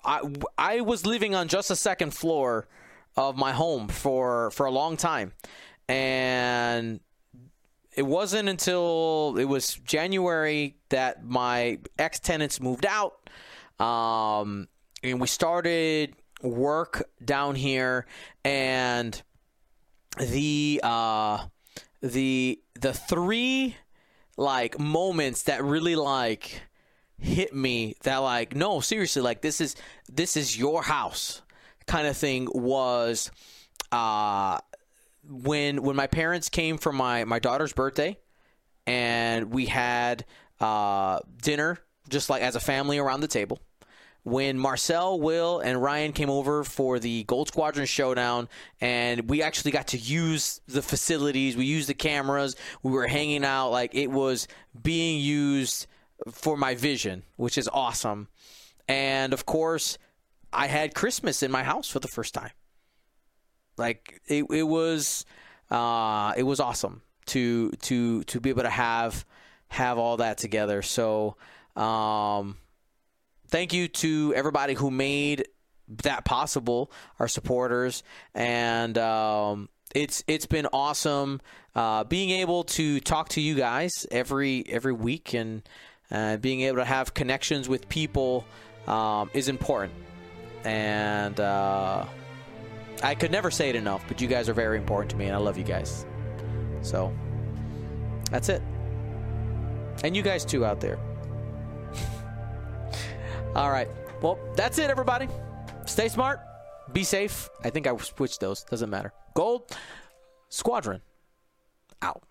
I 0.03 0.21
I 0.57 0.81
was 0.81 1.05
living 1.05 1.35
on 1.35 1.47
just 1.47 1.69
the 1.69 1.75
second 1.75 2.11
floor 2.13 2.67
of 3.15 3.37
my 3.37 3.51
home 3.51 3.87
for 3.87 4.51
for 4.51 4.65
a 4.65 4.71
long 4.71 4.97
time, 4.97 5.33
and 5.87 6.99
it 7.95 8.05
wasn't 8.05 8.49
until 8.49 9.35
it 9.37 9.45
was 9.45 9.75
January 9.85 10.75
that 10.89 11.23
my 11.23 11.79
ex 11.97 12.19
tenants 12.19 12.59
moved 12.59 12.85
out. 12.85 13.29
Um, 13.79 14.67
and 15.03 15.19
we 15.19 15.27
started 15.27 16.15
work 16.41 17.09
down 17.23 17.55
here 17.55 18.05
and 18.43 19.21
the 20.19 20.79
uh 20.83 21.45
the 22.01 22.59
the 22.79 22.93
three 22.93 23.75
like 24.37 24.79
moments 24.79 25.43
that 25.43 25.63
really 25.63 25.95
like 25.95 26.61
hit 27.19 27.53
me 27.55 27.95
that 28.03 28.17
like 28.17 28.55
no 28.55 28.79
seriously 28.79 29.21
like 29.21 29.41
this 29.41 29.61
is 29.61 29.75
this 30.11 30.35
is 30.35 30.57
your 30.57 30.83
house 30.83 31.41
kind 31.87 32.07
of 32.07 32.17
thing 32.17 32.47
was 32.53 33.31
uh 33.91 34.59
when 35.23 35.81
when 35.81 35.95
my 35.95 36.07
parents 36.07 36.49
came 36.49 36.77
for 36.77 36.91
my 36.91 37.23
my 37.23 37.39
daughter's 37.39 37.73
birthday 37.73 38.17
and 38.85 39.51
we 39.51 39.65
had 39.65 40.25
uh 40.59 41.19
dinner 41.41 41.79
just 42.09 42.29
like 42.29 42.41
as 42.41 42.55
a 42.55 42.59
family 42.59 42.97
around 42.97 43.21
the 43.21 43.27
table 43.27 43.59
when 44.23 44.57
Marcel, 44.57 45.19
Will, 45.19 45.59
and 45.59 45.79
Ryan 45.79 46.11
came 46.11 46.31
over 46.31 46.63
for 46.63 46.97
the 46.97 47.23
Gold 47.25 47.47
Squadron 47.49 47.85
showdown, 47.85 48.49
and 48.81 49.29
we 49.29 49.43
actually 49.43 49.69
got 49.69 49.89
to 49.89 49.99
use 49.99 50.61
the 50.67 50.81
facilities. 50.81 51.55
We 51.55 51.65
used 51.65 51.87
the 51.87 51.93
cameras. 51.93 52.55
We 52.81 52.91
were 52.91 53.05
hanging 53.05 53.45
out. 53.45 53.69
Like 53.69 53.93
it 53.93 54.09
was 54.09 54.47
being 54.81 55.21
used 55.21 55.85
for 56.31 56.57
my 56.57 56.75
vision, 56.75 57.23
which 57.35 57.57
is 57.57 57.69
awesome. 57.71 58.27
And 58.87 59.33
of 59.33 59.45
course, 59.45 59.97
I 60.53 60.67
had 60.67 60.93
Christmas 60.93 61.43
in 61.43 61.51
my 61.51 61.63
house 61.63 61.89
for 61.89 61.99
the 61.99 62.07
first 62.07 62.33
time. 62.33 62.51
Like 63.77 64.21
it, 64.27 64.45
it 64.49 64.63
was, 64.63 65.25
uh, 65.69 66.33
it 66.37 66.43
was 66.43 66.59
awesome 66.59 67.01
to 67.27 67.71
to 67.71 68.23
to 68.23 68.39
be 68.39 68.51
able 68.51 68.63
to 68.63 68.69
have 68.69 69.25
have 69.69 69.97
all 69.97 70.17
that 70.17 70.37
together. 70.37 70.81
So. 70.81 71.37
Um, 71.75 72.55
thank 73.49 73.73
you 73.73 73.87
to 73.89 74.33
everybody 74.33 74.73
who 74.73 74.89
made 74.89 75.47
that 76.03 76.25
possible, 76.25 76.91
our 77.19 77.27
supporters, 77.27 78.03
and 78.33 78.97
um, 78.97 79.69
it's 79.93 80.23
it's 80.27 80.45
been 80.45 80.67
awesome 80.73 81.41
uh, 81.75 82.03
being 82.03 82.29
able 82.31 82.63
to 82.63 82.99
talk 82.99 83.29
to 83.29 83.41
you 83.41 83.55
guys 83.55 83.91
every 84.11 84.65
every 84.69 84.93
week 84.93 85.33
and 85.33 85.67
uh, 86.11 86.37
being 86.37 86.61
able 86.61 86.77
to 86.77 86.85
have 86.85 87.13
connections 87.13 87.67
with 87.67 87.87
people 87.89 88.45
um, 88.87 89.29
is 89.33 89.47
important, 89.49 89.93
and 90.63 91.39
uh, 91.39 92.05
I 93.03 93.15
could 93.15 93.31
never 93.31 93.51
say 93.51 93.69
it 93.69 93.75
enough. 93.75 94.03
But 94.07 94.21
you 94.21 94.27
guys 94.27 94.49
are 94.49 94.53
very 94.53 94.77
important 94.77 95.11
to 95.11 95.17
me, 95.17 95.25
and 95.25 95.35
I 95.35 95.39
love 95.39 95.57
you 95.57 95.63
guys. 95.63 96.05
So 96.81 97.13
that's 98.29 98.49
it, 98.49 98.61
and 100.03 100.15
you 100.15 100.21
guys 100.21 100.45
too 100.45 100.65
out 100.65 100.79
there. 100.79 100.99
All 103.55 103.71
right. 103.71 103.87
Well, 104.21 104.39
that's 104.55 104.77
it, 104.77 104.89
everybody. 104.89 105.27
Stay 105.85 106.07
smart. 106.07 106.39
Be 106.93 107.03
safe. 107.03 107.49
I 107.63 107.69
think 107.69 107.87
I 107.87 107.95
switched 107.97 108.39
those. 108.39 108.63
Doesn't 108.63 108.89
matter. 108.89 109.11
Gold 109.33 109.75
Squadron 110.49 111.01
out. 112.01 112.23